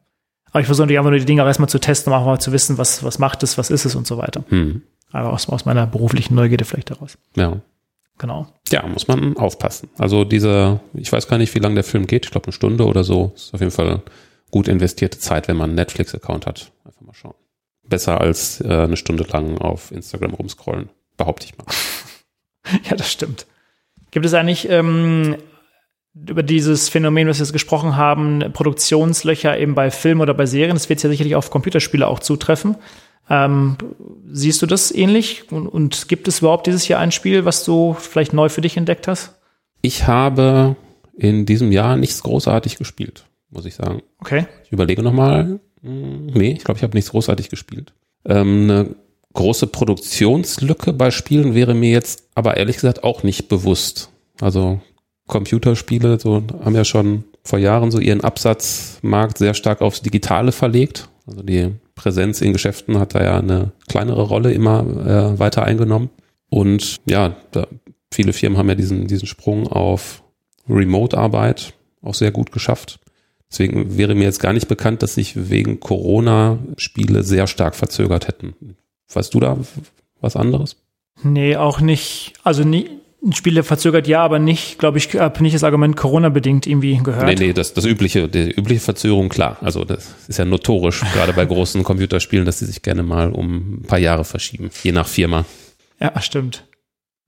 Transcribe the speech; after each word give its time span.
Aber 0.53 0.61
ich 0.61 0.67
versuche 0.67 0.85
natürlich 0.85 1.01
einfach 1.01 1.11
nur 1.11 1.19
die 1.19 1.25
Dinge 1.25 1.43
auch 1.43 1.49
erstmal 1.49 1.69
zu 1.69 1.81
testen, 1.81 2.13
um 2.13 2.21
auch 2.21 2.25
mal 2.25 2.39
zu 2.39 2.53
wissen, 2.53 2.79
was, 2.79 3.03
was 3.03 3.19
macht 3.19 3.43
es, 3.43 3.59
was 3.59 3.69
ist 3.69 3.85
es 3.85 3.97
und 3.97 4.07
so 4.07 4.17
weiter. 4.17 4.45
Hm. 4.51 4.83
Aber 5.11 5.33
aus, 5.33 5.49
aus 5.49 5.65
meiner 5.65 5.89
beruflichen 5.89 6.37
Neugierde 6.37 6.65
vielleicht 6.65 6.93
daraus. 6.93 7.19
Ja. 7.35 7.57
Genau. 8.19 8.47
Ja, 8.71 8.87
muss 8.87 9.09
man 9.09 9.37
aufpassen. 9.37 9.89
Also 9.99 10.23
diese, 10.23 10.79
ich 10.93 11.11
weiß 11.11 11.27
gar 11.27 11.39
nicht, 11.39 11.53
wie 11.57 11.59
lange 11.59 11.75
der 11.75 11.83
Film 11.83 12.07
geht. 12.07 12.27
Ich 12.27 12.31
glaube, 12.31 12.47
eine 12.47 12.53
Stunde 12.53 12.87
oder 12.87 13.03
so. 13.03 13.33
Ist 13.35 13.53
auf 13.53 13.59
jeden 13.59 13.73
Fall 13.73 14.03
gut 14.53 14.69
investierte 14.69 15.19
Zeit, 15.19 15.49
wenn 15.49 15.57
man 15.57 15.71
einen 15.71 15.75
Netflix-Account 15.75 16.47
hat. 16.47 16.71
Einfach 16.85 17.01
mal 17.01 17.13
schauen. 17.13 17.35
Besser 17.89 18.21
als 18.21 18.61
äh, 18.61 18.69
eine 18.69 18.97
Stunde 18.97 19.25
lang 19.25 19.59
auf 19.59 19.91
Instagram 19.91 20.35
rumscrollen, 20.35 20.91
behaupte 21.17 21.47
ich 21.47 21.59
mal. 21.59 21.67
ja, 22.91 22.97
das 22.97 23.11
stimmt. 23.11 23.47
Gibt 24.11 24.27
es 24.27 24.35
eigentlich 24.35 24.69
ähm, 24.69 25.37
über 26.15 26.43
dieses 26.43 26.89
Phänomen, 26.89 27.29
was 27.29 27.39
wir 27.39 27.45
jetzt 27.45 27.53
gesprochen 27.53 27.97
haben, 27.97 28.53
Produktionslöcher 28.53 29.59
eben 29.59 29.75
bei 29.75 29.91
Filmen 29.91 30.21
oder 30.21 30.35
bei 30.35 30.47
Serien, 30.47 30.75
das 30.75 30.89
wird 30.89 31.03
ja 31.03 31.11
sicherlich 31.11 31.35
auf 31.35 31.51
Computerspiele 31.51 32.07
auch 32.07 32.21
zutreffen. 32.21 32.77
Ähm, 33.29 33.77
siehst 34.31 34.63
du 34.63 34.67
das 34.67 34.95
ähnlich? 34.95 35.51
Und, 35.51 35.67
und, 35.67 36.09
gibt 36.09 36.29
es 36.29 36.41
überhaupt 36.41 36.67
dieses 36.67 36.87
Jahr 36.89 37.01
ein 37.01 37.11
Spiel, 37.11 37.45
was 37.45 37.65
du 37.65 37.95
vielleicht 37.95 38.33
neu 38.33 38.49
für 38.49 38.61
dich 38.61 38.77
entdeckt 38.77 39.09
hast? 39.09 39.35
Ich 39.81 40.07
habe 40.07 40.77
in 41.17 41.47
diesem 41.47 41.73
Jahr 41.73 41.97
nichts 41.97 42.23
großartig 42.23 42.77
gespielt, 42.77 43.25
muss 43.51 43.65
ich 43.65 43.75
sagen. 43.75 44.03
Okay. 44.19 44.47
Ich 44.65 44.73
überlege 44.73 45.03
nochmal. 45.03 45.59
Hm, 45.83 46.27
nee, 46.27 46.53
ich 46.53 46.65
glaube, 46.65 46.79
ich 46.79 46.83
habe 46.83 46.97
nichts 46.97 47.11
großartig 47.11 47.49
gespielt. 47.49 47.95
Ähm, 48.27 48.71
eine 48.71 48.95
große 49.35 49.67
Produktionslücke 49.67 50.93
bei 50.93 51.11
Spielen 51.11 51.55
wäre 51.55 51.75
mir 51.75 51.91
jetzt 51.91 52.25
aber 52.35 52.57
ehrlich 52.57 52.77
gesagt 52.77 53.05
auch 53.05 53.23
nicht 53.23 53.49
bewusst. 53.49 54.11
Also 54.41 54.81
Computerspiele 55.27 56.19
so 56.19 56.43
haben 56.65 56.75
ja 56.75 56.85
schon 56.85 57.25
vor 57.43 57.59
Jahren 57.59 57.91
so 57.91 57.99
ihren 57.99 58.23
Absatzmarkt 58.23 59.39
sehr 59.39 59.55
stark 59.55 59.83
aufs 59.83 60.03
Digitale 60.03 60.53
verlegt. 60.53 61.09
Also 61.27 61.43
die 61.43 61.73
Präsenz 61.95 62.41
in 62.41 62.53
Geschäften 62.53 62.99
hat 62.99 63.15
da 63.15 63.23
ja 63.23 63.39
eine 63.39 63.73
kleinere 63.89 64.23
Rolle 64.23 64.53
immer 64.53 64.81
äh, 64.81 65.39
weiter 65.39 65.65
eingenommen. 65.65 66.11
Und 66.51 67.01
ja, 67.07 67.37
da, 67.53 67.67
viele 68.13 68.33
Firmen 68.33 68.59
haben 68.59 68.69
ja 68.69 68.75
diesen, 68.75 69.07
diesen 69.07 69.27
Sprung 69.27 69.67
auf 69.67 70.23
Remote-Arbeit 70.69 71.75
auch 72.03 72.15
sehr 72.15 72.31
gut 72.31 72.53
geschafft. 72.53 73.01
Deswegen 73.51 73.97
wäre 73.97 74.15
mir 74.15 74.25
jetzt 74.25 74.41
gar 74.41 74.53
nicht 74.53 74.69
bekannt, 74.69 75.03
dass 75.03 75.15
sich 75.15 75.49
wegen 75.51 75.81
Corona 75.81 76.59
Spiele 76.77 77.23
sehr 77.23 77.47
stark 77.47 77.75
verzögert 77.75 78.27
hätten. 78.27 78.77
Weißt 79.13 79.35
du 79.35 79.41
da 79.41 79.59
was 80.21 80.37
anderes? 80.37 80.77
Nee, 81.23 81.57
auch 81.57 81.81
nicht. 81.81 82.35
Also 82.43 82.65
nie, 82.65 82.89
Spiele 83.33 83.63
verzögert 83.63 84.07
ja, 84.07 84.23
aber 84.23 84.39
nicht, 84.39 84.79
glaube 84.79 84.99
ich, 84.99 85.15
habe 85.15 85.43
nicht 85.43 85.55
das 85.55 85.65
Argument 85.65 85.97
Corona-bedingt 85.97 86.67
irgendwie 86.67 86.99
gehört. 86.99 87.27
Nee, 87.27 87.37
nee, 87.37 87.53
das, 87.53 87.73
das 87.73 87.87
übliche, 87.87 88.29
die 88.29 88.51
übliche 88.51 88.81
Verzögerung, 88.81 89.29
klar. 89.29 89.57
Also 89.61 89.85
das 89.85 90.15
ist 90.29 90.39
ja 90.39 90.45
notorisch, 90.45 91.01
gerade 91.15 91.33
bei 91.33 91.45
großen 91.45 91.83
Computerspielen, 91.85 92.45
dass 92.45 92.59
sie 92.59 92.67
sich 92.67 92.83
gerne 92.83 93.03
mal 93.03 93.31
um 93.31 93.77
ein 93.77 93.83
paar 93.83 93.99
Jahre 93.99 94.25
verschieben, 94.25 94.71
je 94.83 94.93
nach 94.93 95.09
Firma. 95.09 95.45
Ja, 96.01 96.21
stimmt. 96.21 96.65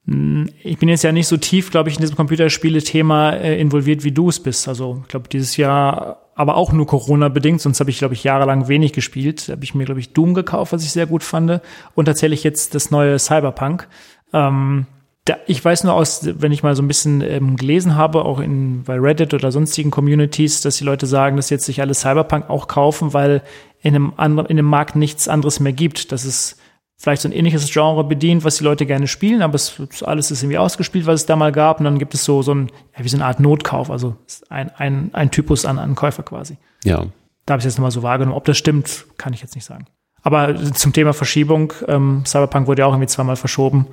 Hm, 0.06 0.50
ich 0.62 0.78
bin 0.78 0.88
jetzt 0.88 1.04
ja 1.04 1.12
nicht 1.12 1.28
so 1.28 1.36
tief, 1.36 1.70
glaube 1.70 1.88
ich, 1.88 1.96
in 1.96 2.02
diesem 2.02 2.16
Computerspiele-Thema 2.16 3.32
äh, 3.34 3.60
involviert, 3.60 4.04
wie 4.04 4.12
du 4.12 4.28
es 4.28 4.40
bist. 4.40 4.68
Also 4.68 5.00
ich 5.02 5.08
glaube, 5.08 5.28
dieses 5.28 5.56
Jahr 5.56 6.25
aber 6.36 6.56
auch 6.56 6.70
nur 6.72 6.86
Corona-bedingt, 6.86 7.62
sonst 7.62 7.80
habe 7.80 7.90
ich, 7.90 7.98
glaube 7.98 8.12
ich, 8.14 8.22
jahrelang 8.22 8.68
wenig 8.68 8.92
gespielt. 8.92 9.48
Da 9.48 9.54
habe 9.54 9.64
ich 9.64 9.74
mir, 9.74 9.86
glaube 9.86 10.00
ich, 10.00 10.12
Doom 10.12 10.34
gekauft, 10.34 10.72
was 10.72 10.84
ich 10.84 10.92
sehr 10.92 11.06
gut 11.06 11.24
fand. 11.24 11.62
Und 11.94 12.04
tatsächlich 12.04 12.44
jetzt 12.44 12.74
das 12.74 12.90
neue 12.90 13.18
Cyberpunk. 13.18 13.88
Ähm, 14.34 14.86
da, 15.24 15.38
ich 15.46 15.64
weiß 15.64 15.84
nur 15.84 15.94
aus, 15.94 16.20
wenn 16.24 16.52
ich 16.52 16.62
mal 16.62 16.76
so 16.76 16.82
ein 16.82 16.88
bisschen 16.88 17.22
ähm, 17.22 17.56
gelesen 17.56 17.96
habe, 17.96 18.26
auch 18.26 18.38
in, 18.38 18.84
bei 18.84 18.98
Reddit 18.98 19.32
oder 19.32 19.50
sonstigen 19.50 19.90
Communities, 19.90 20.60
dass 20.60 20.76
die 20.76 20.84
Leute 20.84 21.06
sagen, 21.06 21.36
dass 21.36 21.48
jetzt 21.48 21.64
sich 21.64 21.80
alle 21.80 21.94
Cyberpunk 21.94 22.50
auch 22.50 22.68
kaufen, 22.68 23.14
weil 23.14 23.42
in 23.80 23.94
einem 23.94 24.12
anderen, 24.18 24.50
in 24.50 24.58
dem 24.58 24.66
Markt 24.66 24.94
nichts 24.94 25.28
anderes 25.28 25.58
mehr 25.58 25.72
gibt. 25.72 26.12
Das 26.12 26.26
ist 26.26 26.58
vielleicht 26.96 27.22
so 27.22 27.28
ein 27.28 27.32
ähnliches 27.32 27.70
Genre 27.70 28.04
bedient, 28.04 28.44
was 28.44 28.56
die 28.56 28.64
Leute 28.64 28.86
gerne 28.86 29.06
spielen, 29.06 29.42
aber 29.42 29.54
es, 29.54 29.80
alles 30.02 30.30
ist 30.30 30.42
irgendwie 30.42 30.58
ausgespielt, 30.58 31.06
was 31.06 31.20
es 31.20 31.26
da 31.26 31.36
mal 31.36 31.52
gab. 31.52 31.78
Und 31.78 31.84
dann 31.84 31.98
gibt 31.98 32.14
es 32.14 32.24
so, 32.24 32.42
so 32.42 32.54
ein, 32.54 32.70
ja, 32.96 33.04
wie 33.04 33.08
so 33.08 33.16
eine 33.16 33.26
Art 33.26 33.40
Notkauf, 33.40 33.90
also 33.90 34.16
ein, 34.48 34.70
ein, 34.76 35.10
ein 35.12 35.30
Typus 35.30 35.64
an, 35.64 35.78
an 35.78 35.94
Käufer 35.94 36.22
quasi. 36.22 36.56
Ja. 36.84 37.06
Da 37.44 37.52
habe 37.52 37.60
ich 37.60 37.64
jetzt 37.64 37.76
nochmal 37.76 37.90
so 37.90 38.02
wahrgenommen. 38.02 38.36
Ob 38.36 38.44
das 38.44 38.58
stimmt, 38.58 39.06
kann 39.18 39.32
ich 39.32 39.42
jetzt 39.42 39.54
nicht 39.54 39.64
sagen. 39.64 39.86
Aber 40.22 40.56
zum 40.72 40.92
Thema 40.92 41.12
Verschiebung, 41.12 41.72
ähm, 41.86 42.24
Cyberpunk 42.26 42.66
wurde 42.66 42.82
ja 42.82 42.86
auch 42.86 42.92
irgendwie 42.92 43.06
zweimal 43.06 43.36
verschoben. 43.36 43.86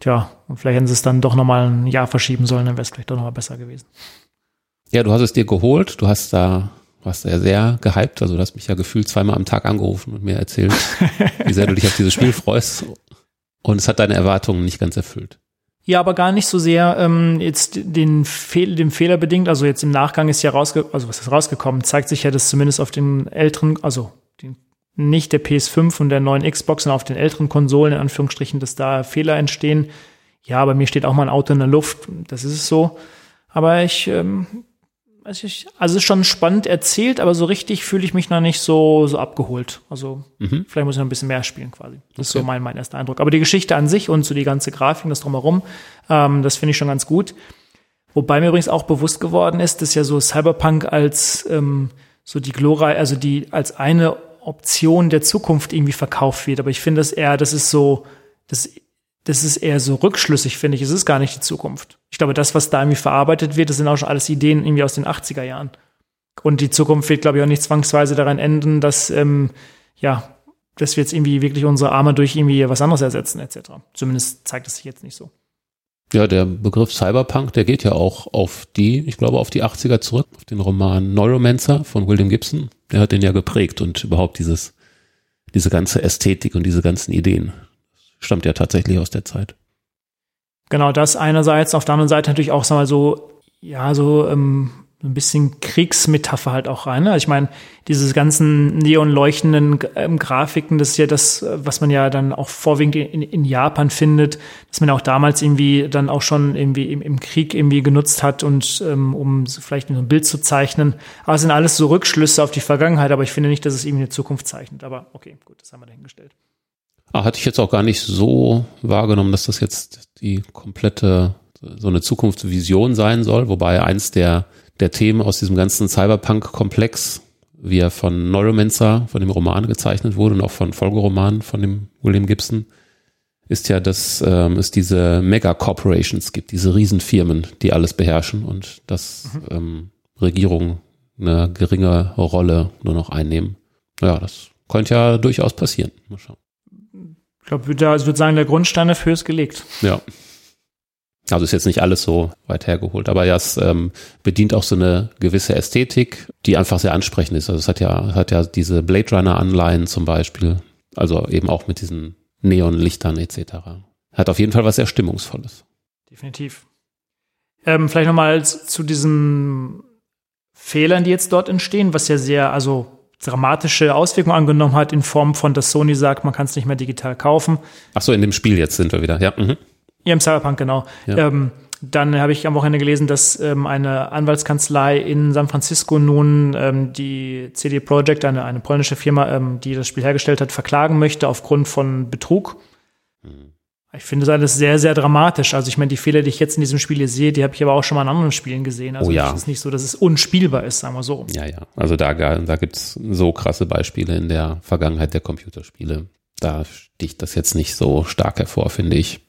Tja, 0.00 0.30
und 0.48 0.56
vielleicht 0.56 0.74
hätten 0.74 0.88
sie 0.88 0.94
es 0.94 1.02
dann 1.02 1.20
doch 1.20 1.36
nochmal 1.36 1.68
ein 1.68 1.86
Jahr 1.86 2.08
verschieben 2.08 2.46
sollen, 2.46 2.66
dann 2.66 2.74
wäre 2.74 2.82
es 2.82 2.88
vielleicht 2.88 3.10
doch 3.10 3.14
nochmal 3.14 3.30
besser 3.30 3.56
gewesen. 3.56 3.86
Ja, 4.90 5.04
du 5.04 5.12
hast 5.12 5.20
es 5.20 5.32
dir 5.32 5.44
geholt, 5.44 6.00
du 6.00 6.08
hast 6.08 6.32
da, 6.32 6.70
warst 7.04 7.24
ja 7.24 7.38
sehr 7.38 7.78
gehypt, 7.80 8.22
also 8.22 8.34
du 8.34 8.40
hast 8.40 8.54
mich 8.54 8.68
ja 8.68 8.74
gefühlt 8.74 9.08
zweimal 9.08 9.36
am 9.36 9.44
Tag 9.44 9.64
angerufen 9.64 10.14
und 10.14 10.22
mir 10.22 10.36
erzählt, 10.36 10.72
wie 11.44 11.52
sehr 11.52 11.66
du 11.66 11.74
dich 11.74 11.86
auf 11.86 11.96
dieses 11.96 12.12
Spiel 12.12 12.32
freust. 12.32 12.84
Und 13.62 13.78
es 13.78 13.88
hat 13.88 13.98
deine 13.98 14.14
Erwartungen 14.14 14.64
nicht 14.64 14.78
ganz 14.78 14.96
erfüllt. 14.96 15.38
Ja, 15.84 15.98
aber 16.00 16.14
gar 16.14 16.30
nicht 16.30 16.46
so 16.46 16.58
sehr 16.58 16.96
ähm, 16.98 17.40
jetzt 17.40 17.78
den 17.82 18.24
Fehl, 18.24 18.76
dem 18.76 18.92
Fehler 18.92 19.16
bedingt. 19.16 19.48
Also 19.48 19.66
jetzt 19.66 19.82
im 19.82 19.90
Nachgang 19.90 20.28
ist 20.28 20.42
ja 20.42 20.50
rausgekommen, 20.50 20.94
also 20.94 21.08
was 21.08 21.20
ist 21.20 21.30
rausgekommen, 21.30 21.82
zeigt 21.82 22.08
sich 22.08 22.22
ja, 22.22 22.30
dass 22.30 22.48
zumindest 22.48 22.80
auf 22.80 22.92
den 22.92 23.26
älteren, 23.26 23.82
also 23.82 24.12
den 24.40 24.56
nicht 24.94 25.32
der 25.32 25.42
PS5 25.42 26.00
und 26.00 26.10
der 26.10 26.20
neuen 26.20 26.48
Xbox, 26.48 26.84
sondern 26.84 26.96
auf 26.96 27.04
den 27.04 27.16
älteren 27.16 27.48
Konsolen, 27.48 27.94
in 27.94 28.00
Anführungsstrichen, 28.00 28.60
dass 28.60 28.74
da 28.74 29.02
Fehler 29.02 29.36
entstehen. 29.36 29.90
ja, 30.44 30.64
bei 30.64 30.74
mir 30.74 30.86
steht 30.86 31.04
auch 31.04 31.14
mal 31.14 31.22
ein 31.22 31.28
Auto 31.28 31.52
in 31.52 31.58
der 31.58 31.68
Luft, 31.68 32.08
das 32.28 32.44
ist 32.44 32.52
es 32.52 32.68
so. 32.68 32.98
Aber 33.48 33.82
ich, 33.82 34.06
ähm, 34.06 34.46
also 35.24 35.46
ich, 35.46 35.66
also 35.78 35.92
es 35.92 36.02
ist 36.02 36.06
schon 36.06 36.24
spannend 36.24 36.66
erzählt, 36.66 37.20
aber 37.20 37.34
so 37.34 37.44
richtig 37.44 37.84
fühle 37.84 38.04
ich 38.04 38.14
mich 38.14 38.30
noch 38.30 38.40
nicht 38.40 38.60
so, 38.60 39.06
so 39.06 39.18
abgeholt. 39.18 39.80
Also 39.88 40.24
mhm. 40.38 40.66
vielleicht 40.68 40.84
muss 40.84 40.96
ich 40.96 40.98
noch 40.98 41.06
ein 41.06 41.10
bisschen 41.10 41.28
mehr 41.28 41.42
spielen 41.42 41.70
quasi. 41.70 41.96
Das 42.14 42.14
okay. 42.14 42.20
ist 42.22 42.32
so 42.32 42.42
mein, 42.42 42.62
mein 42.62 42.76
erster 42.76 42.98
Eindruck. 42.98 43.20
Aber 43.20 43.30
die 43.30 43.38
Geschichte 43.38 43.76
an 43.76 43.88
sich 43.88 44.08
und 44.08 44.24
so 44.24 44.34
die 44.34 44.44
ganze 44.44 44.70
Grafik, 44.70 45.08
das 45.08 45.20
drumherum, 45.20 45.62
ähm, 46.08 46.42
das 46.42 46.56
finde 46.56 46.72
ich 46.72 46.76
schon 46.76 46.88
ganz 46.88 47.06
gut. 47.06 47.34
Wobei 48.14 48.40
mir 48.40 48.48
übrigens 48.48 48.68
auch 48.68 48.82
bewusst 48.82 49.20
geworden 49.20 49.60
ist, 49.60 49.80
dass 49.80 49.94
ja 49.94 50.04
so 50.04 50.20
Cyberpunk 50.20 50.92
als 50.92 51.48
ähm, 51.48 51.90
so 52.24 52.40
die 52.40 52.52
Glora, 52.52 52.88
also 52.88 53.16
die 53.16 53.46
als 53.52 53.76
eine 53.76 54.16
Option 54.40 55.08
der 55.08 55.22
Zukunft 55.22 55.72
irgendwie 55.72 55.92
verkauft 55.92 56.46
wird. 56.46 56.60
Aber 56.60 56.70
ich 56.70 56.80
finde 56.80 57.00
das 57.00 57.12
eher, 57.12 57.36
das 57.36 57.52
ist 57.52 57.70
so, 57.70 58.06
das, 58.48 58.68
das 59.24 59.44
ist 59.44 59.58
eher 59.58 59.78
so 59.78 59.96
rückschlüssig, 59.96 60.58
finde 60.58 60.76
ich. 60.76 60.82
Es 60.82 60.90
ist 60.90 61.06
gar 61.06 61.18
nicht 61.18 61.36
die 61.36 61.40
Zukunft. 61.40 61.98
Ich 62.10 62.18
glaube, 62.18 62.34
das, 62.34 62.54
was 62.54 62.70
da 62.70 62.80
irgendwie 62.82 62.96
verarbeitet 62.96 63.56
wird, 63.56 63.70
das 63.70 63.76
sind 63.76 63.88
auch 63.88 63.96
schon 63.96 64.08
alles 64.08 64.28
Ideen 64.28 64.64
irgendwie 64.64 64.82
aus 64.82 64.94
den 64.94 65.06
80er 65.06 65.42
Jahren. 65.42 65.70
Und 66.42 66.60
die 66.60 66.70
Zukunft 66.70 67.08
wird, 67.08 67.22
glaube 67.22 67.38
ich, 67.38 67.44
auch 67.44 67.48
nicht 67.48 67.62
zwangsweise 67.62 68.14
daran 68.14 68.38
enden, 68.38 68.80
dass, 68.80 69.10
ähm, 69.10 69.50
ja, 69.96 70.36
dass 70.76 70.96
wir 70.96 71.04
jetzt 71.04 71.12
irgendwie 71.12 71.42
wirklich 71.42 71.64
unsere 71.64 71.92
Arme 71.92 72.14
durch 72.14 72.34
irgendwie 72.34 72.68
was 72.68 72.82
anderes 72.82 73.02
ersetzen, 73.02 73.38
etc. 73.38 73.72
Zumindest 73.94 74.48
zeigt 74.48 74.66
es 74.66 74.76
sich 74.76 74.84
jetzt 74.84 75.04
nicht 75.04 75.14
so. 75.14 75.30
Ja, 76.12 76.26
der 76.26 76.44
Begriff 76.44 76.92
Cyberpunk, 76.92 77.52
der 77.52 77.64
geht 77.64 77.84
ja 77.84 77.92
auch 77.92 78.26
auf 78.32 78.66
die, 78.76 79.06
ich 79.06 79.16
glaube, 79.16 79.38
auf 79.38 79.50
die 79.50 79.62
80er 79.62 80.00
zurück, 80.00 80.26
auf 80.36 80.44
den 80.44 80.60
Roman 80.60 81.14
Neuromancer 81.14 81.84
von 81.84 82.06
William 82.06 82.28
Gibson. 82.28 82.68
Der 82.90 83.00
hat 83.00 83.12
den 83.12 83.22
ja 83.22 83.32
geprägt 83.32 83.80
und 83.80 84.02
überhaupt 84.04 84.38
dieses, 84.38 84.74
diese 85.54 85.70
ganze 85.70 86.02
Ästhetik 86.02 86.54
und 86.54 86.64
diese 86.64 86.82
ganzen 86.82 87.12
Ideen. 87.12 87.52
Stammt 88.24 88.44
ja 88.44 88.52
tatsächlich 88.52 88.98
aus 88.98 89.10
der 89.10 89.24
Zeit. 89.24 89.54
Genau, 90.70 90.92
das 90.92 91.16
einerseits, 91.16 91.74
auf 91.74 91.84
der 91.84 91.94
anderen 91.94 92.08
Seite 92.08 92.30
natürlich 92.30 92.50
auch, 92.50 92.68
wir 92.68 92.76
mal 92.76 92.86
so, 92.86 93.30
ja, 93.60 93.94
so 93.94 94.26
ähm, 94.26 94.70
ein 95.04 95.14
bisschen 95.14 95.60
Kriegsmetapher 95.60 96.52
halt 96.52 96.68
auch 96.68 96.86
rein. 96.86 97.02
Ne? 97.02 97.12
Also 97.12 97.24
ich 97.24 97.28
meine, 97.28 97.48
diese 97.88 98.12
ganzen 98.14 98.78
neonleuchtenden 98.78 99.80
ähm, 99.96 100.18
Grafiken, 100.18 100.78
das 100.78 100.90
ist 100.90 100.96
ja 100.96 101.06
das, 101.06 101.44
was 101.46 101.80
man 101.80 101.90
ja 101.90 102.08
dann 102.08 102.32
auch 102.32 102.48
vorwiegend 102.48 102.94
in, 102.94 103.22
in, 103.22 103.44
Japan 103.44 103.90
findet, 103.90 104.38
dass 104.68 104.80
man 104.80 104.90
auch 104.90 105.00
damals 105.00 105.42
irgendwie 105.42 105.88
dann 105.88 106.08
auch 106.08 106.22
schon 106.22 106.54
irgendwie 106.54 106.92
im, 106.92 107.02
im 107.02 107.18
Krieg 107.18 107.52
irgendwie 107.52 107.82
genutzt 107.82 108.22
hat 108.22 108.44
und 108.44 108.82
ähm, 108.86 109.14
um 109.14 109.46
vielleicht 109.46 109.90
ein 109.90 110.08
Bild 110.08 110.24
zu 110.24 110.38
zeichnen. 110.38 110.94
Aber 111.24 111.34
es 111.34 111.40
sind 111.40 111.50
alles 111.50 111.76
so 111.76 111.88
Rückschlüsse 111.88 112.42
auf 112.42 112.52
die 112.52 112.60
Vergangenheit, 112.60 113.10
aber 113.10 113.24
ich 113.24 113.32
finde 113.32 113.48
nicht, 113.48 113.66
dass 113.66 113.74
es 113.74 113.84
irgendwie 113.84 114.04
eine 114.04 114.10
Zukunft 114.10 114.46
zeichnet. 114.46 114.84
Aber 114.84 115.06
okay, 115.12 115.36
gut, 115.44 115.60
das 115.60 115.72
haben 115.72 115.80
wir 115.80 115.86
dahingestellt. 115.86 116.32
Ah, 117.12 117.24
hatte 117.24 117.38
ich 117.38 117.44
jetzt 117.44 117.58
auch 117.58 117.70
gar 117.70 117.82
nicht 117.82 118.00
so 118.00 118.64
wahrgenommen, 118.80 119.32
dass 119.32 119.46
das 119.46 119.60
jetzt 119.60 120.08
die 120.20 120.42
komplette 120.52 121.34
so 121.76 121.88
eine 121.88 122.00
Zukunftsvision 122.00 122.94
sein 122.94 123.22
soll, 123.22 123.48
wobei 123.48 123.82
eins 123.82 124.10
der 124.10 124.46
der 124.80 124.90
Themen 124.90 125.20
aus 125.20 125.38
diesem 125.38 125.54
ganzen 125.54 125.88
Cyberpunk-Komplex, 125.88 127.22
wie 127.52 127.78
er 127.78 127.90
von 127.90 128.30
Neuromancer, 128.30 129.06
von 129.08 129.20
dem 129.20 129.30
Roman 129.30 129.66
gezeichnet 129.66 130.16
wurde 130.16 130.34
und 130.34 130.40
auch 130.40 130.50
von 130.50 130.72
Folgeromanen 130.72 131.42
von 131.42 131.60
dem 131.60 131.88
William 132.02 132.26
Gibson, 132.26 132.66
ist 133.48 133.68
ja, 133.68 133.80
dass 133.80 134.24
ähm, 134.26 134.56
es 134.56 134.70
diese 134.70 135.20
Mega-Corporations 135.22 136.32
gibt, 136.32 136.52
diese 136.52 136.74
Riesenfirmen, 136.74 137.46
die 137.60 137.72
alles 137.72 137.94
beherrschen 137.94 138.44
und 138.44 138.82
dass 138.86 139.28
mhm. 139.34 139.46
ähm, 139.50 139.90
Regierungen 140.20 140.78
eine 141.20 141.50
geringe 141.52 142.14
Rolle 142.16 142.70
nur 142.82 142.94
noch 142.94 143.10
einnehmen. 143.10 143.56
Ja, 144.00 144.18
das 144.18 144.48
könnte 144.68 144.94
ja 144.94 145.18
durchaus 145.18 145.54
passieren. 145.54 145.92
Mal 146.08 146.18
schauen. 146.18 146.38
Ich 147.42 147.48
glaube, 147.48 147.70
ich 147.70 147.80
würde 147.80 148.16
sagen, 148.16 148.36
der 148.36 148.44
Grundstein 148.44 148.88
dafür 148.88 149.12
ist 149.12 149.24
gelegt. 149.24 149.64
Ja. 149.80 150.00
Also 151.30 151.44
ist 151.44 151.52
jetzt 151.52 151.66
nicht 151.66 151.82
alles 151.82 152.02
so 152.02 152.32
weit 152.46 152.66
hergeholt, 152.66 153.08
aber 153.08 153.24
ja, 153.24 153.36
es 153.36 153.56
ähm, 153.56 153.92
bedient 154.22 154.54
auch 154.54 154.64
so 154.64 154.74
eine 154.74 155.10
gewisse 155.20 155.54
Ästhetik, 155.54 156.26
die 156.46 156.56
einfach 156.56 156.78
sehr 156.78 156.92
ansprechend 156.92 157.36
ist. 157.36 157.48
Also 157.48 157.58
es 157.58 157.68
hat 157.68 157.80
ja, 157.80 158.14
hat 158.14 158.32
ja 158.32 158.44
diese 158.44 158.82
Blade 158.82 159.14
Runner 159.14 159.38
Anleihen 159.38 159.86
zum 159.86 160.04
Beispiel, 160.04 160.58
also 160.96 161.26
eben 161.28 161.48
auch 161.48 161.68
mit 161.68 161.80
diesen 161.80 162.16
Neonlichtern 162.40 163.16
etc. 163.18 163.54
Hat 164.12 164.28
auf 164.28 164.38
jeden 164.38 164.52
Fall 164.52 164.64
was 164.64 164.76
sehr 164.76 164.86
Stimmungsvolles. 164.86 165.64
Definitiv. 166.10 166.66
Ähm, 167.64 167.88
vielleicht 167.88 168.08
nochmal 168.08 168.44
zu 168.44 168.82
diesen 168.82 169.84
Fehlern, 170.52 171.04
die 171.04 171.10
jetzt 171.10 171.32
dort 171.32 171.48
entstehen, 171.48 171.94
was 171.94 172.08
ja 172.08 172.18
sehr, 172.18 172.52
also 172.52 173.01
dramatische 173.24 173.94
Auswirkungen 173.94 174.36
angenommen 174.36 174.74
hat 174.74 174.92
in 174.92 175.02
Form 175.02 175.34
von, 175.34 175.54
dass 175.54 175.70
Sony 175.70 175.94
sagt, 175.94 176.24
man 176.24 176.32
kann 176.32 176.46
es 176.46 176.56
nicht 176.56 176.66
mehr 176.66 176.76
digital 176.76 177.16
kaufen. 177.16 177.58
Ach 177.94 178.02
so, 178.02 178.12
in 178.12 178.20
dem 178.20 178.32
Spiel 178.32 178.58
jetzt 178.58 178.76
sind 178.76 178.92
wir 178.92 179.02
wieder, 179.02 179.20
ja. 179.20 179.32
Mhm. 179.36 179.56
Ja, 180.04 180.12
im 180.12 180.20
Cyberpunk, 180.20 180.58
genau. 180.58 180.84
Ja. 181.06 181.28
Ähm, 181.28 181.52
dann 181.80 182.18
habe 182.18 182.32
ich 182.32 182.46
am 182.46 182.54
Wochenende 182.54 182.78
gelesen, 182.78 183.06
dass 183.06 183.38
ähm, 183.40 183.66
eine 183.66 184.12
Anwaltskanzlei 184.12 184.98
in 184.98 185.32
San 185.32 185.48
Francisco 185.48 185.98
nun 185.98 186.54
ähm, 186.56 186.92
die 186.92 187.50
CD 187.54 187.80
Projekt, 187.80 188.24
eine, 188.24 188.44
eine 188.44 188.60
polnische 188.60 188.94
Firma, 188.94 189.28
ähm, 189.34 189.58
die 189.60 189.74
das 189.74 189.88
Spiel 189.88 190.04
hergestellt 190.04 190.40
hat, 190.40 190.52
verklagen 190.52 190.98
möchte 190.98 191.26
aufgrund 191.26 191.66
von 191.66 192.08
Betrug. 192.08 192.56
Mhm. 193.22 193.52
Ich 193.94 194.04
finde 194.04 194.24
das 194.24 194.32
alles 194.32 194.54
sehr, 194.54 194.78
sehr 194.78 194.94
dramatisch. 194.94 195.52
Also 195.52 195.68
ich 195.68 195.76
meine, 195.76 195.90
die 195.90 195.98
Fehler, 195.98 196.22
die 196.22 196.30
ich 196.30 196.40
jetzt 196.40 196.56
in 196.56 196.62
diesem 196.62 196.78
Spiel 196.78 197.06
sehe, 197.08 197.32
die 197.32 197.44
habe 197.44 197.54
ich 197.54 197.62
aber 197.62 197.74
auch 197.74 197.84
schon 197.84 197.96
mal 197.96 198.02
in 198.02 198.08
anderen 198.08 198.32
Spielen 198.32 198.64
gesehen. 198.64 198.96
Also 198.96 199.10
oh 199.10 199.12
ja. 199.12 199.30
es 199.30 199.42
ist 199.42 199.48
nicht 199.48 199.60
so, 199.60 199.70
dass 199.70 199.82
es 199.82 199.94
unspielbar 199.94 200.64
ist, 200.64 200.80
sagen 200.80 200.94
wir 200.94 201.02
so. 201.02 201.26
Ja, 201.30 201.44
ja. 201.44 201.66
Also 201.76 201.96
da, 201.96 202.14
da 202.14 202.56
gibt's 202.56 202.94
so 202.94 203.32
krasse 203.32 203.66
Beispiele 203.66 204.16
in 204.16 204.30
der 204.30 204.58
Vergangenheit 204.62 205.12
der 205.12 205.20
Computerspiele. 205.20 206.06
Da 206.40 206.64
sticht 206.64 207.20
das 207.20 207.34
jetzt 207.34 207.54
nicht 207.54 207.76
so 207.76 208.04
stark 208.04 208.38
hervor, 208.38 208.70
finde 208.70 208.96
ich. 208.96 209.20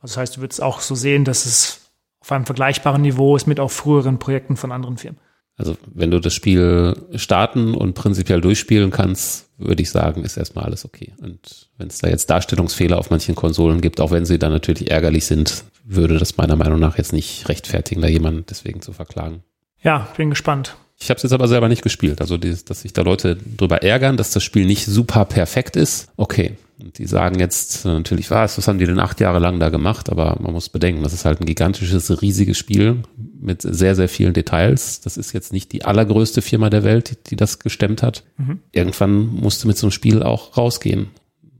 Also 0.00 0.14
das 0.14 0.16
heißt, 0.16 0.36
du 0.36 0.40
würdest 0.40 0.62
auch 0.62 0.80
so 0.80 0.94
sehen, 0.94 1.26
dass 1.26 1.44
es 1.44 1.92
auf 2.20 2.32
einem 2.32 2.46
vergleichbaren 2.46 3.02
Niveau 3.02 3.36
ist 3.36 3.46
mit 3.46 3.60
auch 3.60 3.70
früheren 3.70 4.18
Projekten 4.18 4.56
von 4.56 4.72
anderen 4.72 4.96
Firmen. 4.96 5.20
Also 5.60 5.76
wenn 5.92 6.10
du 6.10 6.20
das 6.20 6.32
Spiel 6.32 6.96
starten 7.16 7.74
und 7.74 7.92
prinzipiell 7.92 8.40
durchspielen 8.40 8.90
kannst, 8.90 9.50
würde 9.58 9.82
ich 9.82 9.90
sagen, 9.90 10.24
ist 10.24 10.38
erstmal 10.38 10.64
alles 10.64 10.86
okay. 10.86 11.12
Und 11.20 11.68
wenn 11.76 11.88
es 11.88 11.98
da 11.98 12.08
jetzt 12.08 12.30
Darstellungsfehler 12.30 12.96
auf 12.96 13.10
manchen 13.10 13.34
Konsolen 13.34 13.82
gibt, 13.82 14.00
auch 14.00 14.10
wenn 14.10 14.24
sie 14.24 14.38
dann 14.38 14.52
natürlich 14.52 14.90
ärgerlich 14.90 15.26
sind, 15.26 15.64
würde 15.84 16.16
das 16.16 16.38
meiner 16.38 16.56
Meinung 16.56 16.80
nach 16.80 16.96
jetzt 16.96 17.12
nicht 17.12 17.46
rechtfertigen, 17.50 18.00
da 18.00 18.08
jemanden 18.08 18.46
deswegen 18.48 18.80
zu 18.80 18.94
verklagen. 18.94 19.42
Ja, 19.82 20.08
bin 20.16 20.30
gespannt. 20.30 20.76
Ich 20.98 21.10
habe 21.10 21.18
es 21.18 21.24
jetzt 21.24 21.32
aber 21.34 21.46
selber 21.46 21.68
nicht 21.68 21.82
gespielt. 21.82 22.22
Also, 22.22 22.38
dass 22.38 22.80
sich 22.80 22.94
da 22.94 23.02
Leute 23.02 23.36
drüber 23.36 23.82
ärgern, 23.82 24.16
dass 24.16 24.32
das 24.32 24.42
Spiel 24.42 24.64
nicht 24.64 24.86
super 24.86 25.26
perfekt 25.26 25.76
ist. 25.76 26.08
Okay, 26.16 26.56
und 26.82 26.98
die 26.98 27.06
sagen 27.06 27.38
jetzt 27.38 27.84
natürlich, 27.84 28.30
was, 28.30 28.58
was 28.58 28.68
haben 28.68 28.78
die 28.78 28.86
denn 28.86 28.98
acht 28.98 29.20
Jahre 29.20 29.38
lang 29.38 29.60
da 29.60 29.68
gemacht? 29.68 30.10
Aber 30.10 30.38
man 30.40 30.52
muss 30.52 30.68
bedenken, 30.68 31.02
das 31.02 31.12
ist 31.12 31.24
halt 31.24 31.40
ein 31.40 31.46
gigantisches, 31.46 32.22
riesiges 32.22 32.58
Spiel 32.58 33.02
mit 33.40 33.62
sehr, 33.62 33.94
sehr 33.94 34.08
vielen 34.08 34.32
Details. 34.32 35.00
Das 35.00 35.16
ist 35.16 35.32
jetzt 35.32 35.52
nicht 35.52 35.72
die 35.72 35.84
allergrößte 35.84 36.42
Firma 36.42 36.70
der 36.70 36.84
Welt, 36.84 37.10
die, 37.10 37.30
die 37.30 37.36
das 37.36 37.58
gestemmt 37.58 38.02
hat. 38.02 38.24
Mhm. 38.36 38.60
Irgendwann 38.72 39.26
musste 39.26 39.66
mit 39.66 39.76
so 39.78 39.86
einem 39.86 39.92
Spiel 39.92 40.22
auch 40.22 40.56
rausgehen. 40.56 41.08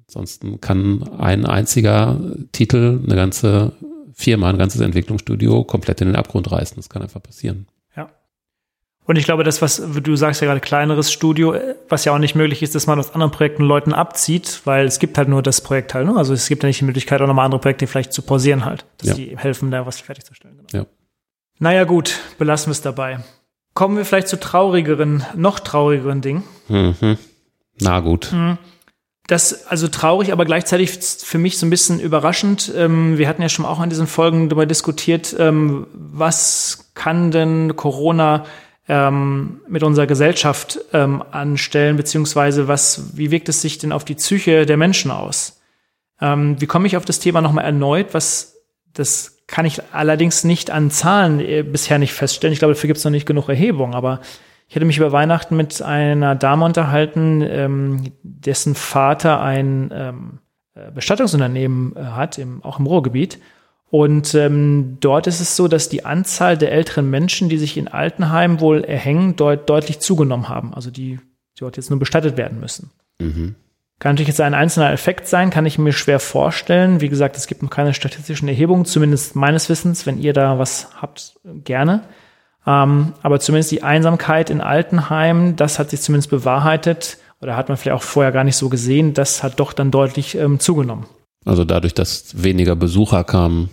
Ansonsten 0.08 0.60
kann 0.60 1.02
ein 1.18 1.46
einziger 1.46 2.20
Titel 2.52 3.00
eine 3.04 3.14
ganze 3.14 3.72
Firma, 4.12 4.50
ein 4.50 4.58
ganzes 4.58 4.80
Entwicklungsstudio 4.80 5.64
komplett 5.64 6.00
in 6.00 6.08
den 6.08 6.16
Abgrund 6.16 6.50
reißen. 6.50 6.76
Das 6.76 6.88
kann 6.88 7.02
einfach 7.02 7.22
passieren. 7.22 7.66
Und 9.10 9.16
ich 9.16 9.24
glaube, 9.24 9.42
das, 9.42 9.60
was 9.60 9.82
du 10.04 10.14
sagst 10.14 10.40
ja 10.40 10.46
gerade, 10.46 10.60
kleineres 10.60 11.10
Studio, 11.10 11.56
was 11.88 12.04
ja 12.04 12.14
auch 12.14 12.18
nicht 12.18 12.36
möglich 12.36 12.62
ist, 12.62 12.76
dass 12.76 12.86
man 12.86 12.96
aus 12.96 13.12
anderen 13.12 13.32
Projekten 13.32 13.64
Leuten 13.64 13.92
abzieht, 13.92 14.60
weil 14.66 14.86
es 14.86 15.00
gibt 15.00 15.18
halt 15.18 15.28
nur 15.28 15.42
das 15.42 15.62
Projekt 15.62 15.94
halt. 15.94 16.06
Ne? 16.06 16.16
Also 16.16 16.32
es 16.32 16.46
gibt 16.46 16.62
ja 16.62 16.68
nicht 16.68 16.80
die 16.80 16.84
Möglichkeit, 16.84 17.20
auch 17.20 17.26
nochmal 17.26 17.44
andere 17.44 17.60
Projekte 17.60 17.88
vielleicht 17.88 18.12
zu 18.12 18.22
pausieren 18.22 18.64
halt, 18.64 18.84
dass 18.98 19.08
ja. 19.08 19.14
die 19.14 19.36
helfen, 19.36 19.72
da 19.72 19.84
was 19.84 19.98
fertigzustellen. 19.98 20.58
Genau. 20.58 20.84
Ja. 20.84 20.86
Naja 21.58 21.82
gut, 21.82 22.20
belassen 22.38 22.68
wir 22.68 22.70
es 22.70 22.82
dabei. 22.82 23.18
Kommen 23.74 23.96
wir 23.96 24.04
vielleicht 24.04 24.28
zu 24.28 24.38
traurigeren, 24.38 25.24
noch 25.34 25.58
traurigeren 25.58 26.20
Dingen. 26.20 26.44
Mhm. 26.68 27.18
Na 27.80 27.98
gut. 27.98 28.30
Mhm. 28.30 28.58
Das, 29.26 29.66
also 29.66 29.88
traurig, 29.88 30.30
aber 30.32 30.44
gleichzeitig 30.44 30.92
für 30.92 31.38
mich 31.38 31.58
so 31.58 31.66
ein 31.66 31.70
bisschen 31.70 31.98
überraschend. 31.98 32.72
Ähm, 32.76 33.18
wir 33.18 33.26
hatten 33.26 33.42
ja 33.42 33.48
schon 33.48 33.64
auch 33.64 33.82
in 33.82 33.90
diesen 33.90 34.06
Folgen 34.06 34.48
darüber 34.48 34.66
diskutiert, 34.66 35.34
ähm, 35.36 35.88
was 35.94 36.92
kann 36.94 37.32
denn 37.32 37.74
Corona 37.74 38.44
ähm, 38.88 39.60
mit 39.68 39.82
unserer 39.82 40.06
Gesellschaft 40.06 40.78
ähm, 40.92 41.22
anstellen, 41.30 41.96
beziehungsweise 41.96 42.68
was, 42.68 43.16
wie 43.16 43.30
wirkt 43.30 43.48
es 43.48 43.62
sich 43.62 43.78
denn 43.78 43.92
auf 43.92 44.04
die 44.04 44.14
Psyche 44.14 44.66
der 44.66 44.76
Menschen 44.76 45.10
aus? 45.10 45.60
Ähm, 46.20 46.60
wie 46.60 46.66
komme 46.66 46.86
ich 46.86 46.96
auf 46.96 47.04
das 47.04 47.20
Thema 47.20 47.40
nochmal 47.40 47.64
erneut? 47.64 48.14
Was, 48.14 48.56
das 48.92 49.38
kann 49.46 49.66
ich 49.66 49.82
allerdings 49.92 50.44
nicht 50.44 50.70
an 50.70 50.90
Zahlen 50.90 51.40
äh, 51.40 51.62
bisher 51.62 51.98
nicht 51.98 52.12
feststellen. 52.12 52.52
Ich 52.52 52.60
glaube, 52.60 52.74
dafür 52.74 52.88
gibt 52.88 52.98
es 52.98 53.04
noch 53.04 53.10
nicht 53.10 53.26
genug 53.26 53.48
Erhebung, 53.48 53.94
aber 53.94 54.20
ich 54.68 54.76
hätte 54.76 54.86
mich 54.86 54.98
über 54.98 55.10
Weihnachten 55.10 55.56
mit 55.56 55.82
einer 55.82 56.36
Dame 56.36 56.64
unterhalten, 56.64 57.42
ähm, 57.42 58.12
dessen 58.22 58.76
Vater 58.76 59.40
ein 59.40 59.90
ähm, 59.92 60.38
äh, 60.74 60.92
Bestattungsunternehmen 60.92 61.96
äh, 61.96 62.02
hat, 62.02 62.38
im, 62.38 62.62
auch 62.62 62.78
im 62.78 62.86
Ruhrgebiet. 62.86 63.40
Und 63.90 64.34
ähm, 64.36 64.98
dort 65.00 65.26
ist 65.26 65.40
es 65.40 65.56
so, 65.56 65.66
dass 65.66 65.88
die 65.88 66.04
Anzahl 66.04 66.56
der 66.56 66.70
älteren 66.70 67.10
Menschen, 67.10 67.48
die 67.48 67.58
sich 67.58 67.76
in 67.76 67.88
Altenheimen 67.88 68.60
wohl 68.60 68.84
erhängen, 68.84 69.34
deut 69.34 69.68
deutlich 69.68 69.98
zugenommen 69.98 70.48
haben. 70.48 70.72
Also 70.74 70.90
die, 70.90 71.16
die 71.56 71.60
dort 71.60 71.76
jetzt 71.76 71.90
nur 71.90 71.98
bestattet 71.98 72.36
werden 72.36 72.60
müssen. 72.60 72.90
Mhm. 73.18 73.56
Kann 73.98 74.12
natürlich 74.12 74.28
jetzt 74.28 74.40
ein 74.40 74.54
einzelner 74.54 74.92
Effekt 74.92 75.28
sein, 75.28 75.50
kann 75.50 75.66
ich 75.66 75.76
mir 75.76 75.92
schwer 75.92 76.20
vorstellen. 76.20 77.00
Wie 77.00 77.08
gesagt, 77.08 77.36
es 77.36 77.48
gibt 77.48 77.62
noch 77.62 77.68
keine 77.68 77.92
statistischen 77.92 78.48
Erhebungen, 78.48 78.86
zumindest 78.86 79.36
meines 79.36 79.68
Wissens. 79.68 80.06
Wenn 80.06 80.18
ihr 80.18 80.32
da 80.32 80.58
was 80.58 80.88
habt, 81.02 81.34
gerne. 81.64 82.02
Ähm, 82.66 83.12
aber 83.22 83.40
zumindest 83.40 83.72
die 83.72 83.82
Einsamkeit 83.82 84.50
in 84.50 84.60
Altenheimen, 84.60 85.56
das 85.56 85.78
hat 85.78 85.90
sich 85.90 86.00
zumindest 86.00 86.30
bewahrheitet 86.30 87.18
oder 87.40 87.56
hat 87.56 87.68
man 87.68 87.76
vielleicht 87.76 87.96
auch 87.96 88.02
vorher 88.02 88.32
gar 88.32 88.44
nicht 88.44 88.56
so 88.56 88.68
gesehen, 88.68 89.14
das 89.14 89.42
hat 89.42 89.58
doch 89.58 89.72
dann 89.72 89.90
deutlich 89.90 90.36
ähm, 90.36 90.60
zugenommen. 90.60 91.06
Also 91.44 91.64
dadurch, 91.64 91.94
dass 91.94 92.42
weniger 92.42 92.76
Besucher 92.76 93.24
kamen 93.24 93.70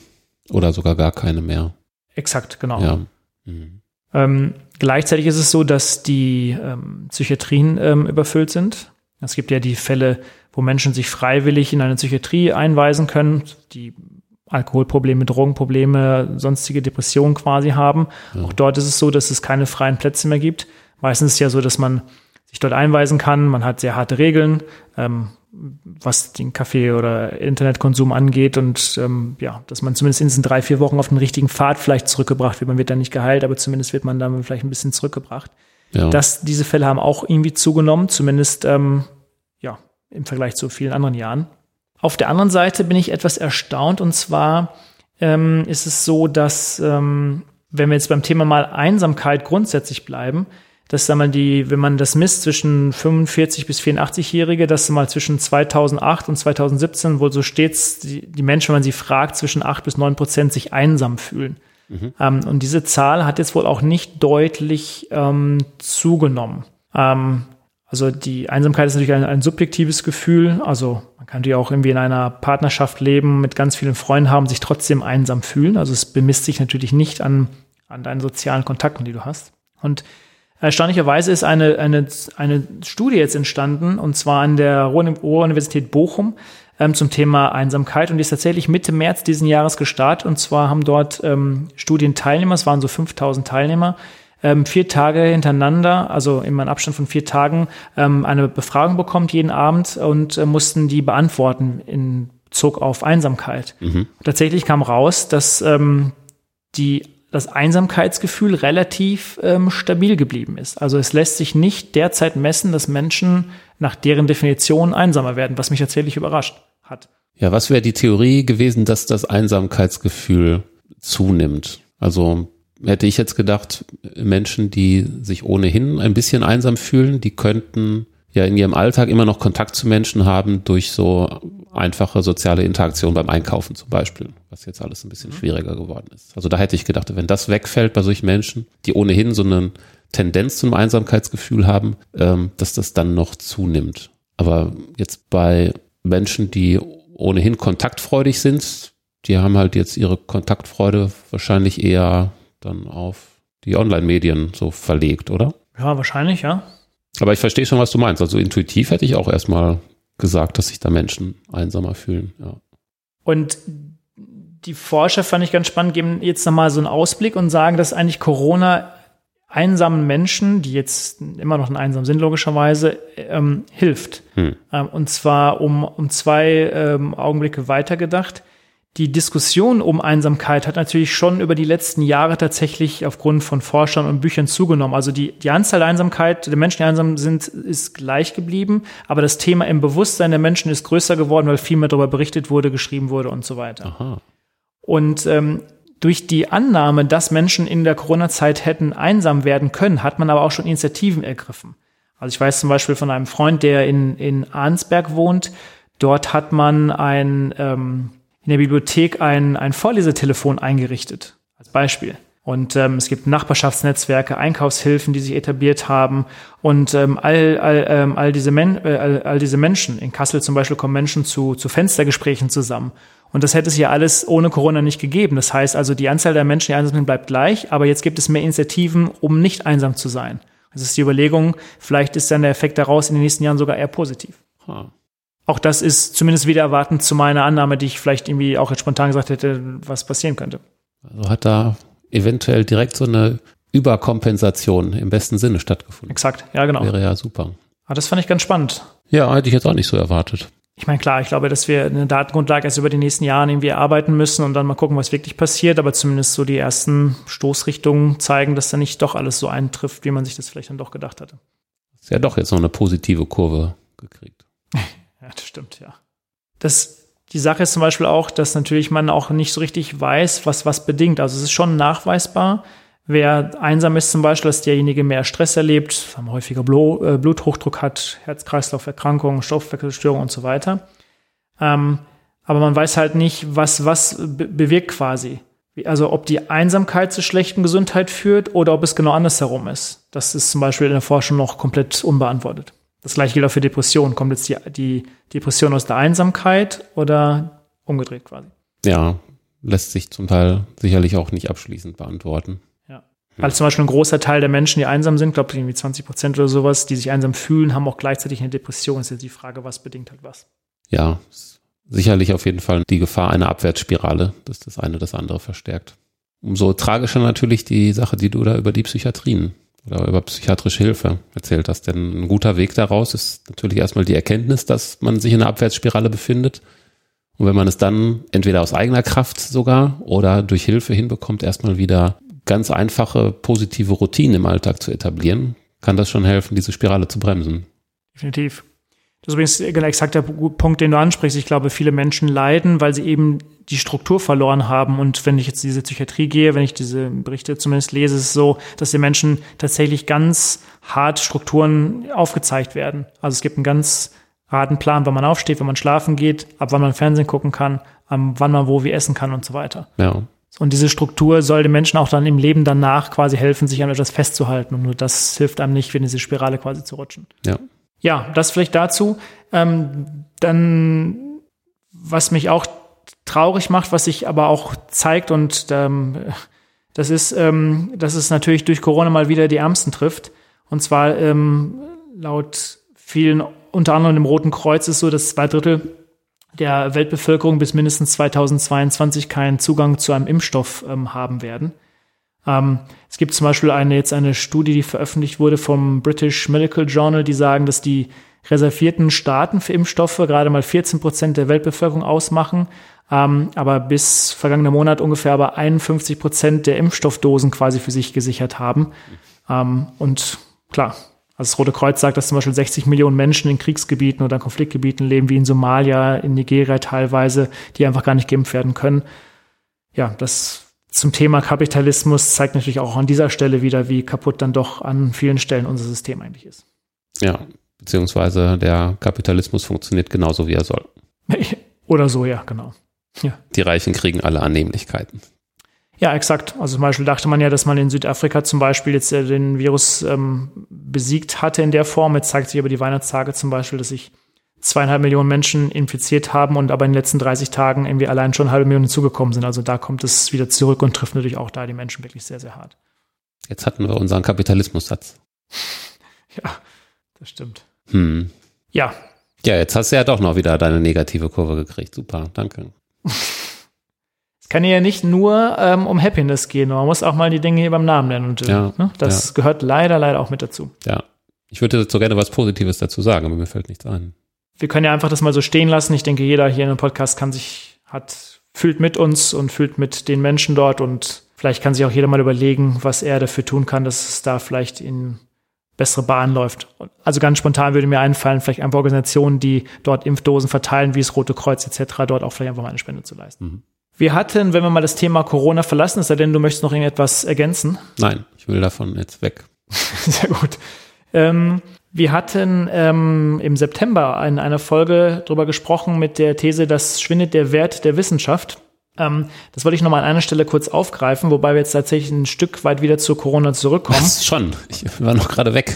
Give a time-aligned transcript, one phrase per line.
[0.51, 1.73] oder sogar gar keine mehr.
[2.15, 2.81] Exakt, genau.
[2.81, 2.99] Ja.
[3.45, 3.81] Mhm.
[4.13, 8.91] Ähm, gleichzeitig ist es so, dass die ähm, Psychiatrien ähm, überfüllt sind.
[9.19, 10.19] Es gibt ja die Fälle,
[10.53, 13.43] wo Menschen sich freiwillig in eine Psychiatrie einweisen können,
[13.73, 13.93] die
[14.47, 18.07] Alkoholprobleme, Drogenprobleme, sonstige Depressionen quasi haben.
[18.33, 18.43] Ja.
[18.43, 20.67] Auch dort ist es so, dass es keine freien Plätze mehr gibt.
[21.01, 22.01] Meistens ist es ja so, dass man
[22.47, 23.47] sich dort einweisen kann.
[23.47, 24.63] Man hat sehr harte Regeln,
[24.97, 30.43] ähm, was den Kaffee- oder Internetkonsum angeht und ähm, ja, dass man zumindest in diesen
[30.43, 32.67] drei, vier Wochen auf den richtigen Pfad vielleicht zurückgebracht wird.
[32.67, 35.51] Man wird dann nicht geheilt, aber zumindest wird man dann vielleicht ein bisschen zurückgebracht.
[35.91, 36.09] Ja.
[36.09, 39.05] Das, diese Fälle haben auch irgendwie zugenommen, zumindest ähm,
[39.59, 39.79] ja,
[40.09, 41.47] im Vergleich zu vielen anderen Jahren.
[41.99, 44.73] Auf der anderen Seite bin ich etwas erstaunt und zwar
[45.19, 50.45] ähm, ist es so, dass ähm, wenn wir jetzt beim Thema mal Einsamkeit grundsätzlich bleiben,
[50.89, 55.39] dass da mal die, wenn man das misst zwischen 45 bis 84-Jährige, dass mal zwischen
[55.39, 59.83] 2008 und 2017 wohl so stets die, die Menschen, wenn man sie fragt, zwischen 8
[59.83, 61.57] bis 9 Prozent sich einsam fühlen.
[61.89, 62.13] Mhm.
[62.19, 66.65] Ähm, und diese Zahl hat jetzt wohl auch nicht deutlich ähm, zugenommen.
[66.93, 67.43] Ähm,
[67.85, 70.61] also die Einsamkeit ist natürlich ein, ein, subjektives Gefühl.
[70.63, 74.47] Also man kann natürlich auch irgendwie in einer Partnerschaft leben, mit ganz vielen Freunden haben,
[74.47, 75.77] sich trotzdem einsam fühlen.
[75.77, 77.47] Also es bemisst sich natürlich nicht an,
[77.87, 79.53] an deinen sozialen Kontakten, die du hast.
[79.81, 80.03] Und
[80.59, 86.35] erstaunlicherweise ist eine, eine, eine Studie jetzt entstanden, und zwar an der Ruhr-Universität Bochum,
[86.79, 90.25] ähm, zum Thema Einsamkeit und die ist tatsächlich Mitte März diesen Jahres gestartet.
[90.25, 93.97] Und zwar haben dort ähm, Studienteilnehmer, es waren so 5000 Teilnehmer,
[94.43, 99.27] ähm, vier Tage hintereinander, also immer einen Abstand von vier Tagen, ähm, eine Befragung bekommen
[99.29, 103.75] jeden Abend und äh, mussten die beantworten in Bezug auf Einsamkeit.
[103.79, 104.07] Mhm.
[104.23, 106.11] Tatsächlich kam raus, dass ähm,
[106.75, 110.81] die das Einsamkeitsgefühl relativ ähm, stabil geblieben ist.
[110.81, 115.69] Also es lässt sich nicht derzeit messen, dass Menschen nach deren Definition einsamer werden, was
[115.69, 117.09] mich tatsächlich überrascht hat.
[117.35, 120.63] Ja, was wäre die Theorie gewesen, dass das Einsamkeitsgefühl
[120.99, 121.81] zunimmt?
[121.99, 122.51] Also
[122.83, 123.85] hätte ich jetzt gedacht,
[124.15, 129.25] Menschen, die sich ohnehin ein bisschen einsam fühlen, die könnten ja in ihrem Alltag immer
[129.25, 131.27] noch Kontakt zu Menschen haben durch so
[131.71, 135.35] einfache soziale Interaktion beim Einkaufen zum Beispiel, was jetzt alles ein bisschen mhm.
[135.35, 136.35] schwieriger geworden ist.
[136.35, 139.71] Also da hätte ich gedacht, wenn das wegfällt bei solchen Menschen, die ohnehin so eine
[140.11, 144.09] Tendenz zum Einsamkeitsgefühl haben, ähm, dass das dann noch zunimmt.
[144.37, 145.73] Aber jetzt bei
[146.03, 146.79] Menschen, die
[147.13, 148.93] ohnehin kontaktfreudig sind,
[149.25, 155.53] die haben halt jetzt ihre Kontaktfreude wahrscheinlich eher dann auf die Online-Medien so verlegt, oder?
[155.77, 156.63] Ja, wahrscheinlich, ja.
[157.19, 158.21] Aber ich verstehe schon, was du meinst.
[158.21, 159.79] Also intuitiv hätte ich auch erstmal
[160.17, 162.57] gesagt, dass sich da Menschen einsamer fühlen, ja.
[163.23, 163.57] Und
[164.15, 167.93] die Forscher fand ich ganz spannend, geben jetzt nochmal so einen Ausblick und sagen, dass
[167.93, 168.93] eigentlich Corona
[169.47, 174.23] einsamen Menschen, die jetzt immer noch einsam sind, logischerweise, ähm, hilft.
[174.35, 174.55] Hm.
[174.71, 178.43] Ähm, und zwar um, um zwei ähm, Augenblicke weitergedacht.
[178.97, 184.07] Die Diskussion um Einsamkeit hat natürlich schon über die letzten Jahre tatsächlich aufgrund von Forschern
[184.07, 184.95] und Büchern zugenommen.
[184.95, 188.83] Also die, die Anzahl der Einsamkeit, der Menschen, die einsam sind, ist gleich geblieben.
[189.07, 192.49] Aber das Thema im Bewusstsein der Menschen ist größer geworden, weil viel mehr darüber berichtet
[192.49, 193.85] wurde, geschrieben wurde und so weiter.
[193.85, 194.21] Aha.
[194.81, 195.61] Und ähm,
[195.99, 200.41] durch die Annahme, dass Menschen in der Corona-Zeit hätten einsam werden können, hat man aber
[200.41, 201.75] auch schon Initiativen ergriffen.
[202.17, 205.51] Also ich weiß zum Beispiel von einem Freund, der in, in Arnsberg wohnt.
[205.99, 208.09] Dort hat man ein, ähm,
[208.47, 212.15] in der Bibliothek ein, ein Vorlesetelefon eingerichtet, als Beispiel.
[212.43, 216.25] Und ähm, es gibt Nachbarschaftsnetzwerke, Einkaufshilfen, die sich etabliert haben.
[216.61, 220.41] Und ähm, all, all, ähm, all, diese Men äh, all, all diese Menschen, in Kassel
[220.41, 222.93] zum Beispiel kommen Menschen zu, zu Fenstergesprächen zusammen.
[223.33, 225.35] Und das hätte es ja alles ohne Corona nicht gegeben.
[225.35, 228.17] Das heißt also, die Anzahl der Menschen, die einsam sind, bleibt gleich, aber jetzt gibt
[228.17, 230.39] es mehr Initiativen, um nicht einsam zu sein.
[230.71, 233.75] Das ist die Überlegung, vielleicht ist dann der Effekt daraus in den nächsten Jahren sogar
[233.75, 234.37] eher positiv.
[234.67, 234.91] Hm.
[235.47, 238.81] Auch das ist zumindest wieder erwartend zu meiner Annahme, die ich vielleicht irgendwie auch jetzt
[238.81, 240.59] spontan gesagt hätte, was passieren könnte.
[241.03, 241.75] Also hat da
[242.11, 243.39] eventuell direkt so eine
[243.71, 246.11] Überkompensation im besten Sinne stattgefunden.
[246.11, 246.83] Exakt, ja genau.
[246.83, 247.43] Wäre ja super.
[247.43, 248.83] Aber ah, das fand ich ganz spannend.
[249.09, 251.85] Ja, hätte ich jetzt auch nicht so erwartet ich meine, klar, ich glaube, dass wir
[251.85, 255.11] eine Datengrundlage erst über die nächsten Jahre irgendwie erarbeiten müssen und dann mal gucken, was
[255.11, 255.79] wirklich passiert.
[255.79, 260.11] Aber zumindest so die ersten Stoßrichtungen zeigen, dass da nicht doch alles so eintrifft, wie
[260.11, 261.39] man sich das vielleicht dann doch gedacht hatte.
[261.99, 264.45] Ist ja doch jetzt noch eine positive Kurve gekriegt.
[265.27, 265.93] ja, das stimmt, ja.
[266.59, 270.45] Das, die Sache ist zum Beispiel auch, dass natürlich man auch nicht so richtig weiß,
[270.45, 271.19] was was bedingt.
[271.19, 272.63] Also es ist schon nachweisbar,
[273.09, 279.41] Wer einsam ist zum Beispiel, dass derjenige mehr Stress erlebt, häufiger äh, Bluthochdruck hat, Herz-Kreislauf-Erkrankungen,
[279.41, 280.89] Stoffwechselstörungen und so weiter.
[281.59, 281.99] Ähm,
[282.43, 285.39] aber man weiß halt nicht, was was bewirkt quasi.
[285.85, 290.07] Also ob die Einsamkeit zu schlechten Gesundheit führt oder ob es genau andersherum ist.
[290.11, 292.73] Das ist zum Beispiel in der Forschung noch komplett unbeantwortet.
[293.01, 294.15] Das gleiche gilt auch für Depressionen.
[294.15, 298.47] Kommt jetzt die, die Depression aus der Einsamkeit oder umgedreht quasi?
[298.85, 299.19] Ja,
[299.61, 302.59] lässt sich zum Teil sicherlich auch nicht abschließend beantworten.
[303.37, 306.05] Weil zum Beispiel ein großer Teil der Menschen, die einsam sind, glaube ich irgendwie 20
[306.05, 308.97] Prozent oder sowas, die sich einsam fühlen, haben auch gleichzeitig eine Depression.
[308.97, 310.47] Das ist jetzt die Frage, was bedingt halt was.
[310.89, 311.19] Ja,
[311.87, 315.95] sicherlich auf jeden Fall die Gefahr einer Abwärtsspirale, dass das eine das andere verstärkt.
[316.41, 319.53] Umso tragischer natürlich die Sache, die du da über die Psychiatrien
[319.87, 321.87] oder über psychiatrische Hilfe erzählt hast.
[321.87, 325.49] Denn ein guter Weg daraus ist natürlich erstmal die Erkenntnis, dass man sich in einer
[325.49, 326.61] Abwärtsspirale befindet.
[327.37, 331.77] Und wenn man es dann entweder aus eigener Kraft sogar oder durch Hilfe hinbekommt, erstmal
[331.77, 337.07] wieder ganz einfache positive Routinen im Alltag zu etablieren, kann das schon helfen, diese Spirale
[337.07, 337.67] zu bremsen.
[338.15, 338.63] Definitiv.
[339.27, 341.37] Das ist übrigens genau exakt der Punkt, den du ansprichst.
[341.37, 344.99] Ich glaube, viele Menschen leiden, weil sie eben die Struktur verloren haben.
[344.99, 348.31] Und wenn ich jetzt diese Psychiatrie gehe, wenn ich diese Berichte zumindest lese, ist es
[348.31, 353.05] so, dass den Menschen tatsächlich ganz hart Strukturen aufgezeigt werden.
[353.19, 354.13] Also es gibt einen ganz
[354.47, 357.81] harten Plan, wann man aufsteht, wann man schlafen geht, ab wann man Fernsehen gucken kann,
[358.07, 359.89] wann man wo wie essen kann und so weiter.
[359.97, 360.23] Ja.
[360.57, 363.89] Und diese Struktur soll den Menschen auch dann im Leben danach quasi helfen, sich an
[363.89, 364.73] etwas festzuhalten.
[364.75, 367.27] Und nur das hilft einem nicht, in diese Spirale quasi zu rutschen.
[367.45, 367.59] Ja.
[367.99, 369.17] Ja, das vielleicht dazu.
[369.51, 371.39] Ähm, dann,
[371.91, 372.65] was mich auch
[373.25, 376.33] traurig macht, was sich aber auch zeigt und ähm,
[376.93, 380.31] das ist, ähm, dass es natürlich durch Corona mal wieder die Ärmsten trifft.
[380.69, 381.75] Und zwar ähm,
[382.15, 385.95] laut vielen, unter anderem dem Roten Kreuz ist so, dass zwei Drittel
[386.57, 391.73] der Weltbevölkerung bis mindestens 2022 keinen Zugang zu einem Impfstoff ähm, haben werden.
[392.47, 392.79] Ähm,
[393.09, 397.23] es gibt zum Beispiel eine, jetzt eine Studie, die veröffentlicht wurde vom British Medical Journal,
[397.23, 398.07] die sagen, dass die
[398.49, 402.67] reservierten Staaten für Impfstoffe gerade mal 14 Prozent der Weltbevölkerung ausmachen,
[403.11, 408.59] ähm, aber bis vergangener Monat ungefähr aber 51 Prozent der Impfstoffdosen quasi für sich gesichert
[408.59, 408.91] haben.
[409.49, 410.37] Ähm, und
[410.71, 410.95] klar,
[411.35, 415.07] also das Rote Kreuz sagt, dass zum Beispiel 60 Millionen Menschen in Kriegsgebieten oder Konfliktgebieten
[415.07, 419.03] leben, wie in Somalia, in Nigeria teilweise, die einfach gar nicht geimpft werden können.
[419.93, 420.66] Ja, das
[420.97, 425.13] zum Thema Kapitalismus zeigt natürlich auch an dieser Stelle wieder, wie kaputt dann doch an
[425.13, 426.65] vielen Stellen unser System eigentlich ist.
[427.21, 427.39] Ja,
[427.77, 430.85] beziehungsweise der Kapitalismus funktioniert genauso, wie er soll.
[431.87, 432.73] Oder so, ja, genau.
[433.21, 433.37] Ja.
[433.55, 435.21] Die Reichen kriegen alle Annehmlichkeiten.
[435.99, 436.55] Ja, exakt.
[436.59, 439.57] Also zum Beispiel dachte man ja, dass man in Südafrika zum Beispiel jetzt äh, den
[439.57, 442.15] Virus ähm, besiegt hatte in der Form.
[442.15, 444.11] Jetzt zeigt sich aber die Weihnachtstage zum Beispiel, dass sich
[444.59, 448.47] zweieinhalb Millionen Menschen infiziert haben und aber in den letzten 30 Tagen irgendwie allein schon
[448.47, 449.45] eine halbe Million hinzugekommen sind.
[449.45, 452.39] Also da kommt es wieder zurück und trifft natürlich auch da die Menschen wirklich sehr,
[452.39, 452.77] sehr hart.
[453.49, 455.15] Jetzt hatten wir unseren Kapitalismussatz.
[456.43, 456.51] Ja,
[457.19, 457.63] das stimmt.
[457.89, 458.29] Hm.
[458.69, 458.93] Ja.
[459.43, 461.95] Ja, jetzt hast du ja doch noch wieder deine negative Kurve gekriegt.
[461.95, 462.67] Super, danke.
[464.39, 467.59] Es kann ja nicht nur ähm, um Happiness gehen, man muss auch mal die Dinge
[467.59, 468.29] hier beim Namen nennen.
[468.29, 468.93] Und, ja, ne?
[468.97, 469.33] Das ja.
[469.33, 470.71] gehört leider, leider auch mit dazu.
[470.85, 471.03] Ja.
[471.49, 474.13] Ich würde so gerne was Positives dazu sagen, aber mir fällt nichts ein.
[474.59, 475.93] Wir können ja einfach das mal so stehen lassen.
[475.93, 479.77] Ich denke, jeder hier in einem Podcast kann sich, hat, fühlt mit uns und fühlt
[479.77, 483.45] mit den Menschen dort und vielleicht kann sich auch jeder mal überlegen, was er dafür
[483.45, 485.19] tun kann, dass es da vielleicht in
[485.77, 486.67] bessere Bahn läuft.
[487.03, 491.15] Also ganz spontan würde mir einfallen, vielleicht einfach Organisationen, die dort Impfdosen verteilen, wie das
[491.15, 493.45] Rote Kreuz etc., dort auch vielleicht einfach mal eine Spende zu leisten.
[493.45, 493.63] Mhm.
[493.95, 496.71] Wir hatten, wenn wir mal das Thema Corona verlassen, es sei denn, du möchtest noch
[496.71, 497.79] irgendetwas ergänzen?
[497.97, 499.45] Nein, ich will davon jetzt weg.
[499.69, 500.59] Sehr gut.
[501.13, 507.01] Ähm, wir hatten ähm, im September in einer Folge darüber gesprochen mit der These, dass
[507.01, 508.61] schwindet der Wert der Wissenschaft.
[508.97, 512.25] Ähm, das wollte ich nochmal an einer Stelle kurz aufgreifen, wobei wir jetzt tatsächlich ein
[512.25, 513.99] Stück weit wieder zu Corona zurückkommen.
[513.99, 514.55] Das schon.
[514.69, 515.75] Ich war noch gerade weg.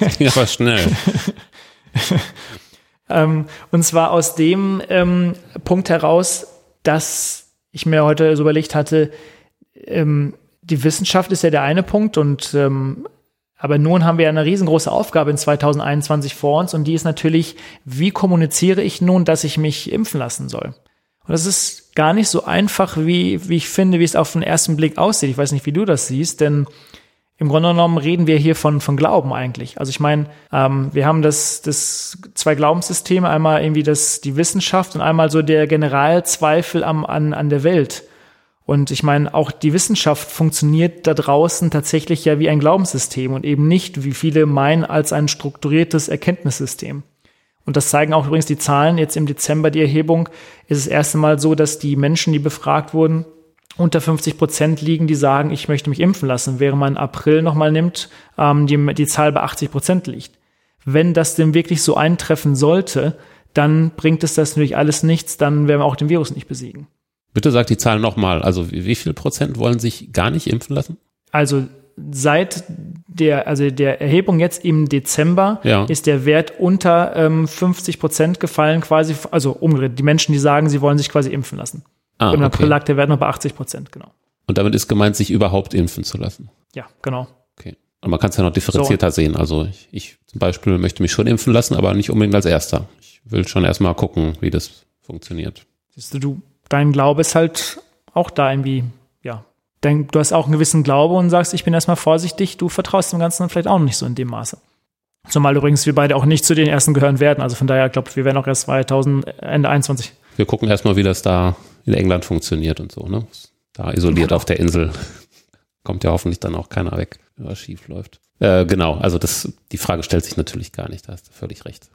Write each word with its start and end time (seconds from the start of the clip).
ging 0.18 0.28
aber 0.28 0.46
schnell. 0.46 0.84
ähm, 3.08 3.46
und 3.70 3.82
zwar 3.84 4.10
aus 4.10 4.34
dem 4.34 4.82
ähm, 4.88 5.34
Punkt 5.64 5.90
heraus, 5.90 6.46
dass 6.82 7.46
ich 7.70 7.86
mir 7.86 8.04
heute 8.04 8.36
so 8.36 8.42
überlegt 8.42 8.74
hatte, 8.74 9.10
ähm, 9.74 10.34
die 10.62 10.84
Wissenschaft 10.84 11.32
ist 11.32 11.42
ja 11.42 11.50
der 11.50 11.62
eine 11.62 11.82
Punkt 11.82 12.18
und 12.18 12.52
ähm, 12.54 13.06
aber 13.58 13.76
nun 13.76 14.04
haben 14.04 14.18
wir 14.18 14.28
eine 14.28 14.44
riesengroße 14.44 14.90
Aufgabe 14.90 15.30
in 15.32 15.36
2021 15.36 16.34
vor 16.34 16.60
uns 16.60 16.74
und 16.74 16.84
die 16.84 16.94
ist 16.94 17.04
natürlich, 17.04 17.56
wie 17.84 18.12
kommuniziere 18.12 18.82
ich 18.82 19.00
nun, 19.00 19.24
dass 19.24 19.44
ich 19.44 19.58
mich 19.58 19.92
impfen 19.92 20.20
lassen 20.20 20.48
soll? 20.48 20.74
Und 21.28 21.32
das 21.32 21.44
ist 21.44 21.94
gar 21.94 22.14
nicht 22.14 22.28
so 22.28 22.44
einfach, 22.44 22.96
wie, 22.96 23.48
wie 23.48 23.56
ich 23.56 23.68
finde, 23.68 23.98
wie 23.98 24.04
es 24.04 24.16
auf 24.16 24.32
den 24.32 24.42
ersten 24.42 24.76
Blick 24.76 24.96
aussieht. 24.96 25.28
Ich 25.28 25.36
weiß 25.36 25.52
nicht, 25.52 25.66
wie 25.66 25.72
du 25.72 25.84
das 25.84 26.06
siehst, 26.06 26.40
denn 26.40 26.66
im 27.36 27.48
Grunde 27.48 27.68
genommen 27.68 27.98
reden 27.98 28.26
wir 28.26 28.36
hier 28.36 28.56
von, 28.56 28.80
von 28.80 28.96
Glauben 28.96 29.32
eigentlich. 29.32 29.78
Also 29.78 29.90
ich 29.90 30.00
meine, 30.00 30.26
ähm, 30.52 30.88
wir 30.92 31.06
haben 31.06 31.22
das, 31.22 31.60
das 31.60 32.18
zwei 32.34 32.54
Glaubenssysteme, 32.54 33.28
einmal 33.28 33.62
irgendwie 33.62 33.82
das, 33.84 34.20
die 34.20 34.36
Wissenschaft 34.36 34.94
und 34.94 35.02
einmal 35.02 35.30
so 35.30 35.42
der 35.42 35.66
Generalzweifel 35.66 36.82
am, 36.82 37.04
an, 37.04 37.34
an 37.34 37.48
der 37.48 37.62
Welt. 37.62 38.04
Und 38.68 38.90
ich 38.90 39.02
meine, 39.02 39.32
auch 39.32 39.50
die 39.50 39.72
Wissenschaft 39.72 40.30
funktioniert 40.30 41.06
da 41.06 41.14
draußen 41.14 41.70
tatsächlich 41.70 42.26
ja 42.26 42.38
wie 42.38 42.50
ein 42.50 42.60
Glaubenssystem 42.60 43.32
und 43.32 43.46
eben 43.46 43.66
nicht, 43.66 44.04
wie 44.04 44.12
viele 44.12 44.44
meinen, 44.44 44.84
als 44.84 45.14
ein 45.14 45.28
strukturiertes 45.28 46.08
Erkenntnissystem. 46.08 47.02
Und 47.64 47.78
das 47.78 47.88
zeigen 47.88 48.12
auch 48.12 48.26
übrigens 48.26 48.44
die 48.44 48.58
Zahlen. 48.58 48.98
Jetzt 48.98 49.16
im 49.16 49.24
Dezember 49.24 49.70
die 49.70 49.80
Erhebung 49.80 50.28
ist 50.66 50.76
es 50.76 50.86
erste 50.86 51.16
Mal 51.16 51.38
so, 51.38 51.54
dass 51.54 51.78
die 51.78 51.96
Menschen, 51.96 52.34
die 52.34 52.38
befragt 52.38 52.92
wurden, 52.92 53.24
unter 53.78 54.02
50 54.02 54.36
Prozent 54.36 54.82
liegen, 54.82 55.06
die 55.06 55.14
sagen, 55.14 55.50
ich 55.50 55.68
möchte 55.68 55.88
mich 55.88 56.00
impfen 56.00 56.28
lassen, 56.28 56.60
während 56.60 56.78
man 56.78 56.98
April 56.98 57.40
nochmal 57.40 57.72
nimmt, 57.72 58.10
ähm, 58.36 58.66
die, 58.66 58.76
die 58.92 59.06
Zahl 59.06 59.32
bei 59.32 59.40
80 59.40 59.70
Prozent 59.70 60.06
liegt. 60.08 60.32
Wenn 60.84 61.14
das 61.14 61.36
denn 61.36 61.54
wirklich 61.54 61.82
so 61.82 61.96
eintreffen 61.96 62.54
sollte, 62.54 63.16
dann 63.54 63.92
bringt 63.96 64.22
es 64.24 64.34
das 64.34 64.50
natürlich 64.50 64.76
alles 64.76 65.04
nichts, 65.04 65.38
dann 65.38 65.68
werden 65.68 65.80
wir 65.80 65.86
auch 65.86 65.96
den 65.96 66.10
Virus 66.10 66.34
nicht 66.34 66.48
besiegen. 66.48 66.86
Bitte 67.38 67.52
sag 67.52 67.68
die 67.68 67.76
Zahl 67.76 68.00
nochmal. 68.00 68.42
Also 68.42 68.72
wie, 68.72 68.84
wie 68.84 68.96
viel 68.96 69.12
Prozent 69.14 69.58
wollen 69.58 69.78
sich 69.78 70.12
gar 70.12 70.32
nicht 70.32 70.48
impfen 70.48 70.74
lassen? 70.74 70.96
Also 71.30 71.68
seit 72.10 72.64
der, 73.06 73.46
also 73.46 73.70
der 73.70 74.00
Erhebung 74.00 74.40
jetzt 74.40 74.64
im 74.64 74.88
Dezember 74.88 75.60
Ja. 75.62 75.84
ist 75.84 76.08
der 76.08 76.24
Wert 76.24 76.54
unter 76.58 77.14
ähm, 77.14 77.46
50 77.46 78.00
Prozent 78.00 78.40
gefallen, 78.40 78.80
quasi, 78.80 79.14
also 79.30 79.52
umgedreht. 79.52 80.00
Die 80.00 80.02
Menschen, 80.02 80.32
die 80.32 80.40
sagen, 80.40 80.68
sie 80.68 80.80
wollen 80.80 80.98
sich 80.98 81.10
quasi 81.10 81.30
impfen 81.30 81.58
lassen. 81.58 81.84
Ah, 82.18 82.32
Im 82.32 82.42
April 82.42 82.64
okay. 82.64 82.70
lag 82.70 82.82
der 82.82 82.96
Wert 82.96 83.08
noch 83.08 83.18
bei 83.18 83.28
80 83.28 83.54
Prozent, 83.54 83.92
genau. 83.92 84.10
Und 84.48 84.58
damit 84.58 84.74
ist 84.74 84.88
gemeint, 84.88 85.14
sich 85.14 85.30
überhaupt 85.30 85.74
impfen 85.74 86.02
zu 86.02 86.18
lassen. 86.18 86.50
Ja, 86.74 86.86
genau. 87.02 87.28
Okay. 87.56 87.76
Und 88.00 88.10
man 88.10 88.18
kann 88.18 88.30
es 88.30 88.36
ja 88.36 88.42
noch 88.42 88.52
differenzierter 88.52 89.12
sehen. 89.12 89.36
Also 89.36 89.64
ich, 89.64 89.86
ich 89.92 90.18
zum 90.26 90.40
Beispiel 90.40 90.76
möchte 90.78 91.02
mich 91.02 91.12
schon 91.12 91.28
impfen 91.28 91.52
lassen, 91.52 91.76
aber 91.76 91.94
nicht 91.94 92.10
unbedingt 92.10 92.34
als 92.34 92.46
Erster. 92.46 92.88
Ich 93.00 93.20
will 93.26 93.46
schon 93.46 93.64
erstmal 93.64 93.94
gucken, 93.94 94.32
wie 94.40 94.50
das 94.50 94.86
funktioniert. 95.02 95.66
Siehst 95.94 96.14
du, 96.14 96.18
du, 96.18 96.42
dein 96.68 96.92
Glaube 96.92 97.20
ist 97.20 97.34
halt 97.34 97.80
auch 98.14 98.30
da 98.30 98.50
irgendwie, 98.50 98.84
ja. 99.22 99.44
Dein, 99.80 100.08
du 100.08 100.18
hast 100.18 100.32
auch 100.32 100.44
einen 100.44 100.54
gewissen 100.54 100.82
Glaube 100.82 101.14
und 101.14 101.30
sagst, 101.30 101.54
ich 101.54 101.64
bin 101.64 101.74
erstmal 101.74 101.96
vorsichtig, 101.96 102.56
du 102.56 102.68
vertraust 102.68 103.12
dem 103.12 103.20
Ganzen 103.20 103.48
vielleicht 103.48 103.68
auch 103.68 103.78
nicht 103.78 103.96
so 103.96 104.06
in 104.06 104.14
dem 104.14 104.28
Maße. 104.28 104.58
Zumal 105.28 105.56
übrigens 105.56 105.86
wir 105.86 105.94
beide 105.94 106.16
auch 106.16 106.24
nicht 106.24 106.44
zu 106.44 106.54
den 106.54 106.68
ersten 106.68 106.94
gehören 106.94 107.20
werden. 107.20 107.42
Also 107.42 107.54
von 107.54 107.66
daher, 107.66 107.88
glaube 107.88 108.14
wir 108.16 108.24
werden 108.24 108.38
auch 108.38 108.46
erst 108.46 108.62
2000, 108.62 109.26
Ende 109.40 109.68
21. 109.68 110.12
Wir 110.36 110.46
gucken 110.46 110.68
erstmal, 110.68 110.96
wie 110.96 111.02
das 111.02 111.22
da 111.22 111.56
in 111.84 111.94
England 111.94 112.24
funktioniert 112.24 112.80
und 112.80 112.92
so, 112.92 113.06
ne? 113.06 113.26
Da 113.72 113.92
isoliert 113.92 114.32
auf 114.32 114.44
der 114.44 114.58
Insel. 114.58 114.92
Kommt 115.84 116.04
ja 116.04 116.10
hoffentlich 116.10 116.40
dann 116.40 116.54
auch 116.54 116.68
keiner 116.68 116.96
weg, 116.96 117.18
wenn 117.36 117.46
was 117.46 117.58
schief 117.58 117.88
läuft. 117.88 118.20
Äh, 118.40 118.66
genau, 118.66 118.94
also 118.94 119.18
das, 119.18 119.52
die 119.72 119.78
Frage 119.78 120.02
stellt 120.02 120.24
sich 120.24 120.36
natürlich 120.36 120.72
gar 120.72 120.88
nicht, 120.88 121.08
da 121.08 121.12
hast 121.12 121.28
du 121.28 121.32
völlig 121.32 121.64
recht. 121.64 121.90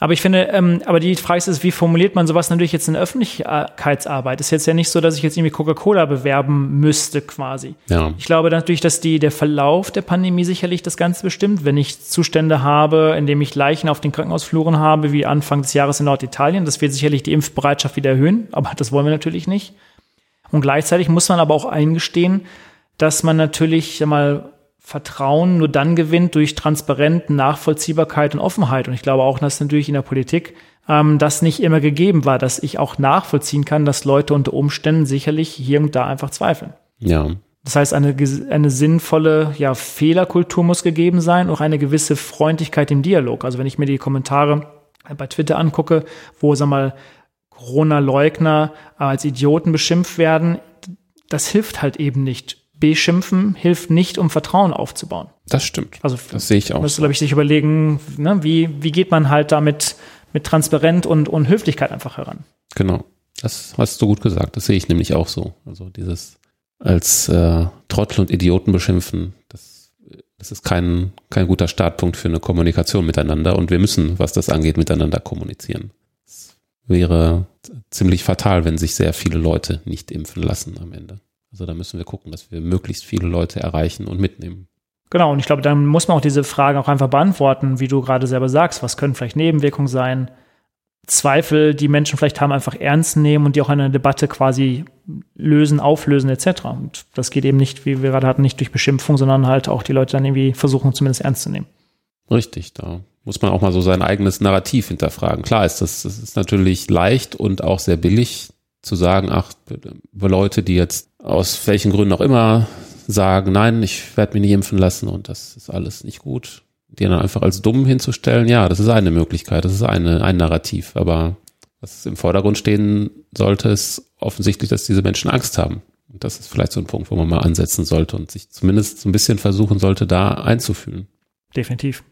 Aber 0.00 0.12
ich 0.12 0.20
finde, 0.20 0.42
ähm, 0.52 0.80
aber 0.86 1.00
die 1.00 1.16
Frage 1.16 1.50
ist, 1.50 1.64
wie 1.64 1.72
formuliert 1.72 2.14
man 2.14 2.28
sowas 2.28 2.50
natürlich 2.50 2.70
jetzt 2.70 2.86
in 2.86 2.94
der 2.94 3.02
Öffentlichkeitsarbeit? 3.02 4.40
Ist 4.40 4.50
jetzt 4.50 4.66
ja 4.66 4.74
nicht 4.74 4.90
so, 4.90 5.00
dass 5.00 5.16
ich 5.16 5.22
jetzt 5.22 5.36
irgendwie 5.36 5.50
Coca-Cola 5.50 6.04
bewerben 6.04 6.78
müsste, 6.78 7.20
quasi. 7.20 7.74
Ja, 7.88 8.12
Ich 8.16 8.26
glaube 8.26 8.50
natürlich, 8.50 8.80
dass 8.80 9.00
die, 9.00 9.18
der 9.18 9.32
Verlauf 9.32 9.90
der 9.90 10.02
Pandemie 10.02 10.44
sicherlich 10.44 10.82
das 10.82 10.96
Ganze 10.96 11.24
bestimmt. 11.24 11.64
Wenn 11.64 11.76
ich 11.76 12.00
Zustände 12.00 12.62
habe, 12.62 13.16
in 13.18 13.26
dem 13.26 13.40
ich 13.40 13.56
Leichen 13.56 13.88
auf 13.88 14.00
den 14.00 14.12
Krankenhausfluren 14.12 14.78
habe, 14.78 15.10
wie 15.10 15.26
Anfang 15.26 15.62
des 15.62 15.74
Jahres 15.74 15.98
in 15.98 16.06
Norditalien, 16.06 16.64
das 16.64 16.80
wird 16.80 16.92
sicherlich 16.92 17.24
die 17.24 17.32
Impfbereitschaft 17.32 17.96
wieder 17.96 18.10
erhöhen, 18.10 18.46
aber 18.52 18.70
das 18.76 18.92
wollen 18.92 19.06
wir 19.06 19.12
natürlich 19.12 19.48
nicht. 19.48 19.74
Und 20.52 20.60
gleichzeitig 20.60 21.08
muss 21.08 21.28
man 21.28 21.40
aber 21.40 21.54
auch 21.54 21.64
eingestehen, 21.64 22.42
dass 22.98 23.24
man 23.24 23.36
natürlich 23.36 23.98
sag 23.98 24.08
mal 24.08 24.52
Vertrauen 24.78 25.58
nur 25.58 25.68
dann 25.68 25.96
gewinnt 25.96 26.34
durch 26.34 26.54
Transparenz, 26.54 27.24
Nachvollziehbarkeit 27.28 28.34
und 28.34 28.40
Offenheit. 28.40 28.88
Und 28.88 28.94
ich 28.94 29.02
glaube 29.02 29.22
auch, 29.22 29.38
dass 29.38 29.60
natürlich 29.60 29.88
in 29.88 29.94
der 29.94 30.02
Politik 30.02 30.54
ähm, 30.88 31.18
das 31.18 31.42
nicht 31.42 31.60
immer 31.62 31.80
gegeben 31.80 32.24
war, 32.24 32.38
dass 32.38 32.58
ich 32.58 32.78
auch 32.78 32.98
nachvollziehen 32.98 33.64
kann, 33.64 33.84
dass 33.84 34.04
Leute 34.04 34.34
unter 34.34 34.54
Umständen 34.54 35.04
sicherlich 35.04 35.50
hier 35.50 35.80
und 35.80 35.94
da 35.94 36.06
einfach 36.06 36.30
zweifeln. 36.30 36.72
ja, 36.98 37.30
Das 37.64 37.76
heißt, 37.76 37.92
eine, 37.92 38.16
eine 38.50 38.70
sinnvolle 38.70 39.52
ja, 39.58 39.74
Fehlerkultur 39.74 40.64
muss 40.64 40.82
gegeben 40.82 41.20
sein, 41.20 41.50
auch 41.50 41.60
eine 41.60 41.78
gewisse 41.78 42.16
Freundlichkeit 42.16 42.90
im 42.90 43.02
Dialog. 43.02 43.44
Also 43.44 43.58
wenn 43.58 43.66
ich 43.66 43.78
mir 43.78 43.86
die 43.86 43.98
Kommentare 43.98 44.72
bei 45.16 45.26
Twitter 45.26 45.58
angucke, 45.58 46.04
wo, 46.40 46.54
sag 46.54 46.68
mal, 46.68 46.94
Corona-Leugner 47.50 48.72
als 48.96 49.24
Idioten 49.24 49.72
beschimpft 49.72 50.16
werden, 50.16 50.58
das 51.28 51.48
hilft 51.48 51.82
halt 51.82 51.96
eben 51.96 52.22
nicht. 52.22 52.67
Beschimpfen 52.80 53.54
hilft 53.54 53.90
nicht, 53.90 54.18
um 54.18 54.30
Vertrauen 54.30 54.72
aufzubauen. 54.72 55.28
das 55.48 55.64
stimmt. 55.64 55.98
Also 56.02 56.16
Das 56.30 56.48
sehe 56.48 56.58
ich 56.58 56.72
auch. 56.74 56.80
muss, 56.80 56.96
glaube 56.96 57.12
ich, 57.12 57.18
sich 57.18 57.32
überlegen, 57.32 58.00
ne, 58.16 58.42
wie, 58.42 58.70
wie 58.82 58.92
geht 58.92 59.10
man 59.10 59.28
halt 59.28 59.52
damit 59.52 59.96
mit 60.32 60.44
Transparenz 60.44 61.06
und, 61.06 61.28
und 61.28 61.48
Höflichkeit 61.48 61.90
einfach 61.90 62.18
heran. 62.18 62.44
Genau. 62.74 63.04
Das 63.40 63.74
hast 63.78 64.02
du 64.02 64.06
gut 64.06 64.20
gesagt. 64.20 64.56
Das 64.56 64.66
sehe 64.66 64.76
ich 64.76 64.88
nämlich 64.88 65.14
auch 65.14 65.28
so. 65.28 65.54
Also 65.64 65.88
dieses 65.90 66.38
als 66.78 67.28
äh, 67.28 67.66
Trottel 67.88 68.20
und 68.20 68.30
Idioten 68.30 68.72
beschimpfen, 68.72 69.34
das, 69.48 69.92
das 70.38 70.52
ist 70.52 70.64
kein, 70.64 71.12
kein 71.30 71.46
guter 71.48 71.66
Startpunkt 71.68 72.16
für 72.16 72.28
eine 72.28 72.40
Kommunikation 72.40 73.06
miteinander. 73.06 73.56
Und 73.56 73.70
wir 73.70 73.78
müssen, 73.78 74.18
was 74.18 74.32
das 74.32 74.48
angeht, 74.48 74.76
miteinander 74.76 75.18
kommunizieren. 75.20 75.90
Es 76.26 76.56
wäre 76.86 77.46
ziemlich 77.90 78.22
fatal, 78.24 78.64
wenn 78.64 78.76
sich 78.78 78.94
sehr 78.94 79.12
viele 79.12 79.38
Leute 79.38 79.80
nicht 79.84 80.10
impfen 80.10 80.42
lassen 80.42 80.76
am 80.80 80.92
Ende. 80.92 81.20
Also 81.50 81.66
da 81.66 81.74
müssen 81.74 81.98
wir 81.98 82.04
gucken, 82.04 82.30
dass 82.30 82.50
wir 82.50 82.60
möglichst 82.60 83.04
viele 83.04 83.26
Leute 83.26 83.60
erreichen 83.60 84.06
und 84.06 84.20
mitnehmen. 84.20 84.68
Genau, 85.10 85.32
und 85.32 85.38
ich 85.38 85.46
glaube, 85.46 85.62
dann 85.62 85.86
muss 85.86 86.08
man 86.08 86.18
auch 86.18 86.22
diese 86.22 86.44
Fragen 86.44 86.78
auch 86.78 86.88
einfach 86.88 87.08
beantworten, 87.08 87.80
wie 87.80 87.88
du 87.88 88.02
gerade 88.02 88.26
selber 88.26 88.48
sagst. 88.48 88.82
Was 88.82 88.96
können 88.96 89.14
vielleicht 89.14 89.36
Nebenwirkungen 89.36 89.88
sein? 89.88 90.30
Zweifel, 91.06 91.74
die 91.74 91.88
Menschen 91.88 92.18
vielleicht 92.18 92.42
haben, 92.42 92.52
einfach 92.52 92.74
ernst 92.74 93.16
nehmen 93.16 93.46
und 93.46 93.56
die 93.56 93.62
auch 93.62 93.70
in 93.70 93.80
einer 93.80 93.88
Debatte 93.88 94.28
quasi 94.28 94.84
lösen, 95.34 95.80
auflösen 95.80 96.28
etc. 96.28 96.66
Und 96.66 97.06
das 97.14 97.30
geht 97.30 97.46
eben 97.46 97.56
nicht, 97.56 97.86
wie 97.86 98.02
wir 98.02 98.10
gerade 98.10 98.26
hatten, 98.26 98.42
nicht 98.42 98.60
durch 98.60 98.70
Beschimpfung, 98.70 99.16
sondern 99.16 99.46
halt 99.46 99.70
auch 99.70 99.82
die 99.82 99.94
Leute 99.94 100.12
dann 100.12 100.26
irgendwie 100.26 100.52
versuchen, 100.52 100.92
zumindest 100.92 101.22
ernst 101.22 101.42
zu 101.42 101.50
nehmen. 101.50 101.66
Richtig, 102.30 102.74
da 102.74 103.00
muss 103.24 103.40
man 103.40 103.52
auch 103.52 103.62
mal 103.62 103.72
so 103.72 103.80
sein 103.80 104.02
eigenes 104.02 104.42
Narrativ 104.42 104.88
hinterfragen. 104.88 105.42
Klar 105.42 105.64
ist 105.64 105.80
das, 105.80 106.02
das 106.02 106.18
ist 106.18 106.36
natürlich 106.36 106.90
leicht 106.90 107.34
und 107.34 107.64
auch 107.64 107.78
sehr 107.78 107.96
billig 107.96 108.50
zu 108.82 108.96
sagen, 108.96 109.28
ach, 109.30 109.52
für 109.66 110.28
Leute, 110.28 110.62
die 110.62 110.74
jetzt 110.74 111.10
aus 111.18 111.66
welchen 111.66 111.92
Gründen 111.92 112.12
auch 112.12 112.20
immer 112.20 112.68
sagen, 113.06 113.52
nein, 113.52 113.82
ich 113.82 114.16
werde 114.16 114.34
mich 114.34 114.42
nicht 114.42 114.52
impfen 114.52 114.78
lassen 114.78 115.08
und 115.08 115.28
das 115.28 115.56
ist 115.56 115.70
alles 115.70 116.04
nicht 116.04 116.20
gut, 116.20 116.62
die 116.88 117.04
dann 117.04 117.20
einfach 117.20 117.42
als 117.42 117.62
dumm 117.62 117.86
hinzustellen, 117.86 118.48
ja, 118.48 118.68
das 118.68 118.80
ist 118.80 118.88
eine 118.88 119.10
Möglichkeit, 119.10 119.64
das 119.64 119.72
ist 119.72 119.82
eine, 119.82 120.22
ein 120.22 120.36
Narrativ, 120.36 120.92
aber 120.94 121.36
was 121.80 122.06
im 122.06 122.16
Vordergrund 122.16 122.58
stehen 122.58 123.10
sollte, 123.36 123.68
ist 123.68 124.12
offensichtlich, 124.18 124.68
dass 124.68 124.84
diese 124.84 125.02
Menschen 125.02 125.30
Angst 125.30 125.58
haben. 125.58 125.82
Und 126.12 126.24
das 126.24 126.40
ist 126.40 126.48
vielleicht 126.48 126.72
so 126.72 126.80
ein 126.80 126.86
Punkt, 126.86 127.10
wo 127.10 127.16
man 127.16 127.28
mal 127.28 127.38
ansetzen 127.38 127.84
sollte 127.84 128.16
und 128.16 128.30
sich 128.30 128.50
zumindest 128.50 129.00
so 129.00 129.08
ein 129.08 129.12
bisschen 129.12 129.38
versuchen 129.38 129.78
sollte, 129.78 130.06
da 130.06 130.32
einzufühlen. 130.32 131.06
Definitiv. 131.54 132.02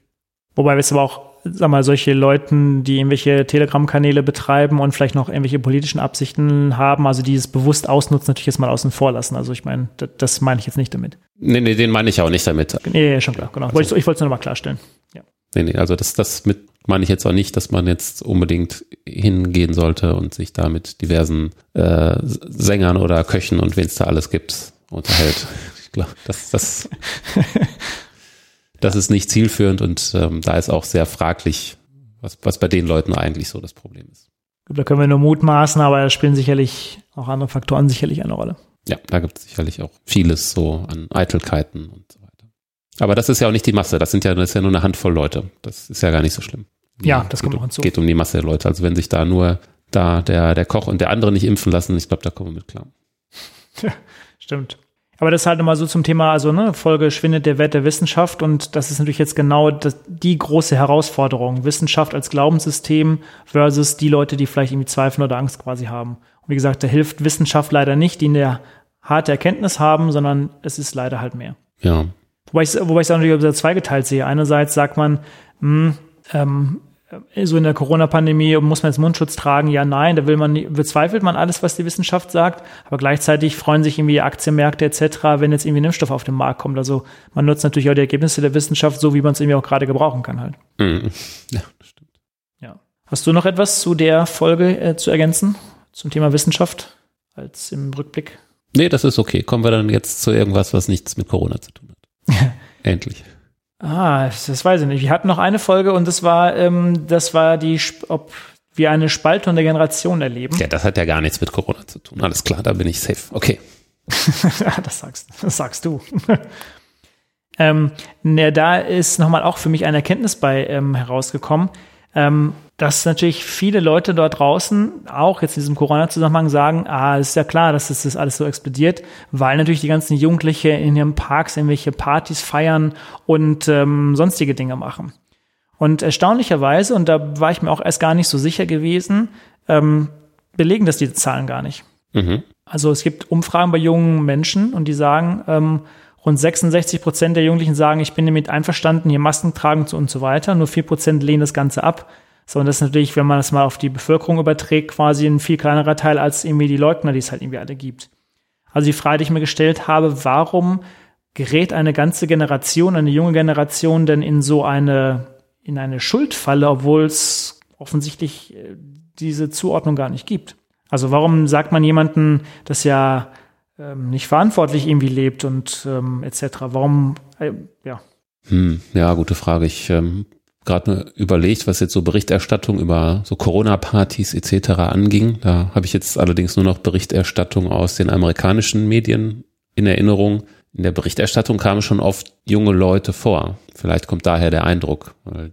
Wobei 0.54 0.74
wir 0.76 0.80
es 0.80 0.92
aber 0.92 1.02
auch, 1.02 1.35
sag 1.52 1.68
mal, 1.68 1.82
solche 1.82 2.12
Leuten, 2.12 2.84
die 2.84 2.98
irgendwelche 2.98 3.46
Telegram-Kanäle 3.46 4.22
betreiben 4.22 4.80
und 4.80 4.92
vielleicht 4.92 5.14
noch 5.14 5.28
irgendwelche 5.28 5.58
politischen 5.58 5.98
Absichten 6.00 6.76
haben, 6.76 7.06
also 7.06 7.22
die 7.22 7.34
es 7.34 7.48
bewusst 7.48 7.88
ausnutzen, 7.88 8.30
natürlich 8.30 8.46
jetzt 8.46 8.58
mal 8.58 8.70
außen 8.70 8.90
vor 8.90 9.12
lassen. 9.12 9.36
Also 9.36 9.52
ich 9.52 9.64
meine, 9.64 9.88
das, 9.96 10.10
das 10.18 10.40
meine 10.40 10.60
ich 10.60 10.66
jetzt 10.66 10.76
nicht 10.76 10.94
damit. 10.94 11.18
Nee, 11.38 11.60
nee, 11.60 11.74
den 11.74 11.90
meine 11.90 12.08
ich 12.08 12.20
auch 12.20 12.30
nicht 12.30 12.46
damit. 12.46 12.78
Nee, 12.92 13.14
ja, 13.14 13.20
schon 13.20 13.34
klar, 13.34 13.50
genau. 13.52 13.72
Wollte 13.72 13.96
ich, 13.96 14.06
wollte 14.06 14.18
es 14.18 14.20
nur 14.20 14.30
mal 14.30 14.38
klarstellen. 14.38 14.78
Ja. 15.14 15.22
Nee, 15.54 15.64
nee, 15.64 15.74
also 15.74 15.96
das, 15.96 16.14
das 16.14 16.46
mit 16.46 16.66
meine 16.86 17.02
ich 17.02 17.08
jetzt 17.08 17.26
auch 17.26 17.32
nicht, 17.32 17.56
dass 17.56 17.70
man 17.70 17.86
jetzt 17.86 18.22
unbedingt 18.22 18.84
hingehen 19.04 19.74
sollte 19.74 20.14
und 20.14 20.34
sich 20.34 20.52
da 20.52 20.68
mit 20.68 21.02
diversen 21.02 21.50
äh, 21.74 22.16
Sängern 22.22 22.96
oder 22.96 23.22
Köchen 23.24 23.58
und 23.58 23.76
wen 23.76 23.86
es 23.86 23.96
da 23.96 24.04
alles 24.04 24.30
gibt 24.30 24.72
unterhält. 24.90 25.46
Ich 25.82 25.92
glaube, 25.92 26.10
das, 26.26 26.50
das, 26.50 26.88
das 28.80 28.96
ist 28.96 29.10
nicht 29.10 29.30
zielführend 29.30 29.82
und 29.82 30.12
ähm, 30.14 30.40
da 30.40 30.56
ist 30.56 30.70
auch 30.70 30.84
sehr 30.84 31.06
fraglich, 31.06 31.76
was, 32.20 32.38
was 32.42 32.58
bei 32.58 32.68
den 32.68 32.86
Leuten 32.86 33.14
eigentlich 33.14 33.48
so 33.48 33.60
das 33.60 33.72
Problem 33.72 34.06
ist. 34.10 34.30
Da 34.68 34.82
können 34.82 35.00
wir 35.00 35.06
nur 35.06 35.18
mutmaßen, 35.18 35.80
aber 35.80 36.00
da 36.02 36.10
spielen 36.10 36.34
sicherlich 36.34 36.98
auch 37.14 37.28
andere 37.28 37.48
Faktoren 37.48 37.88
sicherlich 37.88 38.24
eine 38.24 38.34
Rolle. 38.34 38.56
Ja, 38.88 38.98
da 39.06 39.20
gibt 39.20 39.38
es 39.38 39.44
sicherlich 39.44 39.82
auch 39.82 39.90
vieles 40.04 40.52
so 40.52 40.84
an 40.88 41.08
Eitelkeiten 41.10 41.88
und 41.88 42.10
so 42.10 42.20
weiter. 42.20 42.50
Aber 42.98 43.14
das 43.14 43.28
ist 43.28 43.40
ja 43.40 43.48
auch 43.48 43.52
nicht 43.52 43.66
die 43.66 43.72
Masse, 43.72 43.98
das 43.98 44.10
sind 44.10 44.24
ja, 44.24 44.34
das 44.34 44.50
ist 44.50 44.54
ja 44.54 44.60
nur 44.60 44.70
eine 44.70 44.82
Handvoll 44.82 45.12
Leute. 45.12 45.50
Das 45.62 45.88
ist 45.90 46.02
ja 46.02 46.10
gar 46.10 46.22
nicht 46.22 46.34
so 46.34 46.42
schlimm. 46.42 46.66
Ja, 47.02 47.26
das 47.28 47.40
geht 47.40 47.44
kommt 47.44 47.54
um, 47.54 47.58
noch 47.58 47.64
hinzu. 47.64 47.82
geht 47.82 47.98
um 47.98 48.06
die 48.06 48.14
Masse 48.14 48.38
der 48.38 48.44
Leute. 48.44 48.68
Also 48.68 48.82
wenn 48.82 48.96
sich 48.96 49.08
da 49.08 49.24
nur 49.24 49.60
da 49.90 50.22
der, 50.22 50.54
der 50.54 50.66
Koch 50.66 50.86
und 50.86 51.00
der 51.00 51.10
andere 51.10 51.30
nicht 51.30 51.44
impfen 51.44 51.70
lassen, 51.70 51.96
ich 51.96 52.08
glaube, 52.08 52.22
da 52.22 52.30
kommen 52.30 52.50
wir 52.50 52.56
mit 52.56 52.68
klar. 52.68 52.86
Stimmt. 54.38 54.78
Aber 55.18 55.30
das 55.30 55.42
ist 55.42 55.46
halt 55.46 55.58
nochmal 55.58 55.76
so 55.76 55.86
zum 55.86 56.02
Thema, 56.02 56.32
also 56.32 56.52
ne, 56.52 56.74
Folge 56.74 57.10
schwindet 57.10 57.46
der 57.46 57.58
Wert 57.58 57.74
der 57.74 57.84
Wissenschaft 57.84 58.42
und 58.42 58.76
das 58.76 58.90
ist 58.90 58.98
natürlich 58.98 59.18
jetzt 59.18 59.34
genau 59.34 59.70
das, 59.70 59.96
die 60.06 60.36
große 60.36 60.76
Herausforderung. 60.76 61.64
Wissenschaft 61.64 62.14
als 62.14 62.28
Glaubenssystem 62.28 63.20
versus 63.44 63.96
die 63.96 64.08
Leute, 64.08 64.36
die 64.36 64.46
vielleicht 64.46 64.72
irgendwie 64.72 64.86
Zweifel 64.86 65.22
oder 65.22 65.38
Angst 65.38 65.62
quasi 65.62 65.86
haben. 65.86 66.18
Und 66.42 66.48
wie 66.48 66.54
gesagt, 66.54 66.82
da 66.82 66.86
hilft 66.86 67.24
Wissenschaft 67.24 67.72
leider 67.72 67.96
nicht, 67.96 68.20
die 68.20 68.28
eine 68.28 68.60
harte 69.00 69.32
Erkenntnis 69.32 69.80
haben, 69.80 70.12
sondern 70.12 70.50
es 70.62 70.78
ist 70.78 70.94
leider 70.94 71.20
halt 71.20 71.34
mehr. 71.34 71.56
Ja, 71.80 72.06
Wobei 72.52 72.62
ich 72.62 72.74
wobei 72.80 73.00
ich 73.00 73.06
es 73.06 73.08
natürlich 73.10 73.54
zweigeteilt 73.54 74.06
sehe. 74.06 74.26
Einerseits 74.26 74.74
sagt 74.74 74.96
man, 74.96 75.20
mh, 75.60 75.94
ähm, 76.32 76.80
so 77.44 77.56
in 77.56 77.62
der 77.62 77.72
Corona-Pandemie 77.74 78.56
muss 78.56 78.82
man 78.82 78.90
jetzt 78.90 78.98
Mundschutz 78.98 79.36
tragen? 79.36 79.68
Ja, 79.68 79.84
nein, 79.84 80.16
da 80.16 80.26
will 80.26 80.36
man, 80.36 80.52
nie- 80.52 80.66
bezweifelt 80.66 81.22
man 81.22 81.36
alles, 81.36 81.62
was 81.62 81.76
die 81.76 81.84
Wissenschaft 81.84 82.32
sagt, 82.32 82.64
aber 82.84 82.96
gleichzeitig 82.96 83.54
freuen 83.54 83.84
sich 83.84 83.98
irgendwie 83.98 84.20
Aktienmärkte 84.20 84.84
etc., 84.86 85.18
wenn 85.38 85.52
jetzt 85.52 85.64
irgendwie 85.66 85.82
ein 85.82 85.84
Impfstoff 85.84 86.10
auf 86.10 86.24
den 86.24 86.34
Markt 86.34 86.60
kommt. 86.60 86.76
Also 86.78 87.04
man 87.32 87.44
nutzt 87.44 87.62
natürlich 87.62 87.88
auch 87.90 87.94
die 87.94 88.00
Ergebnisse 88.00 88.40
der 88.40 88.54
Wissenschaft 88.54 89.00
so, 89.00 89.14
wie 89.14 89.22
man 89.22 89.32
es 89.32 89.40
irgendwie 89.40 89.54
auch 89.54 89.62
gerade 89.62 89.86
gebrauchen 89.86 90.22
kann 90.22 90.40
halt. 90.40 90.54
Mhm. 90.78 91.10
ja 91.52 91.60
das 91.78 91.88
stimmt. 91.88 92.10
Ja. 92.60 92.80
Hast 93.06 93.26
du 93.26 93.32
noch 93.32 93.46
etwas 93.46 93.80
zu 93.80 93.94
der 93.94 94.26
Folge 94.26 94.78
äh, 94.80 94.96
zu 94.96 95.12
ergänzen 95.12 95.54
zum 95.92 96.10
Thema 96.10 96.32
Wissenschaft 96.32 96.96
als 97.34 97.70
im 97.70 97.92
Rückblick? 97.94 98.38
Nee, 98.76 98.88
das 98.88 99.04
ist 99.04 99.18
okay. 99.20 99.42
Kommen 99.44 99.62
wir 99.62 99.70
dann 99.70 99.88
jetzt 99.90 100.22
zu 100.22 100.32
irgendwas, 100.32 100.74
was 100.74 100.88
nichts 100.88 101.16
mit 101.16 101.28
Corona 101.28 101.60
zu 101.60 101.70
tun 101.70 101.90
hat. 101.90 102.52
Endlich. 102.82 103.22
Ah, 103.78 104.28
das 104.28 104.64
weiß 104.64 104.82
ich 104.82 104.86
nicht. 104.86 105.02
Wir 105.02 105.10
hatten 105.10 105.28
noch 105.28 105.38
eine 105.38 105.58
Folge 105.58 105.92
und 105.92 106.08
das 106.08 106.22
war, 106.22 106.56
ähm, 106.56 107.06
das 107.06 107.34
war 107.34 107.58
die, 107.58 107.80
ob 108.08 108.32
wir 108.74 108.90
eine 108.90 109.08
Spaltung 109.08 109.54
der 109.54 109.64
Generation 109.64 110.22
erleben. 110.22 110.56
Ja, 110.58 110.66
das 110.66 110.84
hat 110.84 110.96
ja 110.96 111.04
gar 111.04 111.20
nichts 111.20 111.40
mit 111.40 111.52
Corona 111.52 111.86
zu 111.86 111.98
tun. 111.98 112.22
Alles 112.22 112.44
klar, 112.44 112.62
da 112.62 112.72
bin 112.72 112.86
ich 112.86 113.00
safe. 113.00 113.34
Okay. 113.34 113.60
das 114.82 115.00
sagst, 115.00 115.28
das 115.42 115.56
sagst 115.56 115.84
du. 115.84 116.00
ähm, 117.58 117.90
ne, 118.22 118.52
da 118.52 118.78
ist 118.78 119.18
nochmal 119.18 119.42
auch 119.42 119.58
für 119.58 119.68
mich 119.68 119.84
eine 119.84 119.98
Erkenntnis 119.98 120.36
bei 120.36 120.66
ähm, 120.66 120.94
herausgekommen, 120.94 121.70
ähm, 122.16 122.54
dass 122.78 123.04
natürlich 123.06 123.44
viele 123.44 123.80
Leute 123.80 124.14
dort 124.14 124.38
draußen 124.38 125.06
auch 125.08 125.42
jetzt 125.42 125.56
in 125.56 125.62
diesem 125.62 125.74
Corona-Zusammenhang 125.76 126.48
sagen, 126.48 126.86
ah, 126.88 127.18
ist 127.18 127.36
ja 127.36 127.44
klar, 127.44 127.72
dass 127.72 127.88
das, 127.88 128.02
das 128.02 128.16
alles 128.16 128.36
so 128.36 128.44
explodiert, 128.44 129.02
weil 129.32 129.56
natürlich 129.56 129.82
die 129.82 129.88
ganzen 129.88 130.16
Jugendliche 130.16 130.70
in 130.70 130.96
ihren 130.96 131.14
Parks 131.14 131.56
irgendwelche 131.56 131.92
Partys 131.92 132.40
feiern 132.40 132.94
und 133.26 133.68
ähm, 133.68 134.16
sonstige 134.16 134.54
Dinge 134.54 134.76
machen. 134.76 135.12
Und 135.78 136.02
erstaunlicherweise, 136.02 136.94
und 136.94 137.08
da 137.08 137.38
war 137.38 137.50
ich 137.50 137.62
mir 137.62 137.70
auch 137.70 137.84
erst 137.84 138.00
gar 138.00 138.14
nicht 138.14 138.28
so 138.28 138.38
sicher 138.38 138.64
gewesen, 138.66 139.28
ähm, 139.68 140.08
belegen 140.56 140.86
das 140.86 140.96
diese 140.96 141.12
Zahlen 141.12 141.46
gar 141.46 141.60
nicht. 141.62 141.84
Mhm. 142.14 142.42
Also 142.64 142.90
es 142.90 143.02
gibt 143.02 143.30
Umfragen 143.30 143.72
bei 143.72 143.78
jungen 143.78 144.24
Menschen 144.24 144.72
und 144.72 144.86
die 144.88 144.94
sagen, 144.94 145.44
ähm, 145.48 145.80
rund 146.26 146.38
66 146.38 147.00
Prozent 147.00 147.36
der 147.36 147.44
Jugendlichen 147.44 147.76
sagen, 147.76 148.00
ich 148.00 148.12
bin 148.12 148.26
damit 148.26 148.50
einverstanden, 148.50 149.08
hier 149.08 149.20
Masken 149.20 149.54
tragen 149.54 149.86
und 149.92 150.10
so 150.10 150.20
weiter. 150.20 150.56
Nur 150.56 150.66
vier 150.66 150.82
Prozent 150.82 151.22
lehnen 151.22 151.40
das 151.40 151.54
Ganze 151.54 151.84
ab. 151.84 152.10
So, 152.46 152.60
und 152.60 152.66
das 152.66 152.76
ist 152.76 152.82
natürlich, 152.82 153.16
wenn 153.16 153.26
man 153.26 153.38
das 153.38 153.52
mal 153.52 153.64
auf 153.64 153.78
die 153.78 153.88
Bevölkerung 153.88 154.38
überträgt, 154.38 154.90
quasi 154.90 155.26
ein 155.26 155.40
viel 155.40 155.56
kleinerer 155.56 155.96
Teil 155.96 156.18
als 156.18 156.44
irgendwie 156.44 156.68
die 156.68 156.76
Leugner, 156.76 157.12
die 157.12 157.20
es 157.20 157.30
halt 157.30 157.42
irgendwie 157.42 157.58
alle 157.58 157.76
gibt. 157.76 158.10
Also 158.72 158.86
die 158.86 158.92
Frage, 158.92 159.18
die 159.18 159.24
ich 159.24 159.30
mir 159.30 159.40
gestellt 159.40 159.88
habe, 159.88 160.24
warum 160.24 160.80
gerät 161.34 161.72
eine 161.72 161.92
ganze 161.92 162.26
Generation, 162.26 162.96
eine 162.96 163.10
junge 163.10 163.32
Generation 163.32 164.06
denn 164.06 164.22
in 164.22 164.42
so 164.42 164.64
eine, 164.64 165.26
in 165.62 165.78
eine 165.78 166.00
Schuldfalle, 166.00 166.68
obwohl 166.68 167.04
es 167.04 167.60
offensichtlich 167.78 168.54
äh, 168.54 168.76
diese 169.18 169.50
Zuordnung 169.50 169.96
gar 169.96 170.08
nicht 170.08 170.26
gibt? 170.26 170.56
Also 170.88 171.10
warum 171.10 171.48
sagt 171.48 171.72
man 171.72 171.84
jemanden, 171.84 172.42
dass 172.64 172.84
ja 172.84 173.28
ähm, 173.78 174.10
nicht 174.10 174.26
verantwortlich 174.26 174.86
irgendwie 174.86 175.08
lebt 175.08 175.44
und 175.44 175.86
ähm, 175.88 176.22
etc. 176.22 176.42
Warum, 176.60 177.14
äh, 177.38 177.52
ja. 177.84 178.00
Hm, 178.48 178.80
ja, 178.94 179.12
gute 179.14 179.34
Frage. 179.34 179.66
Ich 179.66 179.90
ähm, 179.90 180.26
gerade 180.66 181.12
überlegt, 181.14 181.66
was 181.66 181.80
jetzt 181.80 181.92
so 181.92 182.02
Berichterstattung 182.02 182.78
über 182.78 183.22
so 183.24 183.36
Corona-Partys 183.36 184.34
etc. 184.34 184.70
anging. 184.70 185.38
Da 185.40 185.70
habe 185.74 185.86
ich 185.86 185.92
jetzt 185.92 186.18
allerdings 186.18 186.56
nur 186.56 186.64
noch 186.64 186.78
Berichterstattung 186.78 187.70
aus 187.70 187.96
den 187.96 188.10
amerikanischen 188.10 188.86
Medien 188.88 189.44
in 189.74 189.86
Erinnerung. 189.86 190.42
In 190.74 190.82
der 190.82 190.92
Berichterstattung 190.92 191.56
kamen 191.56 191.82
schon 191.82 192.00
oft 192.00 192.34
junge 192.46 192.72
Leute 192.72 193.12
vor. 193.12 193.58
Vielleicht 193.74 194.06
kommt 194.06 194.26
daher 194.26 194.50
der 194.50 194.64
Eindruck, 194.64 195.14
weil 195.24 195.52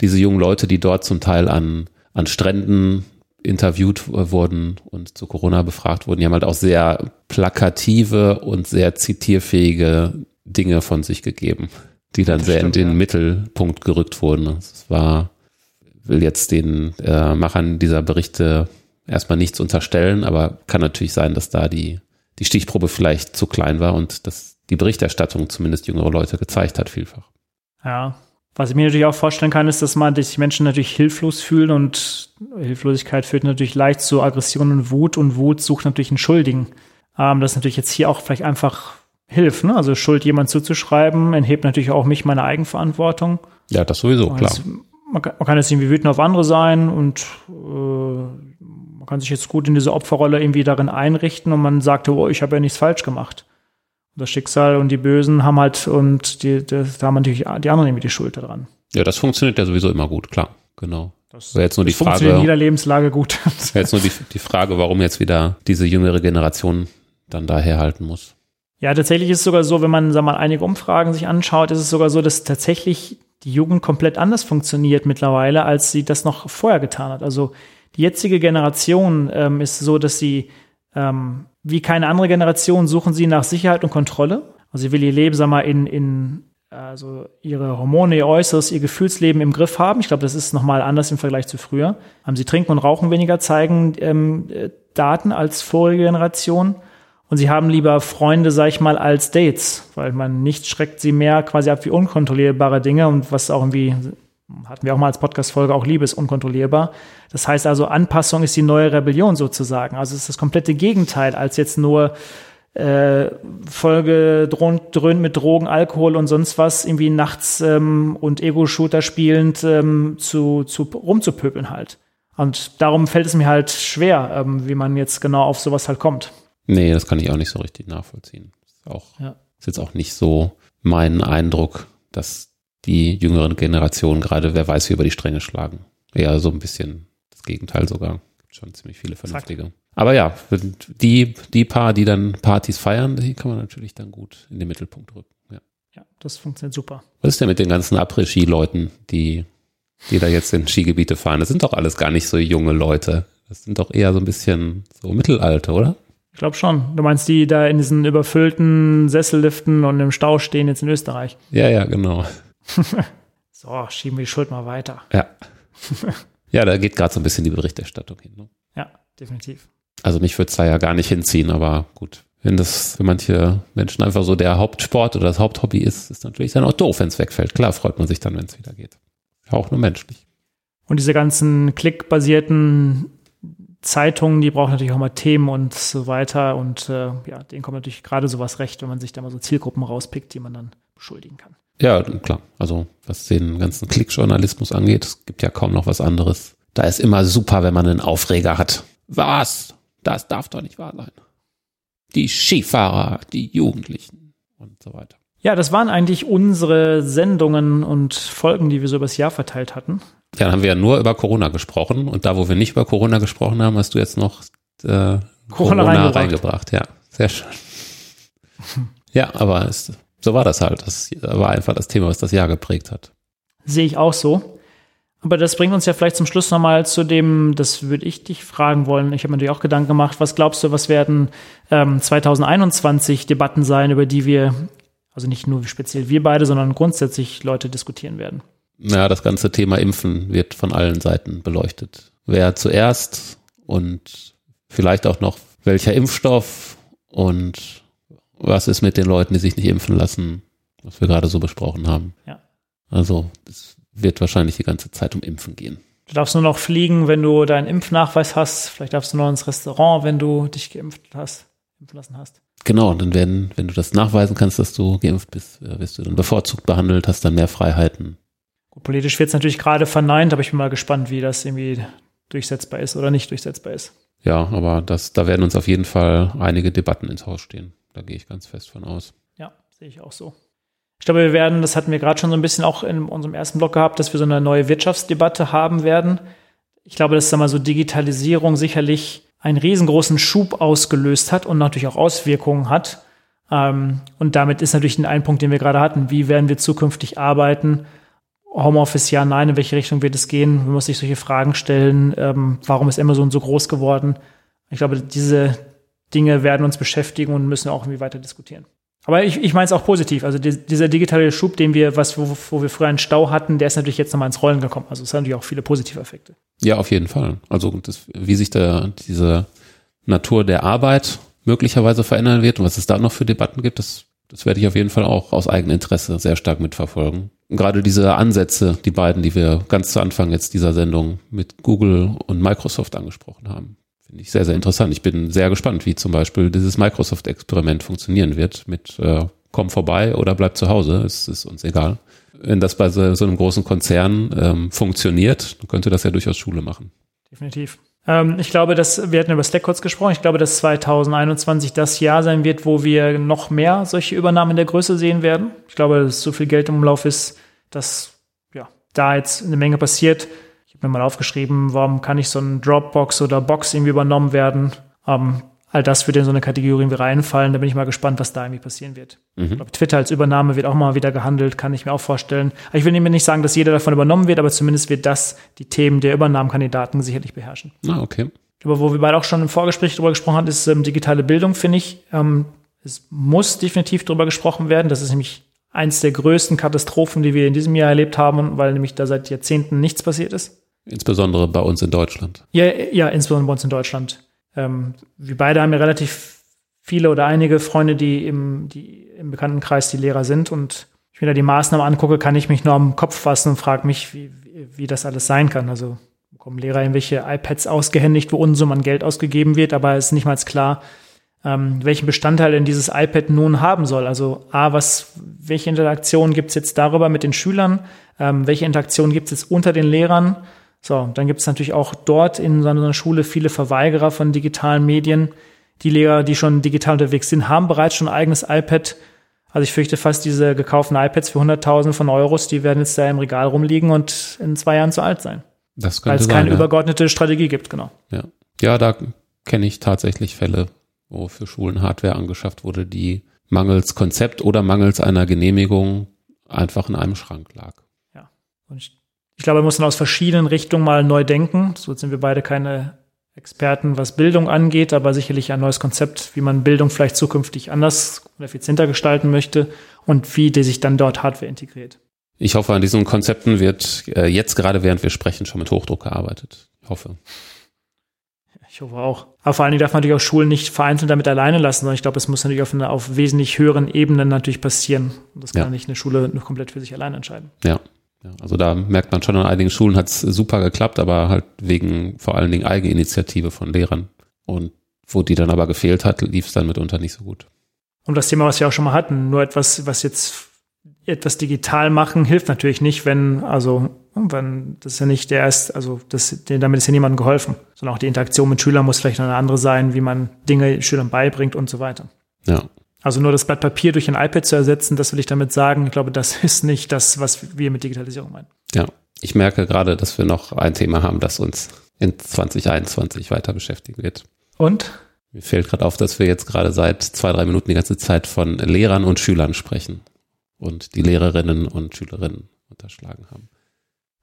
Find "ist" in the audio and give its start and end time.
29.66-29.82, 37.52-37.56, 69.30-69.38, 71.72-71.78, 79.60-79.78, 90.34-90.52, 106.04-106.14, 108.42-108.56, 110.22-110.28, 128.64-128.86, 129.58-129.66, 147.34-147.40, 175.78-176.10, 176.10-176.24, 196.84-196.98, 248.68-248.82, 272.80-272.96, 273.72-273.92, 294.62-294.72, 302.88-302.98, 313.66-313.76, 341.26-341.44, 357.04-357.36, 380.46-380.66, 385.02-385.10, 390.32-390.63, 410.06-410.12, 494.94-494.98, 495.46-495.72, 496.78-496.86, 506.42-506.64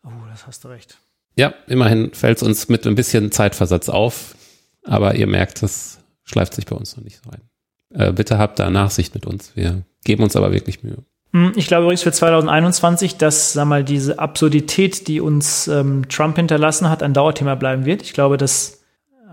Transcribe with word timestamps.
Oh, 0.04 0.26
das 0.32 0.48
hast 0.48 0.64
du 0.64 0.70
recht. 0.70 0.98
Ja, 1.36 1.54
immerhin 1.68 2.14
fällt 2.14 2.38
es 2.38 2.44
uns 2.44 2.68
mit 2.68 2.88
ein 2.88 2.96
bisschen 2.96 3.32
Zeitversatz 3.32 3.90
auf, 3.90 4.36
aber 4.84 5.14
ihr 5.14 5.28
merkt, 5.28 5.62
das 5.62 6.00
schleift 6.24 6.56
sich 6.56 6.66
bei 6.66 6.76
uns 6.76 6.98
noch 6.98 7.04
nicht 7.04 7.22
so 7.24 7.30
ein. 7.30 7.51
Äh, 7.94 8.12
bitte 8.12 8.38
habt 8.38 8.60
da 8.60 8.70
Nachsicht 8.70 9.14
mit 9.14 9.26
uns. 9.26 9.56
Wir 9.56 9.84
geben 10.04 10.24
uns 10.24 10.36
aber 10.36 10.52
wirklich 10.52 10.84
Mühe. 10.84 10.98
Hm, 11.34 11.54
ich 11.56 11.68
glaube 11.68 11.84
übrigens 11.84 12.04
für 12.04 12.12
2021, 12.12 13.18
dass 13.18 13.54
sag 13.54 13.66
mal 13.66 13.84
diese 13.84 14.20
Absurdität, 14.20 15.08
die 15.08 15.22
uns 15.22 15.68
ähm, 15.68 16.08
Trump 16.10 16.36
hinterlassen 16.36 16.90
hat, 16.90 17.04
ein 17.04 17.14
Dauerthema 17.14 17.56
bleiben 17.56 17.86
wird. 17.86 18.02
Ich 18.02 18.14
glaube, 18.14 18.38
dass 18.38 18.84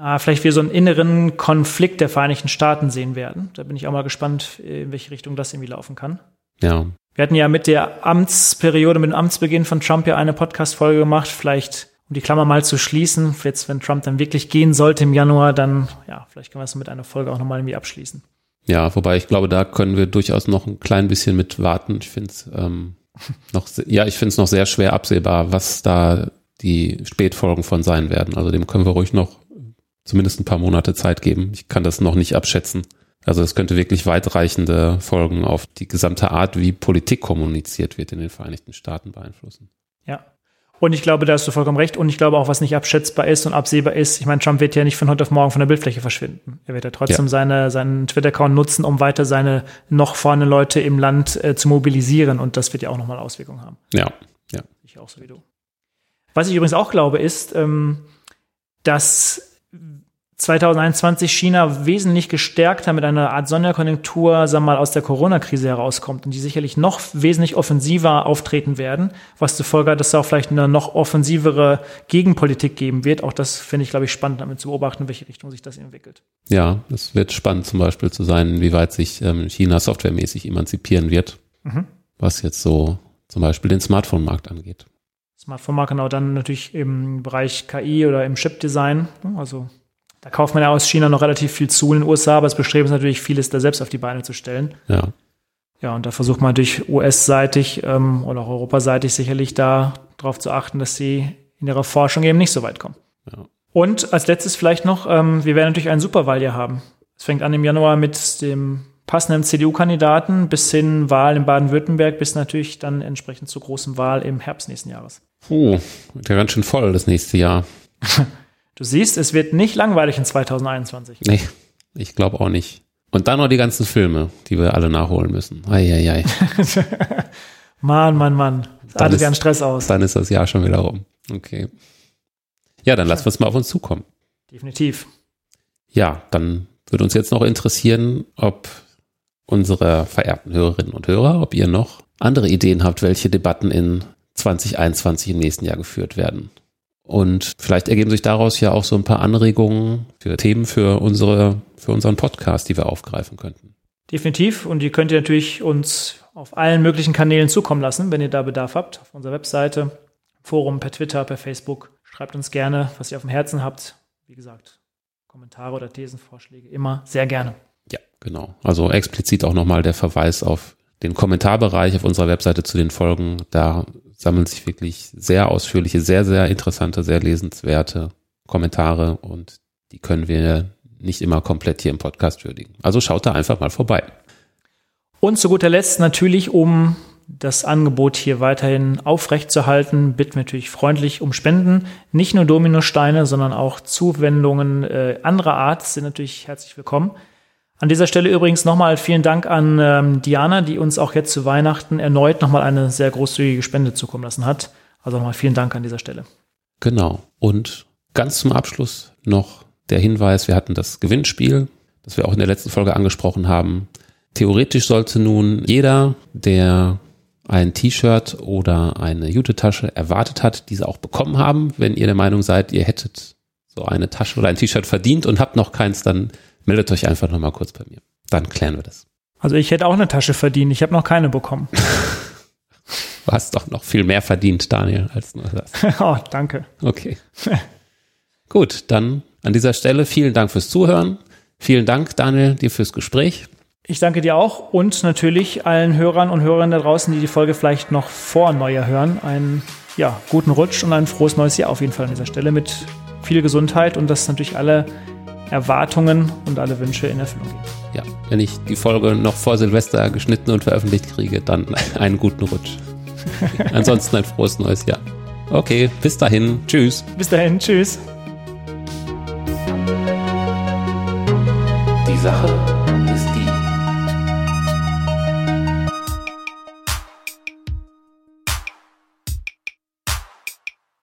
äh, 0.03 0.19
vielleicht 0.19 0.45
wir 0.45 0.53
so 0.53 0.61
einen 0.61 0.71
inneren 0.71 1.37
Konflikt 1.37 2.01
der 2.01 2.09
Vereinigten 2.09 2.49
Staaten 2.49 2.91
sehen 2.91 3.15
werden. 3.15 3.51
Da 3.55 3.65
bin 3.65 3.77
ich 3.77 3.87
auch 3.87 3.93
mal 3.93 4.03
gespannt, 4.03 4.61
in 4.61 4.93
welche 4.93 5.11
Richtung 5.11 5.37
das 5.37 5.53
irgendwie 5.53 5.71
laufen 5.71 5.97
kann. 5.97 6.21
Ja. 6.63 6.87
Wir 7.15 7.23
hatten 7.23 7.35
ja 7.35 7.49
mit 7.49 7.67
der 7.67 8.07
Amtsperiode, 8.07 9.01
mit 9.01 9.11
dem 9.11 9.17
Amtsbeginn 9.17 9.65
von 9.65 9.81
Trump 9.81 10.07
ja 10.07 10.17
eine 10.17 10.33
Podcast-Folge 10.33 11.01
gemacht. 11.01 11.27
Vielleicht, 11.27 11.89
um 12.09 12.15
die 12.15 12.21
Klammer 12.21 12.45
mal 12.45 12.65
zu 12.65 12.79
schließen, 12.79 13.35
jetzt, 13.43 13.69
wenn 13.69 13.81
Trump 13.81 14.05
dann 14.05 14.21
wirklich 14.21 14.51
gehen 14.51 14.73
sollte 14.73 15.03
im 15.03 15.15
Januar, 15.15 15.53
dann, 15.53 15.89
ja, 16.07 16.29
vielleicht 16.31 16.53
können 16.53 16.61
wir 16.61 16.67
es 16.67 16.77
mit 16.77 16.89
einer 16.89 17.03
Folge 17.03 17.33
auch 17.33 17.39
nochmal 17.39 17.59
irgendwie 17.59 17.75
abschließen. 17.75 18.23
Ja, 18.69 18.95
wobei 18.95 19.17
ich 19.17 19.27
glaube, 19.27 19.49
da 19.49 19.65
können 19.65 19.97
wir 19.97 20.07
durchaus 20.07 20.47
noch 20.47 20.67
ein 20.67 20.79
klein 20.79 21.09
bisschen 21.09 21.37
mit 21.37 21.59
warten. 21.59 21.99
Ich 22.01 22.11
finde 22.11 22.31
es 22.31 22.49
ähm, 22.55 22.97
noch, 23.53 23.67
ja, 23.87 24.07
ich 24.07 24.17
finde 24.17 24.29
es 24.29 24.37
noch 24.37 24.47
sehr 24.47 24.67
schwer 24.67 24.93
absehbar, 24.93 25.51
was 25.53 25.83
da 25.83 26.31
die 26.61 26.99
Spätfolgen 27.05 27.65
von 27.65 27.83
sein 27.83 28.11
werden. 28.11 28.37
Also 28.37 28.51
dem 28.51 28.67
können 28.67 28.85
wir 28.85 28.93
ruhig 28.93 29.13
noch 29.13 29.39
zumindest 30.05 30.41
ein 30.41 30.45
paar 30.45 30.59
Monate 30.59 30.95
Zeit 30.95 31.23
geben. 31.23 31.51
Ich 31.55 31.69
kann 31.69 31.83
das 31.83 32.01
noch 32.01 32.15
nicht 32.15 32.37
abschätzen. 32.37 32.83
Also 33.25 33.43
es 33.43 33.55
könnte 33.55 33.77
wirklich 33.77 34.07
weitreichende 34.07 35.01
Folgen 35.01 35.45
auf 35.45 35.67
die 35.67 35.89
gesamte 35.89 36.31
Art, 36.31 36.59
wie 36.59 36.73
Politik 36.73 37.21
kommuniziert 37.21 37.99
wird 37.99 38.13
in 38.13 38.21
den 38.21 38.31
Vereinigten 38.31 38.73
Staaten 38.73 39.13
beeinflussen. 39.13 39.71
Ja. 40.07 40.25
Und 40.81 40.93
ich 40.93 41.03
glaube, 41.03 41.27
da 41.27 41.33
hast 41.33 41.47
du 41.47 41.51
vollkommen 41.51 41.77
recht. 41.77 41.97
Und 41.97 42.09
ich 42.09 42.19
glaube 42.19 42.37
auch, 42.37 42.49
was 42.49 42.61
nicht 42.61 42.77
abschätzbar 42.77 43.27
ist 43.27 43.47
und 43.47 43.53
absehbar 43.53 43.95
ist, 43.95 44.21
ich 44.21 44.27
meine, 44.27 44.41
Trump 44.41 44.61
wird 44.61 44.77
ja 44.77 44.85
nicht 44.85 44.97
von 44.97 45.11
heute 45.11 45.23
auf 45.23 45.31
morgen 45.31 45.51
von 45.51 45.61
der 45.61 45.67
Bildfläche 45.67 46.01
verschwinden. 46.01 46.61
Er 46.67 46.75
wird 46.75 46.85
ja 46.85 46.91
trotzdem 46.91 47.27
ja. 47.27 47.29
seine, 47.29 47.71
seinen 47.71 48.07
Twitter-Account 48.07 48.55
nutzen, 48.55 48.85
um 48.85 49.01
weiter 49.01 49.25
seine 49.25 49.65
noch 49.89 50.15
vorne 50.15 50.45
Leute 50.45 50.81
im 50.81 50.99
Land 50.99 51.43
äh, 51.43 51.57
zu 51.57 51.69
mobilisieren. 51.69 52.39
Und 52.39 52.57
das 52.57 52.73
wird 52.73 52.83
ja 52.83 52.91
auch 52.91 52.99
nochmal 52.99 53.19
Auswirkungen 53.19 53.63
haben. 53.63 53.77
Ja, 53.93 54.13
ja. 54.53 54.63
Ich 54.85 54.99
auch 54.99 55.09
so 55.09 55.21
wie 55.21 55.27
du. 55.27 55.43
Was 56.35 56.49
ich 56.49 56.55
übrigens 56.55 56.75
auch 56.75 56.91
glaube, 56.91 57.19
ist, 57.19 57.55
ähm, 57.57 58.05
dass 58.85 59.48
2021 60.39 61.33
China 61.33 61.85
wesentlich 61.85 62.29
gestärkter 62.29 62.93
mit 62.93 63.03
einer 63.03 63.33
Art 63.33 63.49
Sonderkonjunktur, 63.49 64.47
sagen 64.47 64.65
wir 64.65 64.75
mal, 64.75 64.77
aus 64.77 64.93
der 64.93 65.03
Corona-Krise 65.03 65.67
herauskommt 65.67 66.27
und 66.27 66.33
die 66.33 66.39
sicherlich 66.39 66.77
noch 66.77 67.01
wesentlich 67.13 67.57
offensiver 67.57 68.25
auftreten 68.25 68.79
werden, 68.79 69.11
was 69.41 69.57
zur 69.57 69.67
Folge 69.67 69.91
hat, 69.91 70.01
dass 70.01 70.09
es 70.09 70.15
auch 70.15 70.25
vielleicht 70.25 70.53
eine 70.53 70.69
noch 70.69 70.95
offensivere 70.95 71.81
Gegenpolitik 72.07 72.77
geben 72.77 73.05
wird. 73.05 73.25
Auch 73.25 73.33
das 73.33 73.59
finde 73.59 73.83
ich, 73.83 73.91
glaube 73.91 74.05
ich, 74.05 74.13
spannend, 74.13 74.41
damit 74.41 74.61
zu 74.61 74.69
beobachten, 74.69 75.03
in 75.03 75.09
welche 75.09 75.27
Richtung 75.27 75.51
sich 75.51 75.61
das 75.61 75.77
entwickelt. 75.77 76.23
Ja, 76.49 76.85
es 76.89 77.17
wird 77.17 77.33
spannend 77.33 77.67
zum 77.67 77.81
Beispiel 77.81 78.13
zu 78.13 78.23
sein, 78.23 78.61
wie 78.61 78.73
weit 78.73 78.93
sich 78.93 79.21
ähm, 79.23 79.51
China 79.51 79.81
softwaremäßig 79.81 80.47
emanzipieren 80.47 81.11
wird, 81.11 81.39
mhm. 81.65 81.89
was 82.17 82.43
jetzt 82.43 82.63
so 82.63 82.99
zum 83.27 83.43
Beispiel 83.43 83.71
den 83.71 83.81
Smartphone-Markt 83.81 84.53
angeht. 84.53 84.87
Smartphone-Markt 85.37 85.91
genau 85.91 86.09
dann 86.09 86.35
natürlich 86.35 86.77
im 86.77 87.25
Bereich 87.25 87.67
KI 87.67 88.07
oder 88.07 88.25
im 88.25 88.37
Chip-Design, 88.37 89.09
also 89.37 89.69
da 90.21 90.31
kauft 90.31 90.55
man 90.55 90.63
ja 90.63 90.71
aus 90.71 90.89
China 90.89 91.09
noch 91.09 91.23
relativ 91.23 91.53
viel 91.53 91.71
zu 91.71 91.93
in 91.93 92.01
den 92.01 92.09
USA, 92.09 92.39
aber 92.39 92.47
es 92.47 92.55
bestrebt 92.55 92.87
ist 92.87 92.91
natürlich, 92.91 93.21
vieles 93.21 93.51
da 93.51 93.61
selbst 93.61 93.81
auf 93.81 93.89
die 93.89 93.99
Beine 93.99 94.23
zu 94.23 94.33
stellen. 94.33 94.75
Ja. 94.89 95.13
Ja, 95.81 95.95
und 95.95 96.07
da 96.07 96.11
versucht 96.11 96.41
man 96.41 96.51
natürlich 96.51 96.89
US-seitig 96.89 97.83
ähm, 97.85 98.25
oder 98.25 98.41
auch 98.41 98.49
europaseitig 98.49 99.15
sicherlich 99.15 99.55
da 99.55 99.95
darauf 100.17 100.39
zu 100.41 100.51
achten, 100.51 100.81
dass 100.81 100.97
sie 100.97 101.37
in 101.61 101.67
ihrer 101.69 101.85
Forschung 101.85 102.25
eben 102.25 102.39
nicht 102.39 102.51
so 102.51 102.63
weit 102.63 102.81
kommen. 102.81 102.97
Ja. 103.31 103.45
Und 103.73 104.13
als 104.13 104.27
letztes 104.27 104.57
vielleicht 104.57 104.85
noch, 104.85 105.07
ähm, 105.09 105.45
wir 105.45 105.55
werden 105.55 105.69
natürlich 105.69 105.91
ein 105.91 106.01
Superwahljahr 106.01 106.55
haben. 106.55 106.83
Es 107.17 107.25
fängt 107.25 107.43
an 107.43 107.55
im 107.55 107.65
Januar 107.65 107.97
mit 107.97 108.43
dem 108.43 108.87
passenden 109.07 109.45
CDU-Kandidaten 109.45 110.49
bis 110.49 110.71
hin 110.71 111.11
Wahl 111.11 111.37
in 111.37 111.47
Baden-Württemberg 111.47 112.19
bis 112.19 112.35
natürlich 112.35 112.79
dann 112.79 113.01
entsprechend 113.01 113.49
zur 113.49 113.63
großen 113.63 113.97
Wahl 113.97 114.23
im 114.23 114.41
Herbst 114.41 114.69
nächsten 114.69 114.91
Jahres. 114.91 115.23
Puh, 115.47 115.79
wird 116.15 116.29
ja 116.29 116.37
ganz 116.37 116.53
schön 116.53 116.65
voll 116.65 116.93
das 116.93 117.07
nächste 117.07 117.39
Jahr. 117.39 117.65
Du 118.79 118.85
siehst, 118.85 119.19
es 119.19 119.33
wird 119.33 119.55
nicht 119.55 119.75
langweilig 119.75 120.19
in 120.19 120.25
2021. 120.25 121.23
Nee, 121.23 121.41
ich 121.97 122.15
glaube 122.15 122.41
auch 122.41 122.49
nicht. 122.49 122.85
Und 123.11 123.27
dann 123.27 123.41
noch 123.41 123.49
die 123.49 123.57
ganzen 123.57 123.85
Filme, 123.85 124.31
die 124.47 124.57
wir 124.57 124.75
alle 124.75 124.89
nachholen 124.89 125.33
müssen. 125.33 125.65
Eieiei. 125.69 126.25
Mann, 127.81 128.17
Mann, 128.17 128.35
Mann. 128.35 128.69
Das 128.85 129.03
artet 129.03 129.21
ja 129.21 129.27
einen 129.27 129.35
Stress 129.35 129.63
aus. 129.63 129.89
Dann 129.89 130.01
ist 130.01 130.15
das 130.15 130.29
Jahr 130.31 130.47
schon 130.47 130.65
wieder 130.65 130.79
rum. 130.79 131.05
Okay. 131.29 131.67
Ja, 132.85 132.95
dann 132.95 133.09
lassen 133.09 133.25
wir 133.25 133.31
es 133.31 133.41
mal 133.41 133.49
auf 133.49 133.57
uns 133.57 133.67
zukommen. 133.67 134.05
Definitiv. 134.53 135.09
Ja, 135.89 136.23
dann 136.31 136.69
würde 136.89 137.03
uns 137.03 137.15
jetzt 137.15 137.33
noch 137.33 137.43
interessieren, 137.43 138.27
ob 138.37 138.69
unsere 139.45 140.07
verehrten 140.07 140.53
Hörerinnen 140.53 140.93
und 140.93 141.09
Hörer, 141.09 141.43
ob 141.43 141.53
ihr 141.53 141.67
noch 141.67 142.03
andere 142.21 142.49
Ideen 142.49 142.85
habt, 142.85 143.03
welche 143.03 143.29
Debatten 143.29 143.73
in 143.73 144.05
2021 144.35 145.33
im 145.33 145.39
nächsten 145.41 145.65
Jahr 145.65 145.77
geführt 145.77 146.17
werden. 146.17 146.51
Und 147.09 147.55
vielleicht 147.59 147.89
ergeben 147.89 148.11
sich 148.11 148.21
daraus 148.21 148.61
ja 148.61 148.71
auch 148.71 148.85
so 148.85 148.95
ein 148.95 149.03
paar 149.03 149.21
Anregungen 149.21 150.05
für 150.21 150.37
Themen 150.37 150.67
für 150.67 151.01
unsere, 151.01 151.57
für 151.75 151.93
unseren 151.93 152.17
Podcast, 152.17 152.69
die 152.69 152.77
wir 152.77 152.85
aufgreifen 152.85 153.39
könnten. 153.39 153.75
Definitiv. 154.13 154.67
Und 154.67 154.81
die 154.81 154.91
könnt 154.91 155.11
ihr 155.11 155.19
natürlich 155.19 155.63
uns 155.63 156.17
auf 156.35 156.59
allen 156.59 156.83
möglichen 156.83 157.15
Kanälen 157.15 157.49
zukommen 157.49 157.81
lassen, 157.81 158.13
wenn 158.13 158.21
ihr 158.21 158.29
da 158.29 158.43
Bedarf 158.43 158.75
habt. 158.75 159.01
Auf 159.01 159.15
unserer 159.15 159.33
Webseite, 159.33 159.91
Forum, 160.43 160.81
per 160.81 160.91
Twitter, 160.91 161.25
per 161.25 161.39
Facebook. 161.39 161.93
Schreibt 162.05 162.37
uns 162.37 162.51
gerne, 162.51 162.91
was 162.99 163.11
ihr 163.11 163.17
auf 163.17 163.23
dem 163.23 163.31
Herzen 163.31 163.65
habt. 163.65 163.97
Wie 164.27 164.35
gesagt, 164.35 164.79
Kommentare 165.29 165.75
oder 165.77 165.89
Thesenvorschläge 165.89 166.69
immer 166.69 167.01
sehr 167.07 167.27
gerne. 167.27 167.55
Ja, 167.91 168.01
genau. 168.21 168.55
Also 168.63 168.91
explizit 168.91 169.45
auch 169.45 169.55
nochmal 169.55 169.81
der 169.81 169.95
Verweis 169.95 170.43
auf 170.43 170.77
den 171.03 171.15
Kommentarbereich 171.15 171.97
auf 171.97 172.05
unserer 172.05 172.29
Webseite 172.29 172.65
zu 172.65 172.77
den 172.77 172.91
Folgen. 172.91 173.39
Da 173.51 173.87
sammeln 174.19 174.47
sich 174.47 174.67
wirklich 174.67 175.11
sehr 175.17 175.51
ausführliche, 175.51 176.01
sehr, 176.01 176.25
sehr 176.25 176.49
interessante, 176.49 177.03
sehr 177.05 177.21
lesenswerte 177.21 178.11
Kommentare 178.47 179.17
und 179.19 179.61
die 179.93 180.01
können 180.01 180.29
wir 180.29 180.71
nicht 180.99 181.23
immer 181.23 181.41
komplett 181.41 181.81
hier 181.83 181.93
im 181.93 181.99
Podcast 181.99 182.45
würdigen. 182.45 182.75
Also 182.83 183.01
schaut 183.01 183.25
da 183.25 183.33
einfach 183.33 183.61
mal 183.61 183.71
vorbei. 183.71 184.03
Und 185.21 185.39
zu 185.39 185.49
guter 185.49 185.69
Letzt 185.69 186.01
natürlich, 186.01 186.53
um 186.53 186.97
das 187.29 187.65
Angebot 187.65 188.17
hier 188.17 188.41
weiterhin 188.41 189.01
aufrechtzuerhalten, 189.05 190.15
bitten 190.15 190.35
wir 190.35 190.41
natürlich 190.41 190.71
freundlich 190.71 191.21
um 191.21 191.33
Spenden. 191.33 191.87
Nicht 192.11 192.35
nur 192.35 192.45
Dominosteine, 192.45 193.27
sondern 193.27 193.53
auch 193.53 193.81
Zuwendungen 193.81 194.83
äh, 194.83 195.21
anderer 195.23 195.55
Art 195.55 195.85
sind 195.85 196.05
natürlich 196.05 196.49
herzlich 196.49 196.77
willkommen. 196.77 197.13
An 197.81 197.89
dieser 197.89 198.09
Stelle 198.09 198.29
übrigens 198.29 198.65
nochmal 198.65 198.97
vielen 198.97 199.23
Dank 199.23 199.47
an 199.47 199.79
ähm, 199.81 200.23
Diana, 200.23 200.63
die 200.63 200.79
uns 200.79 200.99
auch 200.99 201.15
jetzt 201.15 201.33
zu 201.33 201.45
Weihnachten 201.45 202.01
erneut 202.01 202.43
nochmal 202.43 202.63
eine 202.63 202.91
sehr 202.91 203.11
großzügige 203.11 203.63
Spende 203.63 203.95
zukommen 203.95 204.25
lassen 204.25 204.45
hat. 204.45 204.71
Also 205.03 205.19
nochmal 205.19 205.35
vielen 205.35 205.55
Dank 205.55 205.75
an 205.77 205.85
dieser 205.85 205.99
Stelle. 205.99 206.25
Genau. 206.81 207.21
Und 207.39 207.87
ganz 208.15 208.41
zum 208.41 208.53
Abschluss 208.53 209.13
noch 209.25 209.65
der 209.91 210.01
Hinweis, 210.01 210.49
wir 210.49 210.57
hatten 210.57 210.75
das 210.75 211.01
Gewinnspiel, 211.01 211.69
das 212.03 212.17
wir 212.17 212.27
auch 212.27 212.33
in 212.33 212.39
der 212.39 212.49
letzten 212.49 212.71
Folge 212.71 212.97
angesprochen 212.97 213.47
haben. 213.47 213.89
Theoretisch 214.35 214.87
sollte 214.87 215.19
nun 215.19 215.63
jeder, 215.65 216.15
der 216.33 216.99
ein 217.47 217.75
T-Shirt 217.75 218.39
oder 218.41 219.01
eine 219.01 219.31
Jute-Tasche 219.31 219.95
erwartet 219.97 220.43
hat, 220.43 220.69
diese 220.69 220.87
auch 220.87 220.99
bekommen 220.99 221.39
haben. 221.39 221.73
Wenn 221.79 221.95
ihr 221.95 222.07
der 222.07 222.15
Meinung 222.15 222.43
seid, 222.43 222.73
ihr 222.73 222.85
hättet 222.85 223.37
so 223.67 223.85
eine 223.85 224.11
Tasche 224.11 224.39
oder 224.39 224.49
ein 224.49 224.57
T-Shirt 224.57 224.87
verdient 224.87 225.27
und 225.27 225.41
habt 225.41 225.57
noch 225.57 225.73
keins, 225.73 226.03
dann 226.03 226.31
meldet 226.69 226.93
euch 226.93 227.09
einfach 227.09 227.29
nochmal 227.31 227.51
kurz 227.51 227.73
bei 227.73 227.85
mir. 227.89 227.99
Dann 228.31 228.49
klären 228.49 228.77
wir 228.77 228.83
das. 228.83 229.07
Also 229.41 229.57
ich 229.57 229.71
hätte 229.71 229.87
auch 229.87 229.95
eine 229.95 230.07
Tasche 230.07 230.35
verdient. 230.35 230.71
Ich 230.71 230.83
habe 230.83 230.93
noch 230.93 231.03
keine 231.03 231.29
bekommen. 231.31 231.69
du 233.27 233.33
hast 233.33 233.57
doch 233.57 233.67
noch 233.69 233.83
viel 233.83 234.05
mehr 234.05 234.21
verdient, 234.23 234.71
Daniel, 234.71 235.09
als 235.15 235.35
nur 235.35 235.47
das. 235.47 235.73
oh, 236.01 236.17
danke. 236.31 236.67
Okay. 236.83 237.17
Gut, 238.49 238.85
dann 238.89 239.23
an 239.43 239.53
dieser 239.53 239.73
Stelle 239.73 240.05
vielen 240.05 240.35
Dank 240.35 240.51
fürs 240.51 240.69
Zuhören. 240.69 241.19
Vielen 241.59 241.87
Dank, 241.87 242.15
Daniel, 242.17 242.55
dir 242.55 242.71
fürs 242.71 242.93
Gespräch. 242.93 243.47
Ich 243.87 243.99
danke 243.99 244.21
dir 244.21 244.37
auch 244.37 244.75
und 244.75 245.03
natürlich 245.03 245.67
allen 245.67 245.97
Hörern 245.97 246.29
und 246.29 246.43
Hörerinnen 246.43 246.71
da 246.71 246.79
draußen, 246.79 247.13
die 247.15 247.21
die 247.21 247.27
Folge 247.27 247.55
vielleicht 247.55 247.91
noch 247.91 248.09
vor 248.09 248.53
Neujahr 248.53 248.87
hören. 248.87 249.19
Ein 249.23 249.63
ja, 249.97 250.21
guten 250.29 250.51
Rutsch 250.51 250.85
und 250.85 250.93
ein 250.93 251.07
frohes 251.07 251.39
neues 251.39 251.57
Jahr 251.57 251.71
auf 251.71 251.81
jeden 251.81 251.95
Fall 251.95 252.05
an 252.05 252.11
dieser 252.11 252.27
Stelle 252.27 252.53
mit 252.53 252.77
viel 253.23 253.41
Gesundheit 253.41 253.97
und 253.97 254.09
dass 254.09 254.29
natürlich 254.29 254.57
alle 254.57 254.85
Erwartungen 255.51 256.31
und 256.47 256.59
alle 256.59 256.79
Wünsche 256.79 257.07
in 257.07 257.21
Erfüllung 257.21 257.49
gehen. 257.49 257.59
Ja, 257.95 258.03
wenn 258.29 258.41
ich 258.41 258.59
die 258.69 258.77
Folge 258.77 259.15
noch 259.15 259.35
vor 259.35 259.57
Silvester 259.57 260.11
geschnitten 260.11 260.51
und 260.51 260.65
veröffentlicht 260.65 261.15
kriege, 261.15 261.41
dann 261.41 261.67
einen 261.99 262.19
guten 262.19 262.45
Rutsch. 262.45 262.77
Ansonsten 263.73 264.17
ein 264.17 264.25
frohes 264.25 264.59
neues 264.59 264.85
Jahr. 264.87 265.01
Okay, 265.51 265.91
bis 266.03 266.19
dahin. 266.19 266.61
Tschüss. 266.67 267.05
Bis 267.17 267.29
dahin. 267.29 267.59
Tschüss. 267.59 267.99
Die 272.07 272.17
Sache 272.19 272.68